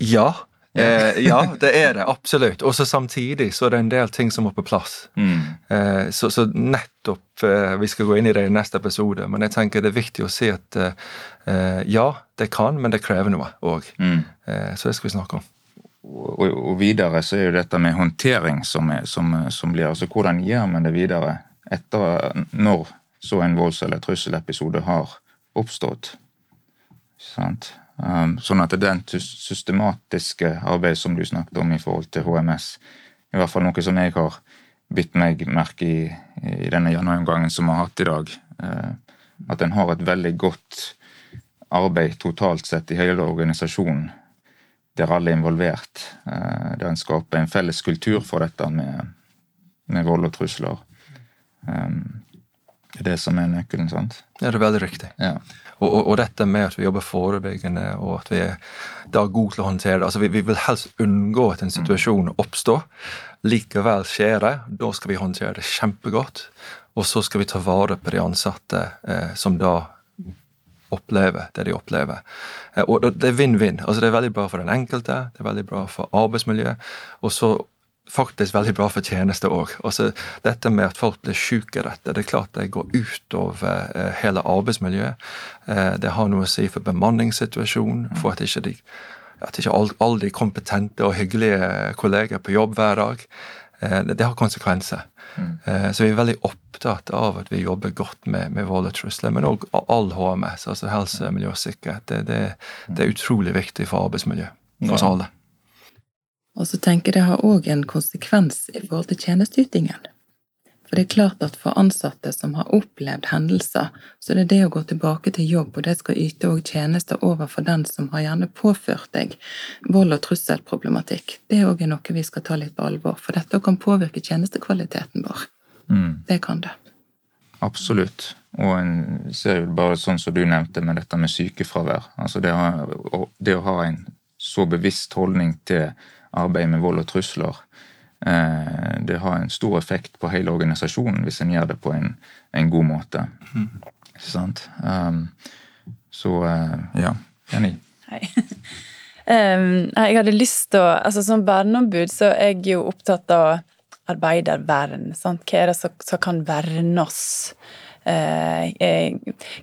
Ja. 0.00 0.30
Eh, 0.78 1.18
ja, 1.22 1.56
det 1.60 1.70
er 1.78 1.92
det 1.94 2.04
absolutt. 2.10 2.62
Og 2.62 2.74
så 2.74 2.84
samtidig 2.86 3.52
så 3.54 3.66
er 3.66 3.74
det 3.74 3.78
en 3.84 3.90
del 3.92 4.08
ting 4.10 4.32
som 4.34 4.46
må 4.48 4.50
på 4.54 4.64
plass. 4.66 5.04
Mm. 5.14 5.42
Eh, 5.70 6.10
så, 6.10 6.30
så, 6.34 6.48
nettopp 6.50 7.44
eh, 7.46 7.76
Vi 7.78 7.88
skal 7.88 8.08
gå 8.08 8.16
inn 8.18 8.26
i 8.26 8.32
det 8.34 8.46
i 8.48 8.52
neste 8.52 8.80
episode, 8.82 9.28
men 9.30 9.46
jeg 9.46 9.54
tenker 9.54 9.84
det 9.84 9.92
er 9.92 10.00
viktig 10.00 10.26
å 10.26 10.32
si 10.32 10.50
at 10.50 10.78
eh, 10.80 11.82
ja, 11.86 12.08
det 12.38 12.50
kan, 12.54 12.80
men 12.82 12.90
det 12.90 13.04
krever 13.04 13.30
noe 13.30 13.52
òg. 13.62 13.86
Mm. 14.02 14.24
Eh, 14.50 14.72
så 14.74 14.90
det 14.90 14.96
skal 14.98 15.08
vi 15.08 15.14
snakke 15.14 15.38
om. 15.38 15.46
Og, 16.04 16.42
og, 16.42 16.74
videre 16.82 17.22
så 17.24 17.38
er 17.38 17.46
jo 17.46 17.54
dette 17.54 17.78
med 17.80 17.94
håndtering 17.96 18.64
som, 18.66 18.90
er, 18.92 19.06
som, 19.08 19.30
som 19.54 19.72
blir 19.72 19.88
altså 19.88 20.10
Hvordan 20.10 20.42
gjør 20.44 20.66
man 20.74 20.84
det 20.84 20.92
videre 20.92 21.38
etter 21.72 22.34
når 22.52 22.90
så 23.24 23.40
en 23.40 23.56
volds- 23.56 23.80
eller 23.86 24.02
trusselepisode 24.04 24.82
har 24.84 25.16
oppstått? 25.56 26.16
Sant? 27.16 27.72
Um, 27.94 28.38
sånn 28.42 28.62
at 28.64 28.74
den 28.82 29.04
systematiske 29.06 30.56
arbeidet 30.66 30.98
som 30.98 31.14
du 31.14 31.22
snakket 31.24 31.60
om 31.62 31.70
i 31.72 31.78
forhold 31.78 32.08
til 32.10 32.26
HMS, 32.26 32.72
i 33.30 33.38
hvert 33.38 33.52
fall 33.52 33.62
noe 33.66 33.84
som 33.86 33.98
jeg 34.02 34.14
har 34.16 34.40
bitt 34.94 35.14
meg 35.18 35.44
merke 35.46 35.86
i 35.86 36.00
i 36.42 36.70
denne 36.70 36.92
gjennomgangen 36.92 37.50
som 37.50 37.68
vi 37.68 37.74
har 37.74 37.86
hatt 37.86 38.02
i 38.02 38.08
dag, 38.08 38.34
uh, 38.62 38.92
at 39.50 39.62
en 39.62 39.74
har 39.76 39.92
et 39.92 40.04
veldig 40.06 40.34
godt 40.40 40.82
arbeid 41.74 42.18
totalt 42.22 42.66
sett 42.66 42.90
i 42.92 42.98
hele 42.98 43.24
organisasjonen, 43.24 44.10
der 44.98 45.10
alle 45.10 45.32
er 45.32 45.38
involvert. 45.38 46.04
Uh, 46.26 46.74
der 46.78 46.90
en 46.90 47.00
skaper 47.00 47.40
en 47.40 47.50
felles 47.50 47.82
kultur 47.86 48.20
for 48.26 48.44
dette 48.44 48.68
med, 48.70 49.14
med 49.90 50.06
vold 50.06 50.28
og 50.28 50.34
trusler. 50.36 50.82
Um, 51.66 52.24
det 52.94 53.02
er 53.02 53.10
det 53.12 53.20
som 53.22 53.38
er 53.42 53.50
nøkkelen, 53.50 53.88
sant? 53.90 54.20
Ja, 54.40 54.50
det 54.50 54.58
er 54.58 54.66
veldig 54.66 54.82
riktig. 54.84 55.10
Ja. 55.18 55.38
Og, 55.84 55.90
og, 55.92 56.06
og, 56.08 56.16
dette 56.20 56.46
med 56.48 56.70
at 56.70 56.78
vi 56.78 56.86
jobber 56.86 57.04
forebyggende 57.04 57.84
og 58.00 58.14
at 58.22 58.32
vi 58.32 58.40
er 58.46 58.54
da 59.12 59.26
gode 59.28 59.56
til 59.56 59.64
å 59.64 59.68
håndtere 59.68 59.98
det. 60.00 60.08
altså 60.08 60.22
Vi, 60.22 60.32
vi 60.32 60.44
vil 60.48 60.60
helst 60.66 61.02
unngå 61.02 61.50
at 61.52 61.64
en 61.64 61.72
mm. 61.72 61.76
situasjon 61.78 62.32
oppstår. 62.34 62.86
Likevel 63.44 64.06
skjer 64.08 64.38
det. 64.42 64.54
Da 64.80 64.92
skal 64.96 65.12
vi 65.12 65.20
håndtere 65.20 65.58
det 65.58 65.66
kjempegodt. 65.68 66.46
Og 66.94 67.06
så 67.08 67.22
skal 67.26 67.42
vi 67.42 67.50
ta 67.50 67.60
vare 67.62 67.98
på 68.00 68.14
de 68.14 68.22
ansatte 68.22 68.86
eh, 69.02 69.34
som 69.38 69.58
da 69.60 69.76
opplever 70.94 71.50
det 71.54 71.66
de 71.66 71.74
opplever. 71.74 72.22
Eh, 72.74 72.86
og 72.86 73.04
det 73.04 73.30
er 73.30 73.38
vinn-vinn. 73.38 73.82
altså 73.82 74.00
Det 74.00 74.10
er 74.10 74.18
veldig 74.18 74.34
bra 74.36 74.48
for 74.48 74.62
den 74.62 74.72
enkelte, 74.72 75.20
det 75.34 75.42
er 75.42 75.48
veldig 75.48 75.66
bra 75.68 75.84
for 75.90 76.10
arbeidsmiljøet. 76.14 76.92
Og 77.22 77.34
så 77.34 77.54
faktisk 78.10 78.54
veldig 78.54 78.74
bra 78.76 78.88
for 78.92 79.04
tjenester 79.04 79.52
òg. 79.52 79.72
Dette 80.44 80.70
med 80.70 80.90
at 80.90 81.00
folk 81.00 81.20
blir 81.24 81.36
syke 81.38 81.84
dette, 81.86 82.12
det 82.12 82.24
er 82.24 82.28
klart 82.28 82.52
det 82.56 82.70
går 82.74 82.92
utover 82.92 83.90
eh, 83.94 84.12
hele 84.20 84.44
arbeidsmiljøet. 84.44 85.26
Eh, 85.66 85.94
det 86.02 86.14
har 86.16 86.30
noe 86.30 86.44
å 86.44 86.50
si 86.50 86.68
for 86.68 86.84
bemanningssituasjonen, 86.84 88.10
for 88.20 88.34
at 88.34 88.44
ikke 88.44 88.66
de 88.68 88.78
at 89.44 89.58
ikke 89.60 89.74
alle 90.00 90.20
de 90.22 90.30
kompetente 90.32 91.04
og 91.04 91.16
hyggelige 91.18 91.92
kolleger 92.00 92.40
på 92.40 92.54
jobb 92.54 92.78
hver 92.78 93.00
dag. 93.00 93.24
Eh, 93.80 93.98
det, 94.06 94.18
det 94.20 94.28
har 94.28 94.38
konsekvenser. 94.38 95.08
Mm. 95.34 95.54
Så 95.90 96.04
vi 96.04 96.12
er 96.12 96.18
veldig 96.20 96.36
opptatt 96.46 97.10
av 97.10 97.40
at 97.40 97.48
vi 97.50 97.64
jobber 97.64 97.90
godt 97.90 98.28
med, 98.30 98.52
med 98.54 98.68
vold 98.68 98.86
og 98.86 98.94
trusler, 98.94 99.32
men 99.34 99.46
òg 99.48 99.64
all 99.74 100.12
HMS, 100.14 100.68
altså 100.70 100.92
helse, 100.92 101.30
miljø 101.34 101.50
og 101.50 101.58
sikkerhet. 101.58 102.04
Det, 102.06 102.20
det, 102.28 102.38
det 102.86 103.02
er 103.02 103.10
utrolig 103.10 103.56
viktig 103.56 103.88
for 103.90 104.06
arbeidsmiljøet 104.06 104.54
for 104.84 104.94
oss 104.94 105.06
alle. 105.08 105.26
Og 106.54 106.68
så 106.70 106.78
tenker 106.78 107.10
jeg 107.12 107.20
det 107.20 107.28
har 107.28 107.44
òg 107.46 107.68
en 107.68 107.86
konsekvens 107.86 108.68
i 108.72 108.80
forhold 108.84 109.10
til 109.10 109.18
tjenesteytingen. 109.26 110.10
For 110.84 111.00
det 111.00 111.06
er 111.08 111.14
klart 111.14 111.40
at 111.42 111.56
for 111.58 111.74
ansatte 111.80 112.30
som 112.32 112.52
har 112.54 112.68
opplevd 112.76 113.30
hendelser, 113.32 113.88
så 114.20 114.32
er 114.32 114.42
det 114.42 114.50
det 114.52 114.60
å 114.66 114.70
gå 114.70 114.84
tilbake 114.86 115.32
til 115.34 115.48
jobb, 115.50 115.72
og 115.74 115.86
det 115.88 115.96
skal 115.98 116.20
yte 116.20 116.52
òg 116.52 116.60
tjenester 116.70 117.18
overfor 117.24 117.64
den 117.66 117.82
som 117.88 118.10
har 118.12 118.26
gjerne 118.26 118.50
påført 118.54 119.08
deg 119.16 119.34
vold- 119.88 120.14
og 120.14 120.22
trusselproblematikk. 120.28 121.40
Det 121.50 121.58
er 121.58 121.72
òg 121.72 121.82
noe 121.88 122.14
vi 122.14 122.22
skal 122.22 122.46
ta 122.46 122.60
litt 122.60 122.76
på 122.76 122.86
alvor, 122.86 123.18
for 123.18 123.34
dette 123.34 123.58
kan 123.64 123.80
påvirke 123.80 124.22
tjenestekvaliteten 124.22 125.26
vår. 125.26 125.46
Mm. 125.90 126.12
Det 126.28 126.38
kan 126.44 126.62
det. 126.62 126.76
Absolutt. 127.64 128.34
Og 128.58 128.78
en 128.78 129.32
ser 129.34 129.64
jo 129.64 129.74
bare 129.74 129.96
sånn 129.98 130.20
som 130.20 130.34
du 130.36 130.44
nevnte 130.46 130.84
med 130.84 131.00
dette 131.00 131.18
med 131.18 131.32
sykefravær. 131.32 132.12
Altså 132.20 132.44
det, 132.44 132.52
å, 132.54 133.24
det 133.40 133.56
å 133.56 133.64
ha 133.66 133.78
en 133.88 134.04
så 134.38 134.66
bevisst 134.68 135.16
holdning 135.16 135.56
til 135.66 135.90
arbeid 136.36 136.70
med 136.72 136.82
vold 136.84 137.02
og 137.02 137.08
trusler. 137.10 137.60
Eh, 138.26 138.94
det 139.06 139.20
har 139.22 139.36
en 139.36 139.52
stor 139.52 139.78
effekt 139.78 140.18
på 140.18 140.30
hele 140.32 140.54
organisasjonen 140.54 141.24
hvis 141.26 141.42
en 141.44 141.52
gjør 141.54 141.74
det 141.74 141.78
på 141.84 141.92
en, 141.96 142.14
en 142.56 142.72
god 142.72 142.88
måte. 142.88 143.26
Mm. 143.52 143.68
Sant? 144.20 144.66
Um, 144.82 145.28
så 146.14 146.40
eh, 146.48 146.76
ja, 147.04 147.14
enig. 147.58 147.76
Hei. 148.10 148.24
Um, 149.24 149.86
jeg 149.96 150.18
hadde 150.18 150.34
lyst 150.36 150.66
til 150.74 150.82
å 150.84 150.88
altså 150.98 151.22
Som 151.24 151.46
verneombud 151.48 152.10
så 152.12 152.26
er 152.34 152.50
jeg 152.50 152.74
jo 152.74 152.82
opptatt 152.90 153.32
av 153.32 153.62
arbeidervern. 154.12 155.14
Sant? 155.16 155.46
Hva 155.48 155.62
er 155.62 155.72
det 155.72 155.78
som, 155.78 155.94
som 156.04 156.20
kan 156.20 156.42
verne 156.44 157.00
oss? 157.00 157.54
Eh, 158.04 158.64
eh, 158.64 159.14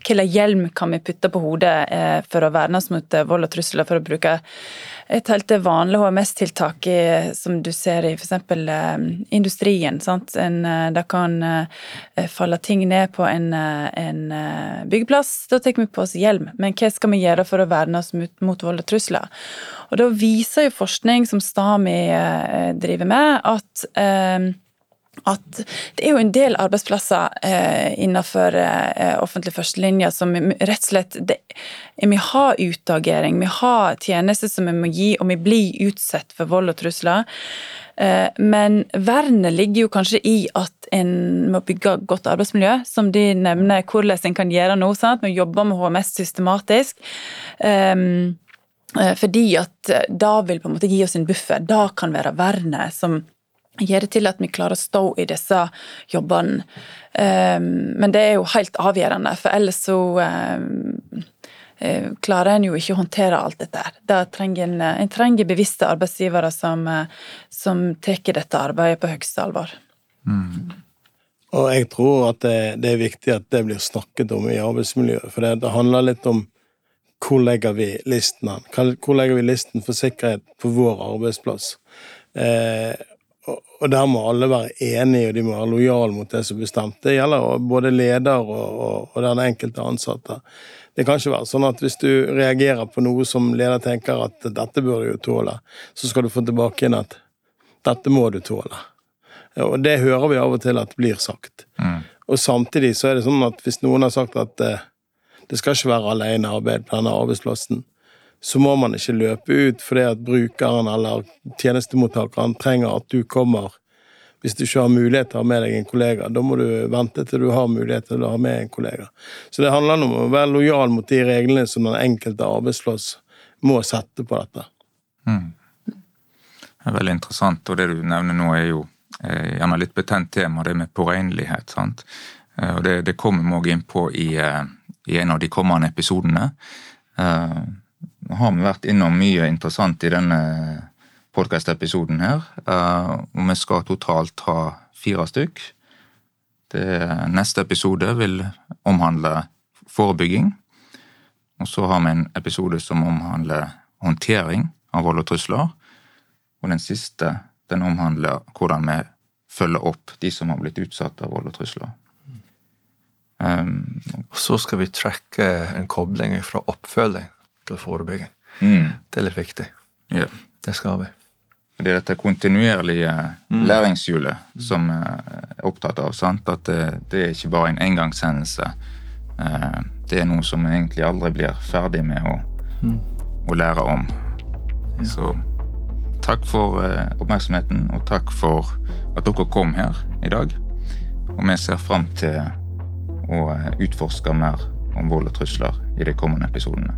hvilken 0.03 0.27
hjelm 0.27 0.69
kan 0.69 0.91
vi 0.91 0.99
putte 0.99 1.29
på 1.29 1.39
hodet 1.39 1.85
eh, 1.93 2.21
for 2.29 2.41
å 2.41 2.49
verne 2.53 2.79
oss 2.79 2.89
mot 2.89 3.17
vold 3.29 3.45
og 3.45 3.51
trusler, 3.53 3.85
for 3.85 3.99
å 3.99 4.05
bruke 4.05 4.39
et 5.11 5.27
helt 5.29 5.51
vanlig 5.61 5.99
HMS-tiltak 5.99 6.87
som 7.35 7.57
du 7.61 7.71
ser 7.75 8.05
i 8.07 8.13
f.eks. 8.15 8.31
industrien. 9.35 9.99
Sant? 9.99 10.37
En, 10.39 10.61
det 10.95 11.03
kan 11.11 11.35
falle 12.31 12.59
ting 12.63 12.85
ned 12.87 13.11
på 13.11 13.25
en, 13.27 13.49
en 13.51 14.21
byggeplass. 14.87 15.33
Da 15.51 15.59
tar 15.59 15.75
vi 15.75 15.89
på 15.91 16.05
oss 16.05 16.15
hjelm. 16.15 16.47
Men 16.55 16.77
hva 16.79 16.87
skal 16.95 17.11
vi 17.11 17.19
gjøre 17.25 17.43
for 17.49 17.59
å 17.59 17.67
verne 17.67 17.99
oss 17.99 18.13
mot, 18.15 18.31
mot 18.39 18.63
vold 18.63 18.85
og 18.85 18.87
trusler? 18.87 19.27
Og 19.91 19.99
da 19.99 20.07
viser 20.15 20.69
jo 20.69 20.77
forskning 20.79 21.27
som 21.27 21.43
STAMI 21.43 21.99
driver 22.79 23.11
med, 23.11 23.43
at 23.43 23.87
at 25.27 25.57
det 25.97 26.05
er 26.05 26.13
jo 26.15 26.21
en 26.21 26.31
del 26.33 26.55
arbeidsplasser 26.59 27.33
eh, 27.45 27.91
innenfor 28.01 28.55
eh, 28.57 29.17
offentlig 29.21 29.53
førstelinje 29.53 30.09
som 30.15 30.31
rett 30.33 30.79
og 30.79 30.87
slett 30.87 31.17
det, 31.19 31.41
Vi 32.01 32.19
har 32.31 32.55
utagering, 32.57 33.39
vi 33.39 33.49
har 33.51 33.99
tjenester 34.01 34.49
som 34.49 34.69
vi 34.69 34.73
må 34.73 34.89
gi, 34.89 35.11
og 35.19 35.27
vi 35.29 35.37
blir 35.37 35.89
utsatt 35.89 36.31
for 36.33 36.49
vold 36.49 36.71
og 36.71 36.79
trusler. 36.79 37.27
Eh, 37.99 38.29
men 38.39 38.85
vernet 38.93 39.53
ligger 39.53 39.85
jo 39.85 39.91
kanskje 39.93 40.21
i 40.23 40.37
at 40.57 40.89
en 40.95 41.11
må 41.51 41.61
bygge 41.67 41.99
godt 42.07 42.31
arbeidsmiljø, 42.31 42.79
som 42.87 43.11
de 43.11 43.33
nevner 43.35 43.83
hvordan 43.83 44.31
en 44.31 44.39
kan 44.39 44.53
gjøre 44.53 44.79
noe. 44.79 44.95
Sant? 44.97 45.27
Vi 45.27 45.35
jobber 45.35 45.67
med 45.67 45.77
HMS 45.77 46.15
systematisk. 46.17 46.97
Um, 47.59 48.39
fordi 48.91 49.45
at 49.55 49.87
da 50.09 50.31
vil 50.43 50.59
på 50.59 50.67
en 50.67 50.73
måte 50.75 50.89
gi 50.91 50.97
oss 51.05 51.15
en 51.15 51.23
buffer. 51.23 51.61
Da 51.63 51.85
kan 51.95 52.11
være 52.11 52.33
vernet 52.35 52.91
som 52.91 53.21
gjør 53.87 54.05
det 54.05 54.11
til 54.15 54.29
at 54.29 54.41
vi 54.41 54.49
klarer 54.53 54.77
å 54.77 54.81
stå 54.81 55.03
i 55.21 55.27
disse 55.29 55.61
jobbene. 56.13 56.65
Um, 57.11 57.65
men 57.99 58.13
det 58.15 58.21
er 58.23 58.37
jo 58.37 58.47
helt 58.53 58.77
avgjørende, 58.79 59.35
for 59.39 59.51
ellers 59.51 59.81
så 59.87 59.97
um, 60.21 61.25
klarer 62.21 62.55
en 62.55 62.67
jo 62.69 62.77
ikke 62.77 62.93
å 62.93 63.01
håndtere 63.01 63.39
alt 63.39 63.59
dette. 63.59 63.81
her. 63.81 64.25
trenger 64.31 64.67
en, 64.67 64.81
en, 64.81 65.09
trenger 65.09 65.49
bevisste 65.49 65.89
arbeidsgivere 65.89 66.51
som, 66.53 66.85
som 67.49 67.83
tar 67.95 68.21
dette 68.37 68.59
arbeidet 68.59 69.01
på 69.01 69.09
høyeste 69.09 69.41
alvor. 69.41 69.73
Mm. 70.29 70.71
Og 71.57 71.67
jeg 71.73 71.89
tror 71.91 72.29
at 72.29 72.39
det, 72.45 72.57
det, 72.83 72.93
er 72.93 73.01
viktig 73.01 73.33
at 73.33 73.47
det 73.51 73.63
blir 73.67 73.81
snakket 73.81 74.31
om 74.35 74.47
i 74.47 74.59
arbeidsmiljøet. 74.61 75.33
For 75.33 75.43
det, 75.43 75.55
det 75.65 75.73
handler 75.73 76.07
litt 76.11 76.27
om 76.29 76.45
hvor 77.21 77.41
legger 77.43 77.75
vi 77.77 77.89
listen 78.09 78.49
an? 78.49 78.63
Hvor 78.73 79.17
legger 79.17 79.37
vi 79.37 79.45
listen 79.45 79.83
for 79.85 79.97
sikkerhet 79.97 80.41
på 80.61 80.71
vår 80.73 81.03
arbeidsplass? 81.11 81.75
Eh, 82.33 82.95
og 83.49 83.89
der 83.89 84.05
må 84.05 84.21
alle 84.29 84.49
være 84.49 84.75
enige, 84.85 85.29
og 85.29 85.33
de 85.33 85.43
må 85.45 85.55
være 85.55 85.69
lojale 85.71 86.13
mot 86.13 86.29
det 86.29 86.43
som 86.45 86.59
er 86.59 86.65
bestemt. 86.67 86.99
Det 87.01 87.15
gjelder 87.15 87.63
både 87.71 87.91
leder 87.93 88.37
og, 88.37 88.67
og, 88.69 89.09
og, 89.15 89.17
den 89.25 89.41
enkelte 89.41 89.81
ansatte. 89.81 90.37
Det 90.93 91.05
kan 91.07 91.17
ikke 91.17 91.33
være 91.33 91.49
sånn 91.49 91.65
at 91.65 91.81
hvis 91.81 91.97
du 92.03 92.09
reagerer 92.35 92.85
på 92.91 93.01
noe 93.01 93.25
som 93.25 93.49
leder 93.57 93.81
tenker 93.81 94.21
at 94.27 94.45
dette 94.45 94.83
bør 94.85 95.01
du 95.01 95.11
jo 95.13 95.19
tåle, 95.25 95.57
så 95.97 96.11
skal 96.11 96.27
du 96.27 96.33
få 96.33 96.45
tilbake 96.45 96.85
inn 96.85 96.99
at 96.99 97.17
dette 97.87 98.13
må 98.13 98.27
du 98.29 98.41
tåle. 98.45 98.77
Og 99.65 99.79
det 99.83 99.97
hører 100.03 100.29
vi 100.31 100.39
av 100.39 100.53
og 100.53 100.61
til 100.63 100.77
at 100.79 100.93
blir 100.99 101.17
sagt. 101.19 101.65
Mm. 101.81 102.03
Og 102.31 102.39
samtidig 102.39 102.93
så 102.99 103.09
er 103.09 103.17
det 103.17 103.25
sånn 103.25 103.41
at 103.43 103.63
hvis 103.65 103.81
noen 103.81 104.05
har 104.05 104.13
sagt 104.13 104.37
at 104.39 104.61
eh, 104.63 104.83
det 105.49 105.57
skal 105.59 105.75
ikke 105.75 105.91
være 105.91 106.13
alenearbeid 106.13 106.85
på 106.87 106.99
denne 106.99 107.11
arbeidsplassen, 107.11 107.81
så 108.43 108.59
må 108.59 108.75
man 108.75 108.97
ikke 108.97 109.13
løpe 109.13 109.53
ut 109.67 109.83
fordi 109.85 110.07
at 110.13 110.23
brukeren 110.25 110.89
eller 110.89 111.23
tjenestemottakeren 111.61 112.55
trenger 112.61 112.95
at 112.95 113.07
du 113.13 113.23
kommer 113.23 113.77
hvis 114.41 114.55
du 114.57 114.63
ikke 114.65 114.81
har 114.81 114.89
mulighet 114.89 115.29
til 115.29 115.37
å 115.37 115.43
ha 115.43 115.49
med 115.51 115.61
deg 115.61 115.75
en 115.77 115.85
kollega. 115.85 116.29
Da 116.33 116.41
må 116.41 116.55
du 116.57 116.65
vente 116.89 117.25
til 117.29 117.43
du 117.43 117.51
har 117.53 117.67
mulighet 117.69 118.07
til 118.09 118.23
å 118.25 118.31
ha 118.33 118.39
med 118.41 118.63
en 118.63 118.71
kollega. 118.73 119.11
Så 119.53 119.61
det 119.61 119.69
handler 119.69 120.01
om 120.01 120.15
å 120.17 120.29
være 120.33 120.49
lojal 120.49 120.89
mot 120.89 121.05
de 121.07 121.19
reglene 121.27 121.67
som 121.69 121.85
den 121.85 121.99
enkelte 121.99 122.47
arbeidsplass 122.49 123.11
må 123.61 123.77
sette 123.85 124.25
på 124.25 124.39
dette. 124.39 124.65
Mm. 125.29 125.51
Det 125.85 126.89
er 126.89 126.97
veldig 126.97 127.13
interessant, 127.19 127.69
og 127.69 127.77
det 127.77 127.91
du 127.91 127.99
nevner 128.01 128.33
nå 128.33 128.49
er 128.57 128.65
jo 128.71 128.81
eh, 129.21 129.59
gjerne 129.59 129.77
litt 129.77 129.93
betent 129.93 130.31
tema, 130.33 130.65
det 130.65 130.73
med 130.79 130.93
påregnelighet. 130.97 131.69
sant? 131.69 132.01
Eh, 132.57 132.73
og 132.75 132.83
det, 132.87 132.95
det 133.05 133.17
kommer 133.21 133.45
vi 133.45 133.59
òg 133.59 133.69
inn 133.75 133.85
på 133.85 134.07
i, 134.09 134.31
eh, 134.41 134.63
i, 135.05 135.19
en 135.21 135.35
av 135.35 135.39
de 135.43 135.51
kommende 135.53 135.91
episodene. 135.93 136.49
Eh, 137.21 137.61
har 138.37 138.55
vi 138.55 138.63
vært 138.63 138.87
innom 138.89 139.15
mye 139.17 139.47
interessant 139.49 140.03
i 140.03 140.11
denne 140.13 140.39
podkast-episoden 141.35 142.21
her. 142.23 142.43
Eh, 142.65 143.11
og 143.35 143.49
vi 143.49 143.57
skal 143.59 143.85
totalt 143.87 144.43
ha 144.47 144.57
fire 144.95 145.27
stykk. 145.29 145.61
Det 146.71 146.87
neste 147.31 147.65
episode 147.65 148.13
vil 148.19 148.41
omhandle 148.87 149.45
forebygging. 149.91 150.51
Og 151.61 151.69
så 151.69 151.85
har 151.91 152.01
vi 152.05 152.13
en 152.15 152.27
episode 152.35 152.79
som 152.79 153.03
omhandler 153.03 153.67
håndtering 154.01 154.69
av 154.95 155.05
vold 155.05 155.23
og 155.23 155.27
trusler. 155.29 155.71
Og 156.61 156.71
den 156.71 156.81
siste 156.81 157.35
den 157.71 157.83
omhandler 157.87 158.41
hvordan 158.57 158.87
vi 158.87 159.01
følger 159.51 159.83
opp 159.87 160.15
de 160.23 160.31
som 160.31 160.51
har 160.51 160.59
blitt 160.61 160.79
utsatt 160.79 161.21
av 161.23 161.33
vold 161.33 161.51
og 161.51 161.57
trusler. 161.57 161.91
Um, 163.41 164.01
så 164.37 164.57
skal 164.61 164.83
vi 164.83 164.91
trekke 164.93 165.45
en 165.73 165.87
kobling 165.89 166.35
fra 166.45 166.61
oppfølging 166.69 167.25
til 167.67 167.79
forebygging. 167.79 168.29
Mm. 168.59 168.87
Det 169.09 169.21
er 169.21 169.27
litt 169.27 169.37
viktig. 169.37 169.67
Ja. 170.11 170.27
Det 170.65 170.75
skal 170.77 170.99
vi. 171.01 171.09
Det 171.81 171.89
er 171.89 171.97
dette 171.97 172.15
kontinuerlige 172.15 173.11
mm. 173.49 173.63
læringshjulet 173.65 174.59
som 174.61 174.89
er 174.93 175.63
opptatt 175.65 175.99
av. 175.99 176.13
Sant? 176.13 176.49
At 176.49 176.65
det, 176.69 176.81
det, 177.09 177.23
er 177.23 177.33
ikke 177.33 177.53
bare 177.55 177.71
en 177.71 177.81
engangshendelse. 177.81 178.67
Eh, 179.41 179.79
det 180.09 180.21
er 180.21 180.27
noe 180.29 180.45
som 180.45 180.65
vi 180.65 180.75
egentlig 180.75 181.05
aldri 181.07 181.31
blir 181.39 181.57
ferdig 181.71 182.03
med 182.05 182.21
å, 182.27 182.35
mm. 182.83 182.99
å 183.49 183.57
lære 183.57 183.87
om. 183.95 184.05
Ja. 184.99 185.09
Så 185.15 185.33
takk 186.21 186.45
for 186.45 186.83
eh, 186.85 187.07
oppmerksomheten, 187.17 187.87
og 187.95 188.05
takk 188.09 188.29
for 188.29 188.75
at 189.17 189.25
dere 189.25 189.49
kom 189.49 189.73
her 189.73 189.97
i 190.21 190.29
dag. 190.29 190.53
Og 191.33 191.41
vi 191.47 191.57
ser 191.57 191.81
fram 191.81 192.05
til 192.19 192.43
å 193.31 193.47
eh, 193.55 193.71
utforske 193.87 194.35
mer 194.37 194.69
om 194.99 195.09
vold 195.09 195.31
og 195.31 195.39
trusler 195.39 195.81
i 195.97 196.05
de 196.05 196.13
kommende 196.13 196.51
episodene. 196.51 196.93